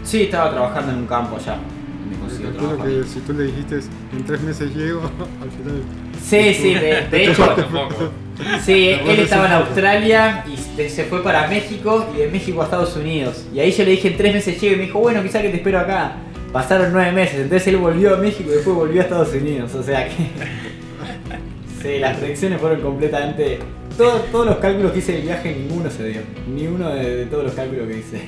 Sí, 0.03 0.23
estaba 0.23 0.51
trabajando 0.51 0.91
en 0.91 0.97
un 0.99 1.07
campo 1.07 1.37
allá. 1.37 1.57
Me 2.07 2.83
que 2.83 3.03
si 3.05 3.19
tú 3.21 3.33
le 3.33 3.45
dijiste 3.45 3.79
en 4.15 4.25
tres 4.25 4.41
meses 4.41 4.75
llego, 4.75 5.01
al 5.41 5.51
final. 5.51 5.81
Sí, 6.21 6.53
sí, 6.53 6.73
de, 6.75 7.07
de 7.09 7.25
hecho. 7.25 7.55
Sí, 8.63 8.89
él 8.89 9.19
estaba 9.19 9.45
en 9.45 9.53
Australia 9.53 10.43
y 10.47 10.89
se 10.89 11.03
fue 11.05 11.23
para 11.23 11.47
México 11.47 12.07
y 12.15 12.19
de 12.19 12.27
México 12.27 12.61
a 12.61 12.65
Estados 12.65 12.95
Unidos. 12.95 13.45
Y 13.53 13.59
ahí 13.59 13.71
yo 13.71 13.83
le 13.83 13.91
dije 13.91 14.07
en 14.09 14.17
tres 14.17 14.33
meses 14.33 14.59
llego 14.59 14.75
y 14.75 14.77
me 14.77 14.85
dijo, 14.85 14.99
bueno, 14.99 15.21
quizá 15.21 15.41
que 15.41 15.49
te 15.49 15.57
espero 15.57 15.79
acá. 15.79 16.15
Pasaron 16.51 16.91
nueve 16.91 17.11
meses, 17.11 17.39
entonces 17.41 17.67
él 17.67 17.77
volvió 17.77 18.13
a 18.13 18.17
México 18.17 18.49
y 18.51 18.55
después 18.55 18.75
volvió 18.75 19.01
a 19.01 19.03
Estados 19.03 19.33
Unidos. 19.33 19.73
O 19.75 19.83
sea 19.83 20.07
que. 20.07 20.13
sí, 21.81 21.99
las 21.99 22.17
predicciones 22.17 22.59
fueron 22.59 22.81
completamente. 22.81 23.59
todos 23.97 24.45
los 24.45 24.57
cálculos 24.57 24.91
que 24.91 24.99
hice 24.99 25.13
del 25.13 25.23
viaje, 25.23 25.55
ninguno 25.55 25.89
se 25.89 26.07
dio. 26.09 26.21
Ni 26.47 26.67
uno 26.67 26.89
de, 26.89 27.25
todos 27.25 27.45
los 27.45 27.53
cálculos 27.53 27.87
que 27.87 27.97
hice. 27.97 28.21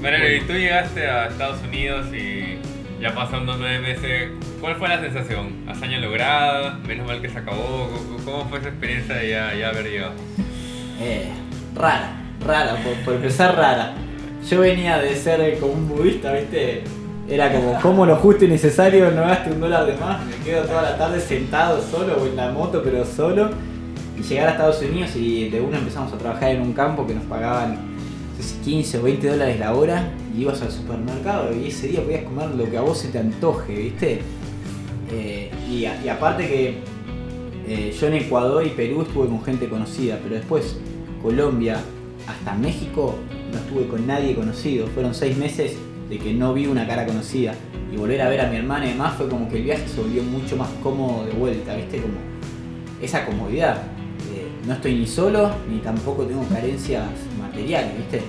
Bueno, 0.00 0.18
y 0.28 0.40
tú 0.46 0.52
llegaste 0.52 1.06
a 1.06 1.28
Estados 1.28 1.58
Unidos 1.66 2.06
y 2.14 2.58
ya 3.00 3.14
pasando 3.14 3.56
nueve 3.58 3.80
meses, 3.80 4.30
¿cuál 4.60 4.76
fue 4.76 4.88
la 4.88 5.00
sensación? 5.00 5.68
¿Hazaña 5.68 5.98
lograda? 5.98 6.78
¿Menos 6.86 7.06
mal 7.06 7.20
que 7.20 7.28
se 7.28 7.38
acabó? 7.38 7.90
¿Cómo 8.24 8.46
fue 8.48 8.58
esa 8.58 8.68
experiencia 8.68 9.16
de 9.16 9.30
ya, 9.30 9.68
haber 9.68 9.86
llegado? 9.86 10.12
Eh, 11.00 11.28
rara, 11.74 12.12
rara, 12.44 12.76
por, 13.04 13.14
empezar 13.14 13.54
rara. 13.56 13.94
Yo 14.48 14.60
venía 14.60 14.98
de 14.98 15.14
ser 15.14 15.58
como 15.58 15.74
un 15.74 15.88
budista, 15.88 16.32
¿viste? 16.32 16.84
Era 17.28 17.52
como, 17.52 17.80
como 17.80 18.06
lo 18.06 18.16
justo 18.16 18.44
y 18.44 18.48
necesario, 18.48 19.10
no 19.10 19.22
gaste 19.22 19.50
un 19.50 19.60
dólar 19.60 19.84
de 19.84 19.96
más, 19.96 20.24
me 20.24 20.36
quedo 20.44 20.62
toda 20.62 20.82
la 20.82 20.96
tarde 20.96 21.20
sentado 21.20 21.82
solo 21.82 22.16
o 22.22 22.26
en 22.26 22.36
la 22.36 22.52
moto, 22.52 22.80
pero 22.84 23.04
solo. 23.04 23.50
Y 24.16 24.22
llegar 24.22 24.48
a 24.48 24.50
Estados 24.52 24.80
Unidos 24.80 25.14
y 25.16 25.50
de 25.50 25.60
una 25.60 25.76
empezamos 25.76 26.12
a 26.12 26.18
trabajar 26.18 26.50
en 26.50 26.62
un 26.62 26.72
campo 26.72 27.06
que 27.06 27.14
nos 27.14 27.24
pagaban 27.24 27.96
15 28.64 28.98
o 28.98 29.02
20 29.02 29.28
dólares 29.28 29.58
la 29.58 29.74
hora 29.74 30.08
ibas 30.36 30.62
al 30.62 30.70
supermercado 30.70 31.54
y 31.54 31.68
ese 31.68 31.88
día 31.88 32.02
podías 32.02 32.24
comer 32.24 32.50
lo 32.50 32.70
que 32.70 32.76
a 32.76 32.82
vos 32.82 32.98
se 32.98 33.08
te 33.08 33.18
antoje, 33.18 33.74
¿viste? 33.74 34.20
Eh, 35.10 35.50
y, 35.70 36.08
aparte 36.08 36.46
que 36.46 36.78
eh, 37.66 37.96
yo 37.98 38.06
en 38.08 38.14
Ecuador 38.14 38.66
y 38.66 38.70
Perú 38.70 39.02
estuve 39.02 39.28
con 39.28 39.42
gente 39.42 39.68
conocida, 39.68 40.18
pero 40.22 40.34
después 40.34 40.76
Colombia 41.22 41.80
hasta 42.26 42.54
México 42.54 43.14
no 43.52 43.58
estuve 43.58 43.86
con 43.86 44.06
nadie 44.06 44.34
conocido. 44.34 44.86
Fueron 44.88 45.14
seis 45.14 45.36
meses 45.36 45.76
de 46.08 46.18
que 46.18 46.32
no 46.32 46.54
vi 46.54 46.66
una 46.66 46.86
cara 46.86 47.06
conocida. 47.06 47.54
Y 47.92 47.96
volver 47.96 48.20
a 48.20 48.28
ver 48.28 48.40
a 48.40 48.50
mi 48.50 48.56
hermana 48.56 48.86
y 48.86 48.90
demás 48.90 49.14
fue 49.16 49.28
como 49.28 49.48
que 49.48 49.58
el 49.58 49.64
viaje 49.64 49.86
se 49.88 50.00
volvió 50.00 50.22
mucho 50.22 50.56
más 50.56 50.68
cómodo 50.82 51.24
de 51.24 51.32
vuelta, 51.32 51.74
¿viste? 51.76 52.00
Como 52.00 52.14
esa 53.00 53.24
comodidad. 53.24 53.76
Eh, 54.34 54.46
no 54.66 54.74
estoy 54.74 54.96
ni 54.96 55.06
solo, 55.06 55.50
ni 55.70 55.78
tampoco 55.78 56.24
tengo 56.24 56.42
carencias 56.48 57.04
materiales, 57.40 57.96
¿viste? 57.96 58.22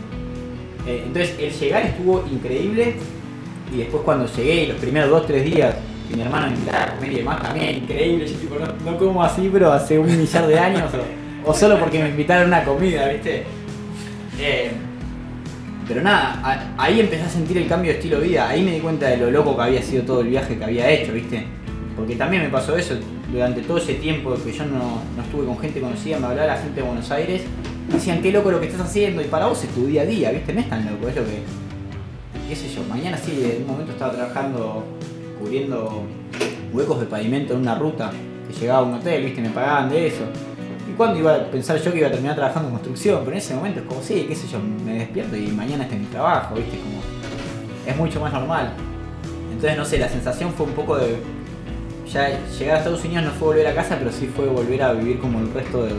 Eh, 0.87 1.03
entonces 1.05 1.35
el 1.37 1.51
llegar 1.51 1.85
estuvo 1.85 2.23
increíble 2.31 2.95
y 3.73 3.77
después 3.77 4.03
cuando 4.03 4.25
llegué, 4.25 4.67
los 4.67 4.77
primeros 4.77 5.09
dos, 5.09 5.27
tres 5.27 5.43
días, 5.43 5.75
y 6.09 6.15
mi 6.15 6.21
hermano 6.21 6.47
me 6.47 6.53
invitaba 6.53 6.83
a 6.83 6.95
comer 6.95 7.11
y 7.11 7.15
demás, 7.15 7.41
también 7.41 7.75
increíble. 7.75 8.25
Yo 8.25 8.35
tipo, 8.35 8.55
no, 8.55 8.91
no 8.91 8.97
como 8.97 9.21
así, 9.21 9.49
pero 9.51 9.73
hace 9.73 9.99
un 9.99 10.17
millar 10.17 10.47
de 10.47 10.57
años, 10.57 10.89
o, 11.45 11.53
solo 11.53 11.77
porque 11.77 12.01
me 12.01 12.09
invitaron 12.09 12.45
a 12.45 12.57
una 12.57 12.63
comida, 12.65 13.09
¿viste? 13.09 13.43
Eh, 14.39 14.71
pero 15.85 16.01
nada, 16.01 16.73
ahí 16.77 17.01
empecé 17.01 17.23
a 17.23 17.29
sentir 17.29 17.57
el 17.57 17.67
cambio 17.67 17.91
de 17.91 17.97
estilo 17.97 18.19
de 18.19 18.27
vida, 18.27 18.47
ahí 18.47 18.63
me 18.63 18.71
di 18.71 18.79
cuenta 18.79 19.07
de 19.07 19.17
lo 19.17 19.31
loco 19.31 19.55
que 19.55 19.63
había 19.63 19.81
sido 19.81 20.03
todo 20.03 20.21
el 20.21 20.27
viaje 20.27 20.57
que 20.57 20.63
había 20.63 20.89
hecho, 20.89 21.11
¿viste? 21.11 21.45
Porque 21.97 22.15
también 22.15 22.43
me 22.43 22.49
pasó 22.49 22.77
eso, 22.77 22.95
durante 23.31 23.61
todo 23.61 23.77
ese 23.77 23.95
tiempo 23.95 24.33
que 24.35 24.53
yo 24.53 24.65
no, 24.65 25.01
no 25.15 25.23
estuve 25.23 25.45
con 25.45 25.59
gente 25.59 25.81
conocida, 25.81 26.19
me 26.19 26.27
hablaba 26.27 26.47
la 26.47 26.57
gente 26.57 26.81
de 26.81 26.87
Buenos 26.87 27.11
Aires, 27.11 27.43
decían 27.91 28.21
qué 28.21 28.31
loco 28.31 28.51
lo 28.51 28.59
que 28.59 28.67
estás 28.67 28.81
haciendo, 28.81 29.21
y 29.21 29.25
para 29.25 29.47
vos 29.47 29.63
es 29.63 29.69
tu 29.69 29.85
día 29.85 30.01
a 30.01 30.05
día, 30.05 30.31
¿viste? 30.31 30.53
No 30.53 30.59
es 30.59 30.69
tan 30.69 30.85
loco, 30.85 31.07
es 31.07 31.15
lo 31.15 31.23
que, 31.23 31.41
qué 32.47 32.55
sé 32.55 32.69
yo, 32.69 32.83
mañana 32.83 33.17
sí, 33.17 33.51
en 33.55 33.63
un 33.63 33.67
momento 33.67 33.91
estaba 33.91 34.13
trabajando 34.13 34.83
cubriendo 35.39 36.03
huecos 36.73 36.99
de 36.99 37.05
pavimento 37.05 37.53
en 37.53 37.61
una 37.61 37.75
ruta, 37.75 38.11
que 38.47 38.53
llegaba 38.59 38.79
a 38.79 38.83
un 38.83 38.93
hotel, 38.95 39.23
¿viste? 39.25 39.41
Me 39.41 39.49
pagaban 39.49 39.89
de 39.89 40.07
eso. 40.07 40.23
¿Y 40.89 40.93
cuándo 40.95 41.19
iba 41.19 41.35
a 41.35 41.51
pensar 41.51 41.81
yo 41.81 41.91
que 41.91 41.99
iba 41.99 42.07
a 42.07 42.11
terminar 42.11 42.35
trabajando 42.35 42.69
en 42.69 42.75
construcción? 42.75 43.19
Pero 43.19 43.31
en 43.31 43.37
ese 43.37 43.53
momento 43.55 43.81
es 43.81 43.85
como, 43.85 44.01
sí, 44.01 44.25
qué 44.27 44.35
sé 44.35 44.47
yo, 44.47 44.59
me 44.85 44.93
despierto 44.99 45.35
y 45.35 45.47
mañana 45.47 45.83
está 45.83 45.95
mi 45.95 46.05
trabajo, 46.05 46.55
¿viste? 46.55 46.77
Como, 46.79 47.01
es 47.85 47.95
mucho 47.95 48.19
más 48.19 48.33
normal. 48.33 48.73
Entonces, 49.51 49.77
no 49.77 49.85
sé, 49.85 49.97
la 49.97 50.09
sensación 50.09 50.51
fue 50.53 50.65
un 50.65 50.73
poco 50.73 50.97
de. 50.97 51.17
Ya 52.11 52.39
llegar 52.57 52.75
a 52.75 52.77
Estados 52.79 53.03
Unidos 53.03 53.25
no 53.25 53.31
fue 53.31 53.47
volver 53.49 53.67
a 53.67 53.75
casa, 53.75 53.95
pero 53.97 54.11
sí 54.11 54.27
fue 54.27 54.45
volver 54.47 54.81
a 54.83 54.93
vivir 54.93 55.19
como 55.19 55.39
el 55.39 55.51
resto 55.53 55.83
de. 55.83 55.93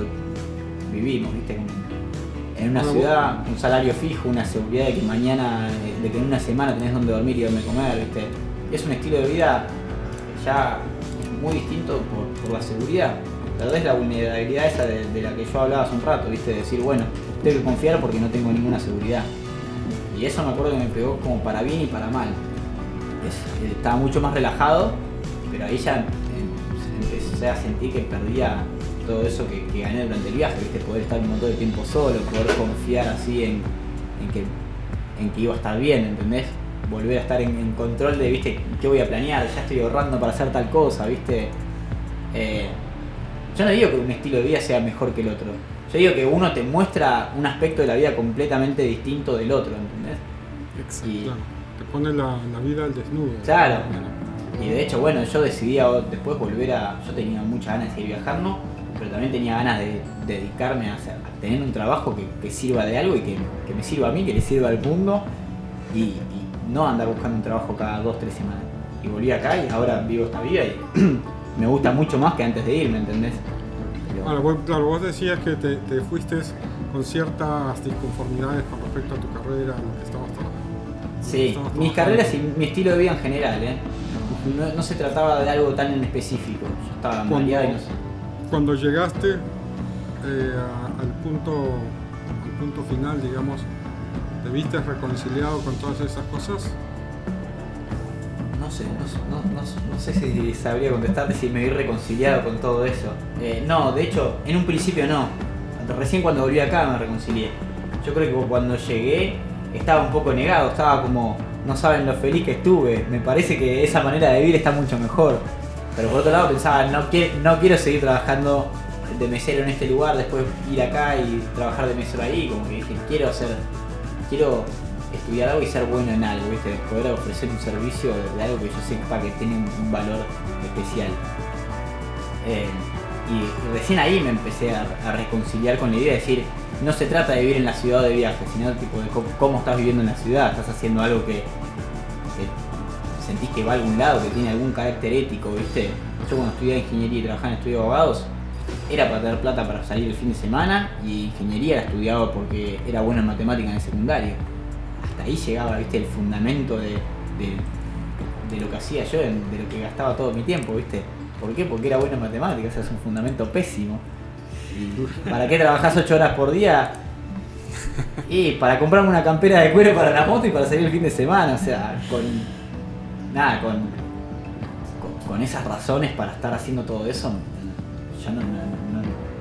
Vivimos, 0.93 1.34
¿viste? 1.34 1.57
Como 1.57 1.68
en 2.59 2.71
una 2.71 2.83
Bueno, 2.83 2.99
ciudad, 2.99 3.47
un 3.49 3.59
salario 3.59 3.93
fijo, 3.95 4.29
una 4.29 4.45
seguridad 4.45 4.87
de 4.87 4.95
que 4.95 5.03
mañana, 5.03 5.69
de 6.03 6.11
que 6.11 6.19
en 6.19 6.25
una 6.25 6.41
semana 6.41 6.75
tenés 6.77 6.93
donde 6.93 7.13
dormir 7.13 7.37
y 7.39 7.43
donde 7.45 7.63
comer, 7.63 7.97
¿viste? 7.99 8.25
Es 8.73 8.85
un 8.85 8.93
estilo 8.93 9.19
de 9.19 9.29
vida 9.29 9.67
ya 10.45 10.79
muy 11.43 11.55
distinto 11.55 12.01
por, 12.13 12.27
por 12.43 12.59
la 12.59 12.63
seguridad. 12.63 13.15
Perdés 13.59 13.85
la 13.85 13.95
vulnerabilidad 13.95 14.67
esa 14.67 14.87
de, 14.87 15.05
de 15.13 15.23
la 15.23 15.35
que 15.35 15.45
yo 15.45 15.61
hablaba 15.61 15.85
hace 15.85 15.95
un 15.95 16.03
rato, 16.03 16.31
¿viste? 16.31 16.51
De 16.53 16.57
decir, 16.59 16.81
bueno, 16.81 17.05
tengo 17.43 17.59
que 17.59 17.65
confiar 17.65 18.01
porque 18.01 18.21
no 18.21 18.29
tengo 18.29 18.53
ninguna 18.53 18.79
seguridad. 18.79 19.23
Y 20.19 20.25
eso 20.25 20.43
me 20.45 20.51
acuerdo 20.53 20.73
que 20.73 20.79
me 20.79 20.87
pegó 20.87 21.17
como 21.21 21.41
para 21.43 21.63
bien 21.63 21.83
y 21.83 21.87
para 21.87 22.09
mal. 22.09 22.29
Es- 23.27 23.71
estaba 23.71 23.97
mucho 23.97 24.21
más 24.21 24.35
relajado, 24.35 24.93
pero 25.51 25.65
ahí 25.67 25.77
ya 25.79 25.97
em- 25.99 26.05
empecé 27.03 27.49
a 27.49 27.57
sentir 27.57 27.93
que 27.93 28.01
perdía 28.01 28.63
todo 29.09 29.27
eso 29.27 29.49
que, 29.49 29.67
que 29.67 29.81
gané 29.81 30.05
durante 30.05 30.29
el 30.29 30.35
viaje, 30.35 30.55
¿viste? 30.61 30.79
Poder 30.79 31.03
estar 31.03 31.19
un 31.19 31.31
montón 31.31 31.51
de 31.51 31.57
tiempo 31.57 31.85
solo, 31.85 32.21
poder 32.21 32.47
confiar 32.57 33.09
así 33.09 33.43
en, 33.43 33.63
en 34.23 34.29
que, 34.33 34.45
en 35.21 35.31
que 35.31 35.41
iba 35.41 35.55
a 35.55 35.57
estar 35.57 35.81
bien, 35.81 36.05
¿entendés? 36.05 36.47
Volver 36.89 37.19
a 37.19 37.23
estar 37.23 37.41
en, 37.43 37.59
en 37.59 37.73
control 37.73 38.19
de, 38.19 38.31
¿viste? 38.31 38.61
¿Qué 38.81 38.87
voy 38.87 39.01
a 39.01 39.09
planear? 39.09 39.47
Ya 39.53 39.63
estoy 39.63 39.81
ahorrando 39.81 40.21
para 40.21 40.33
hacer 40.33 40.53
tal 40.53 40.71
cosa, 40.71 41.07
¿viste? 41.07 41.49
Eh, 42.35 42.69
yo 43.57 43.65
no 43.65 43.71
digo 43.73 43.91
que 43.91 43.97
un 43.97 44.11
estilo 44.11 44.37
de 44.37 44.45
vida 44.45 44.61
sea 44.61 44.79
mejor 44.81 45.13
que 45.13 45.23
el 45.23 45.29
otro. 45.29 45.49
Yo 45.93 45.99
digo 45.99 46.15
que 46.15 46.27
uno 46.27 46.53
te 46.53 46.63
muestra 46.63 47.33
un 47.37 47.45
aspecto 47.47 47.83
de 47.83 47.89
la 47.89 47.97
vida 47.97 48.15
completamente 48.15 48.83
distinto 48.83 49.37
del 49.37 49.51
otro, 49.51 49.73
¿entendés? 49.75 50.19
Exacto. 50.79 51.11
Y-. 51.11 51.79
Te 51.79 51.85
pone 51.93 52.13
la, 52.13 52.37
la 52.53 52.59
vida 52.59 52.85
al 52.85 52.95
desnudo. 52.95 53.33
Claro. 53.45 53.83
Y 54.61 54.69
de 54.69 54.83
hecho, 54.83 55.01
bueno, 55.01 55.23
yo 55.23 55.43
decidí 55.43 55.79
después 56.11 56.39
volver 56.39 56.73
a. 56.73 57.01
Yo 57.07 57.13
tenía 57.13 57.41
muchas 57.43 57.75
ganas 57.75 57.89
de 57.89 57.95
seguir 57.95 58.17
viajando, 58.17 58.59
pero 58.99 59.11
también 59.11 59.32
tenía 59.32 59.57
ganas 59.57 59.78
de 59.78 60.03
dedicarme 60.26 60.90
a, 60.90 60.94
hacer- 60.94 61.12
a 61.14 61.40
tener 61.40 61.62
un 61.62 61.72
trabajo 61.72 62.14
que, 62.16 62.26
que 62.42 62.51
sirva 62.51 62.84
de 62.84 62.99
algo 62.99 63.14
y 63.16 63.20
que, 63.20 63.36
que 63.66 63.74
me 63.74 63.82
sirva 63.82 64.09
a 64.09 64.12
mí, 64.12 64.24
que 64.24 64.34
le 64.34 64.40
sirva 64.40 64.68
al 64.68 64.80
mundo, 64.80 65.22
y, 65.94 66.01
y 66.01 66.20
no 66.72 66.86
andar 66.86 67.07
buscando 67.09 67.36
un 67.36 67.42
trabajo 67.42 67.74
cada 67.76 68.01
dos, 68.01 68.18
tres 68.18 68.34
semanas. 68.34 68.62
Y 69.03 69.09
volví 69.09 69.30
acá 69.30 69.57
y 69.57 69.68
ahora 69.70 70.01
vivo 70.01 70.24
esta 70.26 70.40
vida 70.42 70.62
y 70.64 70.76
me 71.61 71.66
gusta 71.66 71.92
mucho 71.92 72.18
más 72.18 72.34
que 72.34 72.44
antes 72.44 72.64
de 72.66 72.74
irme, 72.74 72.99
¿entendés? 72.99 73.32
Pero- 74.12 74.28
Ahora, 74.28 74.40
vos- 74.40 74.59
claro, 74.66 74.86
vos 74.86 75.01
decías 75.03 75.38
que 75.40 75.53
te, 75.53 75.76
te 75.76 76.01
fuiste 76.01 76.36
con 76.92 77.05
ciertas 77.05 77.84
disconformidades 77.84 78.64
con 78.70 78.80
respecto 78.82 79.14
a 79.14 79.18
tu 79.18 79.28
carrera, 79.32 79.74
a 79.74 79.78
lo 79.78 79.94
que 79.99 80.05
estabas 80.05 80.28
trabajando. 80.32 80.59
Sí, 81.22 81.57
mis 81.78 81.92
carreras 81.92 82.32
y 82.34 82.53
mi 82.59 82.64
estilo 82.66 82.92
de 82.92 82.99
vida 82.99 83.12
en 83.12 83.18
general, 83.18 83.62
¿eh? 83.62 83.76
No, 84.57 84.72
no 84.74 84.82
se 84.82 84.94
trataba 84.94 85.42
de 85.42 85.51
algo 85.51 85.74
tan 85.74 85.92
en 85.92 86.03
específico. 86.05 86.64
Yo 86.88 86.94
estaba 86.94 87.22
mareado 87.24 87.64
y 87.64 87.72
no 87.72 87.78
sé. 87.78 87.86
Cuando 88.51 88.74
llegaste 88.74 89.34
eh, 90.24 90.53
a- 90.57 91.01
al, 91.03 91.09
punto, 91.22 91.53
al 91.53 92.59
punto 92.59 92.82
final, 92.88 93.20
digamos, 93.22 93.61
¿te 94.42 94.51
viste 94.51 94.78
reconciliado 94.80 95.61
con 95.61 95.74
todas 95.76 96.01
esas 96.01 96.24
cosas? 96.32 96.70
No 98.61 98.70
sé, 98.70 98.84
no, 98.84 99.36
no- 99.55 99.61
no 99.92 99.99
sé 100.01 100.12
si 100.14 100.55
sabría 100.55 100.90
contestarte 100.90 101.34
si 101.34 101.49
me 101.49 101.64
vi 101.64 101.70
reconciliado 101.70 102.44
con 102.44 102.59
todo 102.59 102.84
eso. 102.84 103.12
Eh, 103.40 103.64
no, 103.66 103.92
de 103.92 104.03
hecho, 104.05 104.36
en 104.46 104.57
un 104.57 104.64
principio 104.64 105.07
no. 105.07 105.26
Recién 105.99 106.20
cuando 106.22 106.42
volví 106.42 106.61
acá 106.61 106.86
me 106.90 106.99
reconcilié. 106.99 107.51
Yo 108.05 108.12
creo 108.14 108.28
que 108.40 108.46
cuando 108.46 108.76
llegué 108.76 109.36
estaba 109.74 110.03
un 110.03 110.12
poco 110.12 110.32
negado, 110.34 110.70
estaba 110.70 111.03
como, 111.03 111.36
no 111.66 111.76
saben 111.76 112.05
lo 112.07 112.14
feliz 112.14 112.44
que 112.44 112.53
estuve. 112.53 113.07
Me 113.11 113.20
parece 113.20 113.57
que 113.59 113.84
esa 113.84 114.03
manera 114.03 114.30
de 114.32 114.40
vivir 114.40 114.57
está 114.57 114.70
mucho 114.70 114.99
mejor. 114.99 115.38
Pero 115.99 116.11
por 116.11 116.20
otro 116.20 116.30
lado 116.30 116.51
pensaba, 116.51 116.86
no, 116.86 117.11
quie- 117.11 117.34
no 117.42 117.59
quiero 117.59 117.76
seguir 117.76 118.01
trabajando 118.03 118.70
de 119.18 119.26
mesero 119.26 119.64
en 119.64 119.70
este 119.70 119.88
lugar, 119.88 120.16
después 120.16 120.44
ir 120.70 120.80
acá 120.80 121.16
y 121.16 121.42
trabajar 121.57 121.88
de 121.88 121.96
mesero 121.96 122.22
ahí. 122.22 122.49
Como 122.49 122.68
que 122.68 122.76
dije, 122.76 122.94
quiero 123.09 123.30
hacer, 123.30 123.49
quiero 124.28 124.64
estudiar 125.12 125.49
algo 125.49 125.62
y 125.62 125.66
ser 125.66 125.86
bueno 125.86 126.12
en 126.12 126.22
algo, 126.22 126.49
¿viste? 126.51 126.70
Poder 126.88 127.12
ofrecer 127.12 127.49
un 127.49 127.59
servicio 127.59 128.12
de, 128.36 128.44
algo 128.44 128.59
que 128.59 128.66
yo 128.66 128.80
sepa 128.88 129.20
que 129.20 129.30
tiene 129.32 129.57
un, 129.57 129.90
valor 129.90 130.20
especial. 130.62 131.09
Eh, 132.46 132.68
y 133.28 133.76
recién 133.76 133.99
ahí 133.99 134.20
me 134.20 134.30
empecé 134.30 134.70
a, 134.76 134.86
reconciliar 135.11 135.78
con 135.78 135.90
la 135.90 135.96
idea 135.96 136.12
de 136.12 136.20
decir, 136.20 136.44
no 136.84 136.92
se 136.92 137.07
trata 137.07 137.32
de 137.32 137.40
vivir 137.40 137.57
en 137.57 137.64
la 137.64 137.72
ciudad 137.72 138.03
de 138.03 138.11
viaje, 138.11 138.44
sino 138.53 138.70
tipo 138.74 139.01
de 139.01 139.09
cómo, 139.36 139.59
estás 139.59 139.76
viviendo 139.76 140.03
en 140.03 140.11
la 140.11 140.14
ciudad, 140.14 140.53
estás 140.53 140.68
haciendo 140.68 141.03
algo 141.03 141.26
que 141.26 141.42
sentís 143.29 143.49
que 143.51 143.62
va 143.62 143.72
a 143.72 143.74
algún 143.76 143.97
lado, 143.99 144.20
que 144.22 144.31
tiene 144.31 144.49
algún 144.51 144.72
carácter 144.72 145.12
ético, 145.12 145.51
¿viste? 145.53 145.91
Yo 146.29 146.37
cuando 146.37 146.53
estudiaba 146.55 146.81
ingeniería 146.81 147.18
y 147.20 147.22
trabajaba 147.22 147.49
en 147.53 147.55
estudio 147.59 147.76
de 147.76 147.83
abogados, 147.85 148.26
era 148.91 149.09
para 149.09 149.20
tener 149.22 149.39
plata 149.41 149.66
para 149.66 149.85
salir 149.85 150.09
el 150.09 150.14
fin 150.14 150.31
de 150.31 150.35
semana 150.35 150.91
y 151.07 151.24
ingeniería 151.26 151.76
la 151.76 151.83
estudiaba 151.83 152.33
porque 152.33 152.81
era 152.89 153.01
bueno 153.03 153.20
en 153.20 153.26
matemática 153.26 153.68
en 153.68 153.74
el 153.76 153.81
secundario. 153.81 154.35
Hasta 155.05 155.22
ahí 155.24 155.37
llegaba, 155.37 155.76
¿viste? 155.79 155.99
El 155.99 156.05
fundamento 156.07 156.79
de, 156.79 156.91
de- 156.91 158.61
lo 158.61 158.70
que 158.70 158.76
hacía 158.79 159.05
yo, 159.05 159.18
de 159.20 159.29
lo 159.62 159.68
que 159.68 159.81
gastaba 159.83 160.16
todo 160.16 160.33
mi 160.33 160.43
tiempo, 160.43 160.74
¿viste? 160.74 161.03
¿Por 161.39 161.53
qué? 161.55 161.66
Porque 161.66 161.87
era 161.89 161.99
bueno 161.99 162.14
en 162.14 162.20
matemáticas, 162.20 162.76
es 162.79 162.91
un 162.91 162.99
fundamento 162.99 163.45
pésimo. 163.53 163.99
¿Y 164.74 165.29
¿Para 165.31 165.47
qué 165.47 165.59
trabajás 165.59 165.97
8 165.97 166.14
horas 166.14 166.35
por 166.35 166.51
día? 166.51 166.91
Y 168.29 168.53
para 168.53 168.79
comprarme 168.79 169.09
una 169.11 169.22
campera 169.22 169.61
de 169.61 169.72
cuero 169.72 169.95
para 169.95 170.11
la 170.11 170.24
moto 170.26 170.47
y 170.47 170.51
para 170.51 170.64
salir 170.66 170.87
el 170.87 170.91
fin 170.91 171.03
de 171.03 171.11
semana, 171.11 171.55
o 171.55 171.59
sea, 171.59 172.01
con. 172.11 172.20
Nada, 173.35 173.61
con. 173.61 173.72
Con, 175.01 175.29
con 175.29 175.43
esas 175.43 175.64
razones 175.64 176.12
para 176.12 176.33
estar 176.33 176.53
haciendo 176.55 176.83
todo 176.83 177.07
eso, 177.07 177.31
yo 178.24 178.31
no, 178.33 178.41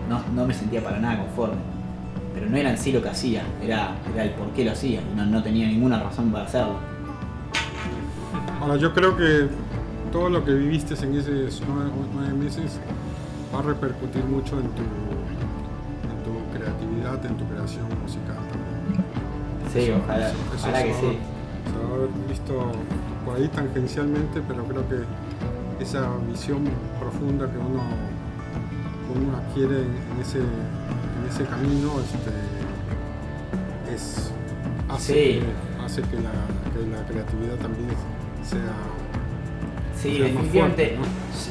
no, 0.10 0.22
no- 0.36 0.46
me 0.46 0.54
sentía 0.54 0.84
para 0.84 1.00
nada 1.00 1.20
conforme. 1.20 1.56
Pero 2.34 2.50
no 2.50 2.58
era 2.58 2.70
en 2.70 2.78
sí 2.78 2.92
lo 2.92 3.02
que 3.02 3.10
hacía, 3.10 3.42
era, 3.64 3.96
era 4.14 4.24
el 4.26 4.30
por 4.32 4.50
qué 4.52 4.64
lo 4.64 4.72
hacía, 4.74 5.02
no, 5.16 5.26
no 5.26 5.42
tenía 5.42 5.66
ninguna 5.68 6.00
razón 6.04 6.32
para 6.32 6.46
hacerlo. 6.46 6.76
Ahora, 8.62 8.76
yo 8.78 8.94
creo 8.94 9.16
que 9.18 9.48
todo 10.12 10.30
lo 10.30 10.44
que 10.46 10.54
viviste 10.54 10.94
en 11.04 11.16
esos 11.16 11.64
nueve, 11.68 11.90
nueve 12.14 12.34
meses 12.34 12.80
va 13.54 13.60
a 13.60 13.62
repercutir 13.64 14.24
mucho 14.26 14.60
en 14.60 14.68
tu, 14.70 14.84
en 14.84 16.24
tu 16.24 16.58
creatividad, 16.58 17.26
en 17.26 17.38
tu 17.38 17.46
creación 17.46 17.86
musical 18.04 18.36
también. 18.36 19.04
Sí, 19.74 19.80
Eso- 19.92 20.00
ojalá, 20.04 20.28
eso- 20.28 20.36
eso 20.56 20.68
ojalá 20.68 20.84
que 20.84 20.92
va- 20.92 21.00
sí. 21.00 21.18
Se 21.66 21.78
va 21.80 21.90
a 21.92 21.96
haber 21.98 22.10
visto 22.30 22.72
por 23.28 23.36
ahí 23.36 23.48
tangencialmente, 23.50 24.42
pero 24.48 24.64
creo 24.64 24.88
que 24.88 25.84
esa 25.84 26.10
visión 26.30 26.64
profunda 26.98 27.52
que 27.52 27.58
uno, 27.58 27.84
que 29.04 29.20
uno 29.20 29.38
adquiere 29.38 29.82
en, 29.82 30.22
ese, 30.22 30.40
en 30.40 31.30
ese 31.30 31.44
camino 31.44 31.92
este, 32.00 32.32
es, 33.94 34.32
hace, 34.88 35.14
Sí. 35.14 35.40
que, 35.42 35.84
hace 35.84 36.02
que, 36.04 36.16
la, 36.16 36.32
que 36.72 36.88
la 36.90 37.06
creatividad 37.06 37.56
también 37.58 37.90
sea 38.44 38.74
Sí, 40.02 40.20
definitivamente. 40.20 40.96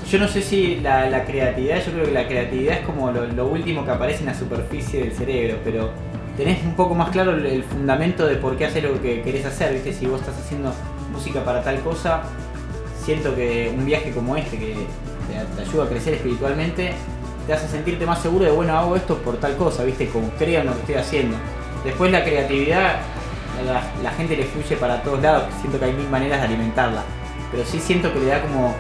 Yo 0.09 0.19
no 0.19 0.29
sé 0.29 0.41
si 0.41 0.77
la, 0.77 1.25
creatividad, 1.25 1.85
yo 1.85 1.93
creo 1.93 2.05
que 2.07 2.13
la 2.13 2.29
creatividad 2.29 2.79
es 2.79 2.87
como 2.87 3.11
lo, 3.11 3.49
último 3.49 3.85
que 3.85 3.91
aparece 3.91 4.21
en 4.21 4.27
la 4.27 4.35
superficie 4.35 5.01
del 5.01 5.13
cerebro, 5.13 5.59
pero 5.65 5.91
tenés 6.37 6.63
un 6.65 6.75
poco 6.75 6.95
más 6.95 7.11
claro 7.11 7.33
el, 7.33 7.65
fundamento 7.65 8.25
de 8.27 8.37
por 8.37 8.57
qué 8.57 8.67
hacer 8.67 8.85
lo 8.85 9.03
que 9.03 9.21
querés 9.23 9.45
hacer, 9.45 9.75
¿viste? 9.75 9.93
Si 9.93 10.07
vos 10.07 10.21
estás 10.21 10.39
haciendo 10.39 10.73
música 11.17 11.45
para 11.45 11.63
tal 11.63 11.81
cosa, 11.81 12.23
siento 13.05 13.35
que 13.35 13.73
un 13.77 13.85
viaje 13.85 14.13
como 14.13 14.37
este, 14.37 14.59
que 14.59 14.87
te, 15.57 15.63
ayuda 15.63 15.85
a 15.85 15.89
crecer 15.89 16.15
espiritualmente, 16.15 16.93
te 17.47 17.53
hace 17.53 17.69
sentirte 17.69 18.07
más 18.07 18.21
seguro 18.21 18.45
de, 18.45 18.51
bueno, 18.51 18.77
hago 18.77 18.97
esto 18.97 19.19
por 19.19 19.39
tal 19.39 19.57
cosa, 19.57 19.85
¿viste? 19.85 20.09
Como 20.09 20.31
creo 20.31 20.61
en 20.61 20.67
lo 20.67 20.73
que 20.75 20.81
estoy 20.81 20.95
haciendo. 20.97 21.37
Después 21.85 22.11
la 22.13 22.25
creatividad, 22.25 23.01
la, 23.65 23.83
la 24.03 24.11
gente 24.13 24.37
le 24.37 24.45
fluye 24.45 24.77
para 24.77 25.03
todos 25.03 25.21
lados, 25.23 25.45
siento 25.61 25.79
que 25.79 25.87
hay 25.87 25.93
mil 25.93 26.09
maneras 26.09 26.41
de 26.41 26.47
alimentarla 26.47 27.03
pero 27.51 27.65
sí 27.65 27.81
siento 27.81 28.13
que 28.13 28.21
le 28.21 28.27
da 28.27 28.43
como 28.43 28.75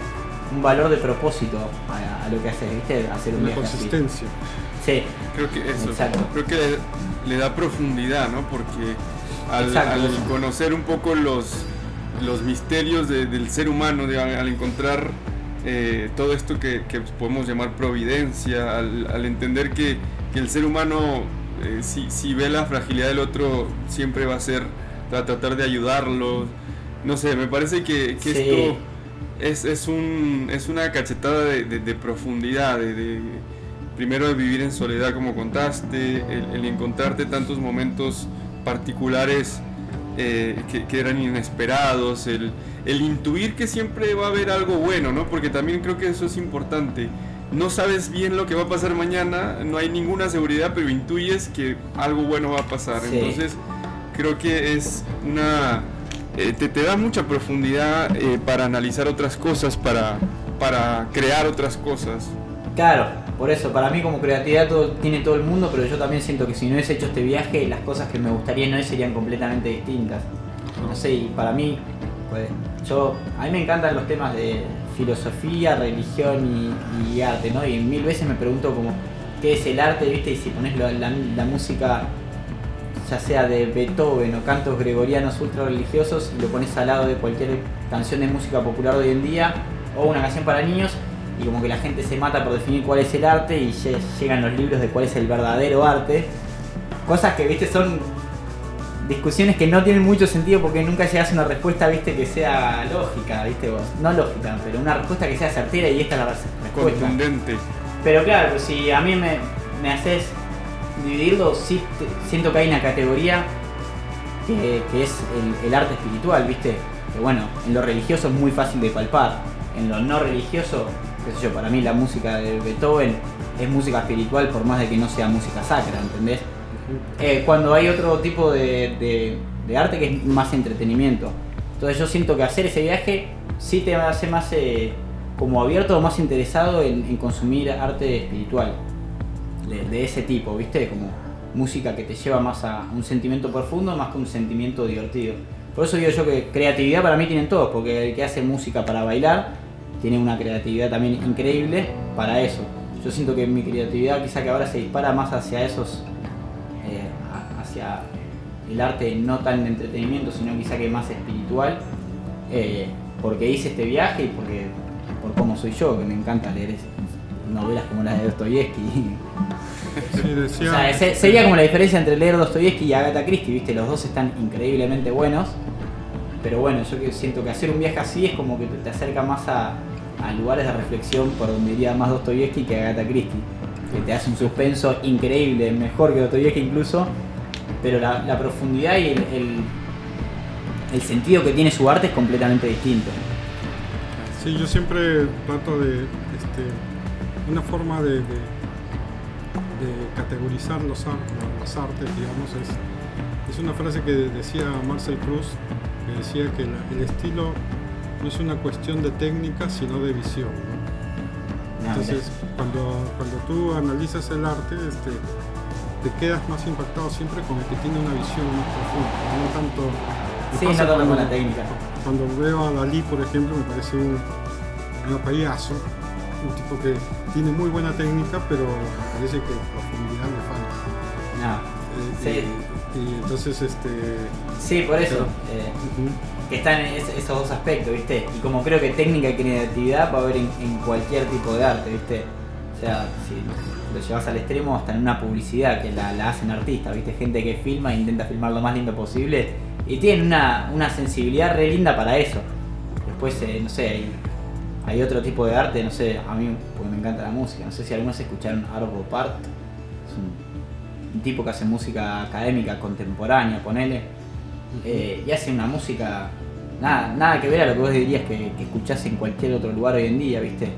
un 0.54 0.62
valor 0.62 0.90
de 0.90 0.96
propósito 0.96 1.58
a, 1.88 2.28
lo 2.28 2.42
que 2.42 2.48
haces, 2.48 2.70
¿viste? 2.72 3.08
Hacer 3.08 3.34
un 3.34 3.44
Una 3.44 3.54
consistencia. 3.54 4.26
Sí. 4.84 5.02
Creo 5.34 5.50
que 5.50 5.70
eso. 5.70 5.90
Creo 6.32 6.44
que 6.44 6.78
le, 7.26 7.36
da 7.36 7.54
profundidad, 7.54 8.28
¿no? 8.28 8.42
Porque 8.48 8.94
al, 9.50 10.10
conocer 10.28 10.74
un 10.74 10.82
poco 10.82 11.14
los, 11.14 11.64
los 12.22 12.42
misterios 12.42 13.08
del 13.08 13.50
ser 13.50 13.68
humano, 13.68 14.04
al 14.04 14.48
encontrar 14.48 15.10
eh, 15.64 16.10
todo 16.16 16.32
esto 16.32 16.60
que, 16.60 16.80
podemos 17.18 17.48
llamar 17.48 17.74
providencia, 17.76 18.78
al, 18.78 19.24
entender 19.24 19.70
que, 19.70 19.96
el 20.34 20.50
ser 20.50 20.66
humano, 20.66 21.22
eh, 21.64 21.78
si, 21.80 22.10
si, 22.10 22.34
ve 22.34 22.50
la 22.50 22.66
fragilidad 22.66 23.08
del 23.08 23.20
otro, 23.20 23.68
siempre 23.88 24.26
va 24.26 24.34
a 24.34 24.40
ser, 24.40 24.62
a 25.10 25.24
tratar 25.24 25.56
de 25.56 25.64
ayudarlo. 25.64 26.46
No 27.04 27.16
sé, 27.16 27.36
me 27.36 27.46
parece 27.46 27.82
que, 27.82 28.10
esto 28.12 28.76
es, 29.40 29.64
es, 29.64 29.88
un, 29.88 30.48
es 30.52 30.68
una 30.68 30.92
cachetada 30.92 31.44
de, 31.44 31.94
profundidad, 31.94 32.78
de, 32.78 33.20
primero 33.96 34.28
de 34.28 34.34
vivir 34.34 34.60
en 34.60 34.72
soledad 34.72 35.14
como 35.14 35.34
contaste, 35.34 36.22
el, 36.52 36.64
encontrarte 36.64 37.26
tantos 37.26 37.58
momentos 37.58 38.28
particulares 38.64 39.60
eh, 40.16 40.62
que, 40.88 41.00
eran 41.00 41.20
inesperados, 41.20 42.26
el, 42.26 42.52
el, 42.84 43.00
intuir 43.02 43.54
que 43.54 43.66
siempre 43.66 44.14
va 44.14 44.26
a 44.26 44.28
haber 44.28 44.50
algo 44.50 44.76
bueno, 44.76 45.12
¿no? 45.12 45.28
Porque 45.28 45.50
también 45.50 45.80
creo 45.80 45.98
que 45.98 46.08
eso 46.08 46.26
es 46.26 46.36
importante. 46.36 47.08
No 47.52 47.70
sabes 47.70 48.10
bien 48.10 48.36
lo 48.36 48.46
que 48.46 48.54
va 48.54 48.62
a 48.62 48.68
pasar 48.68 48.94
mañana, 48.94 49.58
no 49.64 49.78
hay 49.78 49.88
ninguna 49.88 50.28
seguridad, 50.28 50.72
pero 50.74 50.88
intuyes 50.88 51.48
que 51.48 51.76
algo 51.96 52.22
bueno 52.22 52.50
va 52.50 52.60
a 52.60 52.66
pasar. 52.66 53.02
Entonces, 53.04 53.56
creo 54.16 54.38
que 54.38 54.72
es 54.72 55.04
una 55.24 55.82
eh, 56.36 56.52
te, 56.52 56.68
da 56.82 56.98
mucha 56.98 57.22
profundidad 57.22 58.14
eh, 58.14 58.38
para 58.44 58.66
analizar 58.66 59.08
otras 59.08 59.38
cosas, 59.38 59.76
para, 59.76 60.18
para 60.60 61.08
crear 61.12 61.46
otras 61.46 61.78
cosas. 61.78 62.26
Claro, 62.76 63.06
por 63.38 63.50
eso, 63.50 63.72
para 63.72 63.88
mí 63.88 64.02
como 64.02 64.20
creatividad 64.20 64.68
tiene 65.00 65.20
todo 65.20 65.36
el 65.36 65.42
mundo, 65.42 65.70
pero 65.72 65.86
yo 65.86 65.96
también 65.96 66.20
siento 66.20 66.46
que 66.46 66.54
si 66.54 66.66
no 66.66 66.74
hubiese 66.74 66.92
hecho 66.92 67.06
este 67.06 67.22
viaje, 67.22 67.66
las 67.66 67.80
cosas 67.80 68.12
que 68.12 68.18
me 68.18 68.30
gustaría 68.30 68.68
no 68.68 68.80
serían 68.82 69.14
completamente 69.14 69.70
distintas. 69.70 70.22
No 70.86 70.94
sé, 70.94 71.10
y 71.14 71.32
para 71.34 71.52
mí, 71.52 71.78
pues, 72.28 72.50
yo, 72.86 73.14
a 73.38 73.44
mí 73.44 73.50
me 73.50 73.62
encantan 73.62 73.94
los 73.94 74.06
temas 74.06 74.34
de 74.36 74.60
filosofía, 74.94 75.76
religión 75.76 76.74
y, 77.14 77.22
arte, 77.22 77.50
¿no? 77.50 77.66
Y 77.66 77.78
mil 77.78 78.02
veces 78.02 78.28
me 78.28 78.34
pregunto 78.34 78.74
como, 78.74 78.90
¿qué 79.40 79.54
es 79.54 79.64
el 79.64 79.80
arte, 79.80 80.04
viste? 80.04 80.32
Y 80.32 80.36
si 80.36 80.50
pones 80.50 80.76
la, 80.76 80.92
la 80.92 81.44
música 81.46 82.02
ya 83.08 83.18
sea 83.18 83.48
de 83.48 83.66
Beethoven 83.66 84.34
o 84.34 84.44
cantos 84.44 84.78
gregorianos 84.78 85.40
ultra 85.40 85.64
religiosos 85.64 86.30
y 86.36 86.42
lo 86.42 86.48
pones 86.48 86.76
al 86.76 86.88
lado 86.88 87.06
de 87.06 87.14
cualquier 87.14 87.60
canción 87.88 88.20
de 88.20 88.26
música 88.26 88.60
popular 88.60 88.94
de 88.94 89.04
hoy 89.04 89.10
en 89.12 89.22
día 89.22 89.54
o 89.96 90.06
una 90.06 90.20
canción 90.20 90.44
para 90.44 90.60
niños 90.62 90.92
y 91.40 91.44
como 91.44 91.60
que 91.60 91.68
la 91.68 91.78
gente 91.78 92.02
se 92.02 92.16
mata 92.16 92.44
por 92.44 92.54
definir 92.54 92.82
cuál 92.82 93.00
es 93.00 93.12
el 93.14 93.24
arte 93.24 93.58
y 93.58 93.72
llegan 94.20 94.42
los 94.42 94.52
libros 94.52 94.80
de 94.80 94.88
cuál 94.88 95.04
es 95.04 95.16
el 95.16 95.26
verdadero 95.26 95.84
arte. 95.84 96.26
Cosas 97.06 97.34
que, 97.34 97.46
viste, 97.46 97.66
son 97.66 98.00
discusiones 99.08 99.56
que 99.56 99.66
no 99.66 99.84
tienen 99.84 100.02
mucho 100.02 100.26
sentido 100.26 100.60
porque 100.60 100.82
nunca 100.82 101.06
llegas 101.06 101.30
a 101.30 101.34
una 101.34 101.44
respuesta, 101.44 101.88
viste, 101.88 102.16
que 102.16 102.26
sea 102.26 102.84
lógica, 102.92 103.44
viste 103.44 103.70
vos. 103.70 103.82
No 104.00 104.12
lógica, 104.12 104.58
pero 104.64 104.78
una 104.78 104.94
respuesta 104.94 105.28
que 105.28 105.36
sea 105.36 105.50
certera 105.50 105.88
y 105.88 106.00
esta 106.00 106.14
es 106.16 106.20
la 106.20 106.26
respuesta. 106.26 107.00
Contundente. 107.00 107.56
Pero 108.02 108.24
claro, 108.24 108.58
si 108.58 108.90
a 108.90 109.00
mí 109.00 109.14
me, 109.14 109.38
me 109.82 109.92
haces 109.92 110.28
dividirlo, 111.04 111.54
sí 111.54 111.80
siento 112.28 112.52
que 112.52 112.58
hay 112.58 112.68
una 112.68 112.80
categoría 112.80 113.44
que, 114.46 115.02
es 115.02 115.14
el, 115.64 115.74
arte 115.74 115.94
espiritual, 115.94 116.44
¿viste? 116.46 116.76
Que 117.12 117.20
bueno, 117.20 117.42
en 117.66 117.74
lo 117.74 117.82
religioso 117.82 118.28
es 118.28 118.34
muy 118.34 118.50
fácil 118.50 118.80
de 118.80 118.90
palpar. 118.90 119.40
En 119.76 119.88
lo 119.88 119.98
no 119.98 120.20
religioso, 120.20 120.86
qué 121.26 121.32
sé 121.32 121.44
yo, 121.44 121.54
para 121.54 121.68
mí 121.68 121.80
la 121.80 121.92
música 121.92 122.36
de 122.36 122.58
Beethoven 122.60 123.16
es 123.60 123.68
música 123.68 124.00
espiritual 124.00 124.48
por 124.48 124.64
más 124.64 124.80
de 124.80 124.88
que 124.88 124.96
no 124.96 125.08
sea 125.08 125.28
música 125.28 125.62
sacra, 125.62 126.00
¿entendés? 126.00 126.40
Eh, 127.20 127.42
cuando 127.44 127.74
hay 127.74 127.88
otro 127.88 128.18
tipo 128.20 128.50
de, 128.50 129.38
arte 129.76 129.98
que 129.98 130.06
es 130.06 130.24
más 130.24 130.52
entretenimiento. 130.54 131.30
Entonces 131.74 131.98
yo 131.98 132.06
siento 132.06 132.36
que 132.36 132.42
hacer 132.42 132.66
ese 132.66 132.82
viaje 132.82 133.26
sí 133.58 133.80
te 133.80 133.94
hace 133.94 134.28
más 134.28 134.50
eh, 134.52 134.92
como 135.38 135.60
abierto 135.60 135.98
o 135.98 136.00
más 136.00 136.18
interesado 136.18 136.82
en 136.82 137.16
consumir 137.16 137.70
arte 137.70 138.24
espiritual 138.24 138.72
de, 139.68 140.04
ese 140.04 140.22
tipo, 140.22 140.56
¿viste? 140.56 140.88
Como 140.88 141.10
música 141.54 141.96
que 141.96 142.04
te 142.04 142.14
lleva 142.14 142.40
más 142.40 142.64
a 142.64 142.86
un 142.94 143.02
sentimiento 143.02 143.50
profundo 143.50 143.96
más 143.96 144.12
que 144.12 144.18
un 144.18 144.26
sentimiento 144.26 144.86
divertido. 144.86 145.34
Por 145.74 145.84
eso 145.84 145.96
digo 145.96 146.10
yo 146.10 146.24
que 146.24 146.48
creatividad 146.52 147.02
para 147.02 147.16
mí 147.16 147.26
tienen 147.26 147.48
todos, 147.48 147.70
porque 147.70 148.10
el 148.10 148.14
que 148.14 148.24
hace 148.24 148.42
música 148.42 148.84
para 148.84 149.04
bailar 149.04 149.65
tiene 150.00 150.18
una 150.18 150.38
creatividad 150.38 150.90
también 150.90 151.14
increíble 151.14 151.88
para 152.14 152.40
eso. 152.40 152.62
Yo 153.04 153.10
siento 153.10 153.34
que 153.34 153.46
mi 153.46 153.62
creatividad 153.62 154.22
quizá 154.22 154.42
que 154.42 154.50
ahora 154.50 154.66
se 154.66 154.78
dispara 154.78 155.12
más 155.12 155.32
hacia 155.32 155.64
esos, 155.64 156.02
eh, 156.88 157.08
hacia 157.60 158.00
el 158.70 158.80
arte 158.80 159.14
no 159.14 159.38
tan 159.38 159.62
de 159.62 159.70
entretenimiento, 159.70 160.30
sino 160.32 160.56
quizá 160.58 160.76
que 160.76 160.88
más 160.88 161.08
espiritual, 161.10 161.78
eh, 162.52 162.86
porque 163.22 163.48
hice 163.50 163.68
este 163.68 163.84
viaje 163.84 164.24
y 164.24 164.28
porque 164.28 164.66
por 165.22 165.32
cómo 165.34 165.56
soy 165.56 165.72
yo, 165.72 165.98
que 165.98 166.04
me 166.04 166.14
encanta 166.14 166.50
leer 166.50 166.74
novelas 167.52 167.84
como 167.84 168.02
las 168.02 168.18
de 168.18 168.24
Dostoyevsky. 168.24 168.82
sería 171.14 171.44
como 171.44 171.56
la 171.56 171.62
diferencia 171.62 171.98
entre 171.98 172.16
leer 172.16 172.36
Dostoyevsky 172.36 172.86
y 172.86 172.92
Agatha 172.92 173.24
Christie, 173.24 173.54
¿viste? 173.54 173.74
Los 173.74 173.88
dos 173.88 174.04
están 174.04 174.32
increíblemente 174.40 175.10
buenos. 175.10 175.48
Pero 176.46 176.60
bueno, 176.60 176.84
yo 176.84 176.96
siento 177.10 177.42
que 177.42 177.50
hacer 177.50 177.70
un 177.70 177.80
viaje 177.80 177.98
así 177.98 178.24
es 178.24 178.34
como 178.34 178.56
que 178.56 178.66
te 178.66 178.88
acerca 178.88 179.20
más 179.20 179.48
a, 179.48 179.74
lugares 180.38 180.64
de 180.64 180.72
reflexión 180.74 181.30
por 181.30 181.48
donde 181.48 181.72
iría 181.72 181.92
más 181.92 182.08
Dostoyevsky 182.08 182.62
que 182.62 182.80
Agatha 182.80 183.02
Christie. 183.02 183.40
Que 183.92 184.00
te 184.02 184.12
hace 184.12 184.30
un 184.30 184.36
suspenso 184.36 184.96
increíble, 185.02 185.72
mejor 185.72 186.14
que 186.14 186.20
Dostoyevsky 186.20 186.60
incluso. 186.60 187.08
Pero 187.82 187.98
la, 187.98 188.38
profundidad 188.38 188.96
y 188.96 189.08
el, 189.08 189.64
el 190.94 191.02
sentido 191.02 191.42
que 191.42 191.50
tiene 191.50 191.72
su 191.72 191.90
arte 191.90 192.06
es 192.06 192.12
completamente 192.12 192.68
distinto. 192.68 193.10
Sí, 194.44 194.56
yo 194.56 194.68
siempre 194.68 195.26
trato 195.48 195.80
de 195.80 195.94
este, 196.04 197.50
una 197.50 197.60
forma 197.60 198.00
de, 198.02 198.22
categorizar 200.14 200.80
los, 200.84 201.04
las 201.58 201.76
artes, 201.76 202.08
digamos, 202.16 202.50
es, 202.62 203.52
es 203.52 203.58
una 203.58 203.72
frase 203.72 204.00
que 204.02 204.12
decía 204.12 204.62
Marcel 204.86 205.16
Cruz, 205.16 205.48
que 206.06 206.12
decía 206.12 206.50
que 206.56 206.62
el 206.62 207.02
estilo 207.02 207.52
no 208.22 208.28
es 208.28 208.38
una 208.38 208.56
cuestión 208.56 209.02
de 209.02 209.10
técnica, 209.12 209.68
sino 209.68 209.98
de 210.00 210.12
visión. 210.12 210.48
Ah, 211.82 211.88
Entonces, 211.90 212.30
cuando, 212.56 213.04
cuando 213.16 213.36
tú 213.46 213.74
analizas 213.74 214.30
el 214.30 214.44
arte, 214.44 214.74
este, 214.74 215.10
te 216.02 216.10
quedas 216.18 216.46
más 216.48 216.66
impactado 216.66 217.10
siempre 217.10 217.42
con 217.42 217.58
el 217.58 217.64
que 217.66 217.76
tiene 217.76 217.98
una 217.98 218.14
visión 218.14 218.46
más 218.56 218.66
profunda, 218.74 219.10
no 219.38 219.48
tanto... 219.54 219.90
Sí, 220.58 220.64
no 220.64 220.74
tanto 220.74 221.08
con 221.08 221.16
la 221.16 221.28
técnica. 221.28 221.62
Cuando 222.04 222.26
veo 222.38 222.66
a 222.66 222.72
Dalí, 222.72 223.02
por 223.02 223.20
ejemplo, 223.20 223.56
me 223.56 223.64
parece 223.64 223.96
un, 223.96 224.18
un 225.10 225.18
payaso, 225.24 225.74
un 226.48 226.54
tipo 226.54 226.80
que 226.82 226.94
tiene 227.32 227.50
muy 227.50 227.68
buena 227.68 227.92
técnica, 227.92 228.40
pero 228.48 228.64
parece 229.14 229.38
que 229.38 229.54
profundidad 229.74 230.26
le 230.30 230.42
falta. 230.48 230.74
No. 231.42 231.54
Eh, 231.96 232.42
sí. 232.42 232.75
Y, 232.96 233.22
entonces, 233.22 233.62
este. 233.62 233.90
Sí, 234.58 234.82
por 234.82 235.00
eso. 235.00 235.26
Eh, 235.52 236.48
que 236.48 236.56
están 236.56 236.80
esos 236.82 237.40
dos 237.40 237.50
aspectos, 237.50 237.92
¿viste? 237.92 238.24
Y 238.36 238.38
como 238.40 238.62
creo 238.62 238.80
que 238.80 238.90
técnica 238.90 239.30
y 239.30 239.34
creatividad 239.34 240.12
va 240.14 240.18
a 240.18 240.22
haber 240.22 240.36
en, 240.36 240.78
cualquier 240.84 241.24
tipo 241.26 241.52
de 241.54 241.64
arte, 241.64 241.90
¿viste? 241.90 242.22
O 242.76 242.80
sea, 242.80 243.06
si 243.28 243.34
lo 243.92 244.06
llevas 244.06 244.28
al 244.28 244.36
extremo, 244.36 244.76
hasta 244.76 244.92
en 244.92 245.00
una 245.00 245.20
publicidad 245.20 245.82
que 245.82 245.90
la, 245.90 246.28
hacen 246.28 246.50
artistas, 246.50 246.94
¿viste? 246.94 247.14
Gente 247.14 247.42
que 247.42 247.54
filma 247.56 247.92
e 247.92 247.98
intenta 247.98 248.26
filmar 248.26 248.52
lo 248.52 248.60
más 248.60 248.74
lindo 248.74 248.94
posible 248.94 249.54
y 249.88 249.96
tienen 249.96 250.26
una, 250.26 250.70
una 250.72 250.88
sensibilidad 250.88 251.56
re 251.56 251.68
linda 251.68 251.96
para 251.96 252.16
eso. 252.16 252.38
Después, 253.06 253.42
eh, 253.42 253.58
no 253.60 253.68
sé, 253.68 253.88
hay 253.88 254.12
hay 254.86 255.02
otro 255.02 255.20
tipo 255.20 255.44
de 255.44 255.54
arte, 255.54 255.82
no 255.82 255.90
sé, 255.90 256.18
a 256.18 256.34
mí 256.34 256.56
porque 256.76 256.90
me 256.90 256.98
encanta 256.98 257.22
la 257.22 257.30
música, 257.30 257.64
no 257.64 257.72
sé 257.72 257.84
si 257.84 257.92
algunos 257.92 258.18
escucharon 258.20 258.64
Arvo 258.72 259.02
Part, 259.10 259.40
es 259.40 260.16
un, 260.16 260.45
tipo 261.20 261.44
que 261.44 261.50
hace 261.50 261.64
música 261.64 262.22
académica 262.22 262.78
contemporánea, 262.78 263.62
ponele, 263.62 264.02
eh, 264.84 265.22
y 265.26 265.30
hace 265.30 265.52
una 265.52 265.66
música 265.66 266.28
nada, 266.80 267.14
nada 267.14 267.40
que 267.40 267.48
ver 267.48 267.62
a 267.62 267.66
lo 267.66 267.74
que 267.74 267.80
vos 267.80 267.90
dirías 267.92 268.22
que, 268.22 268.52
que 268.56 268.62
escuchás 268.64 269.04
en 269.06 269.16
cualquier 269.16 269.54
otro 269.54 269.72
lugar 269.72 269.94
hoy 269.94 270.06
en 270.06 270.18
día, 270.18 270.40
¿viste? 270.40 270.68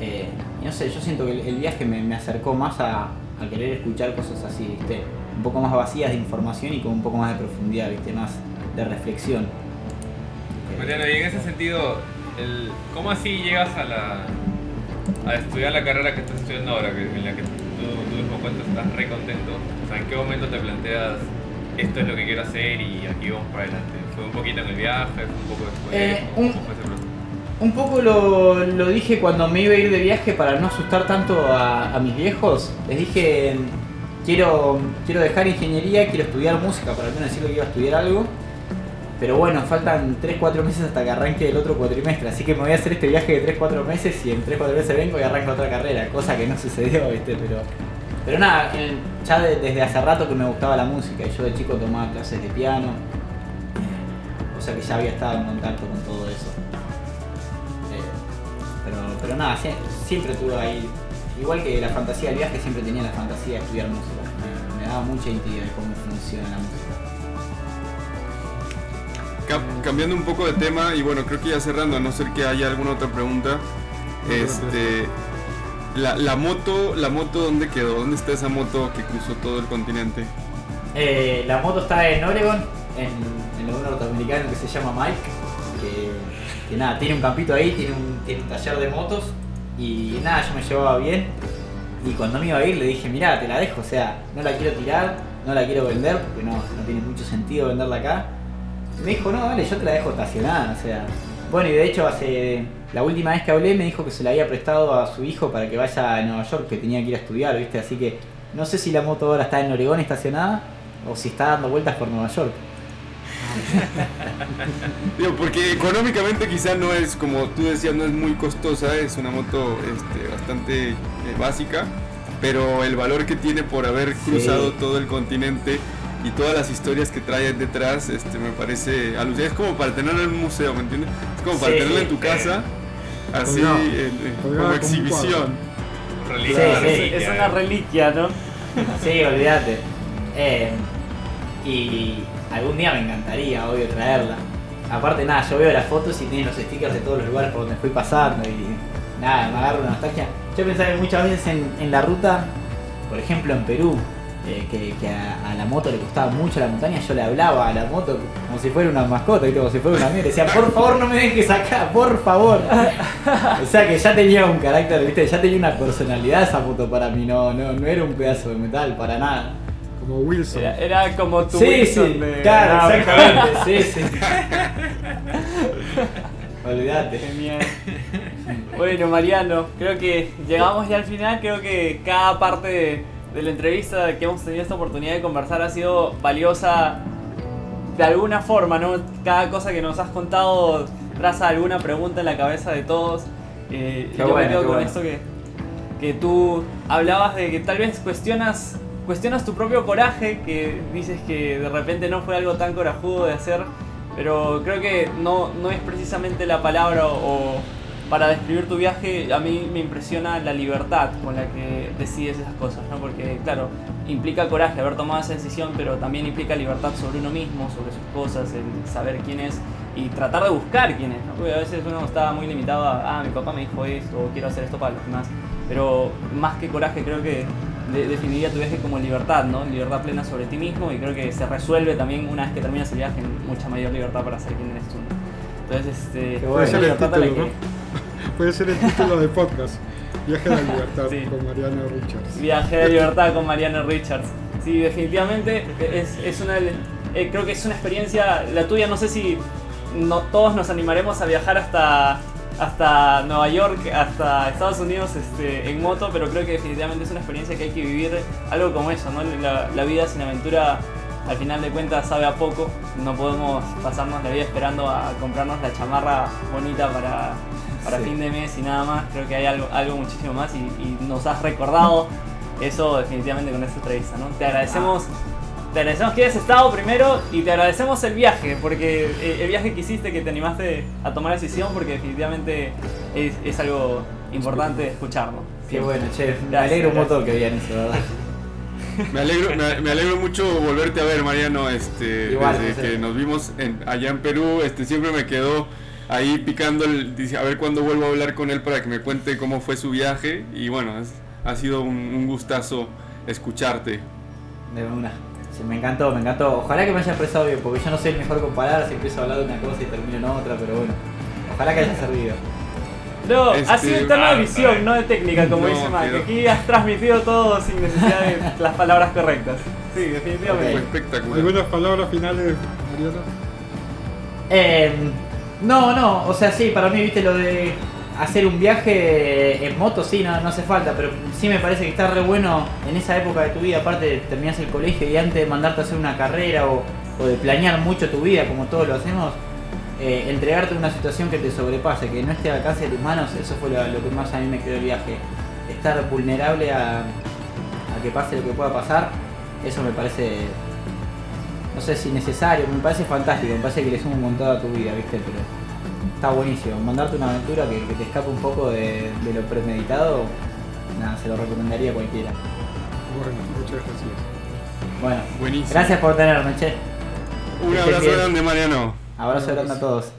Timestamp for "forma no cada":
188.40-189.50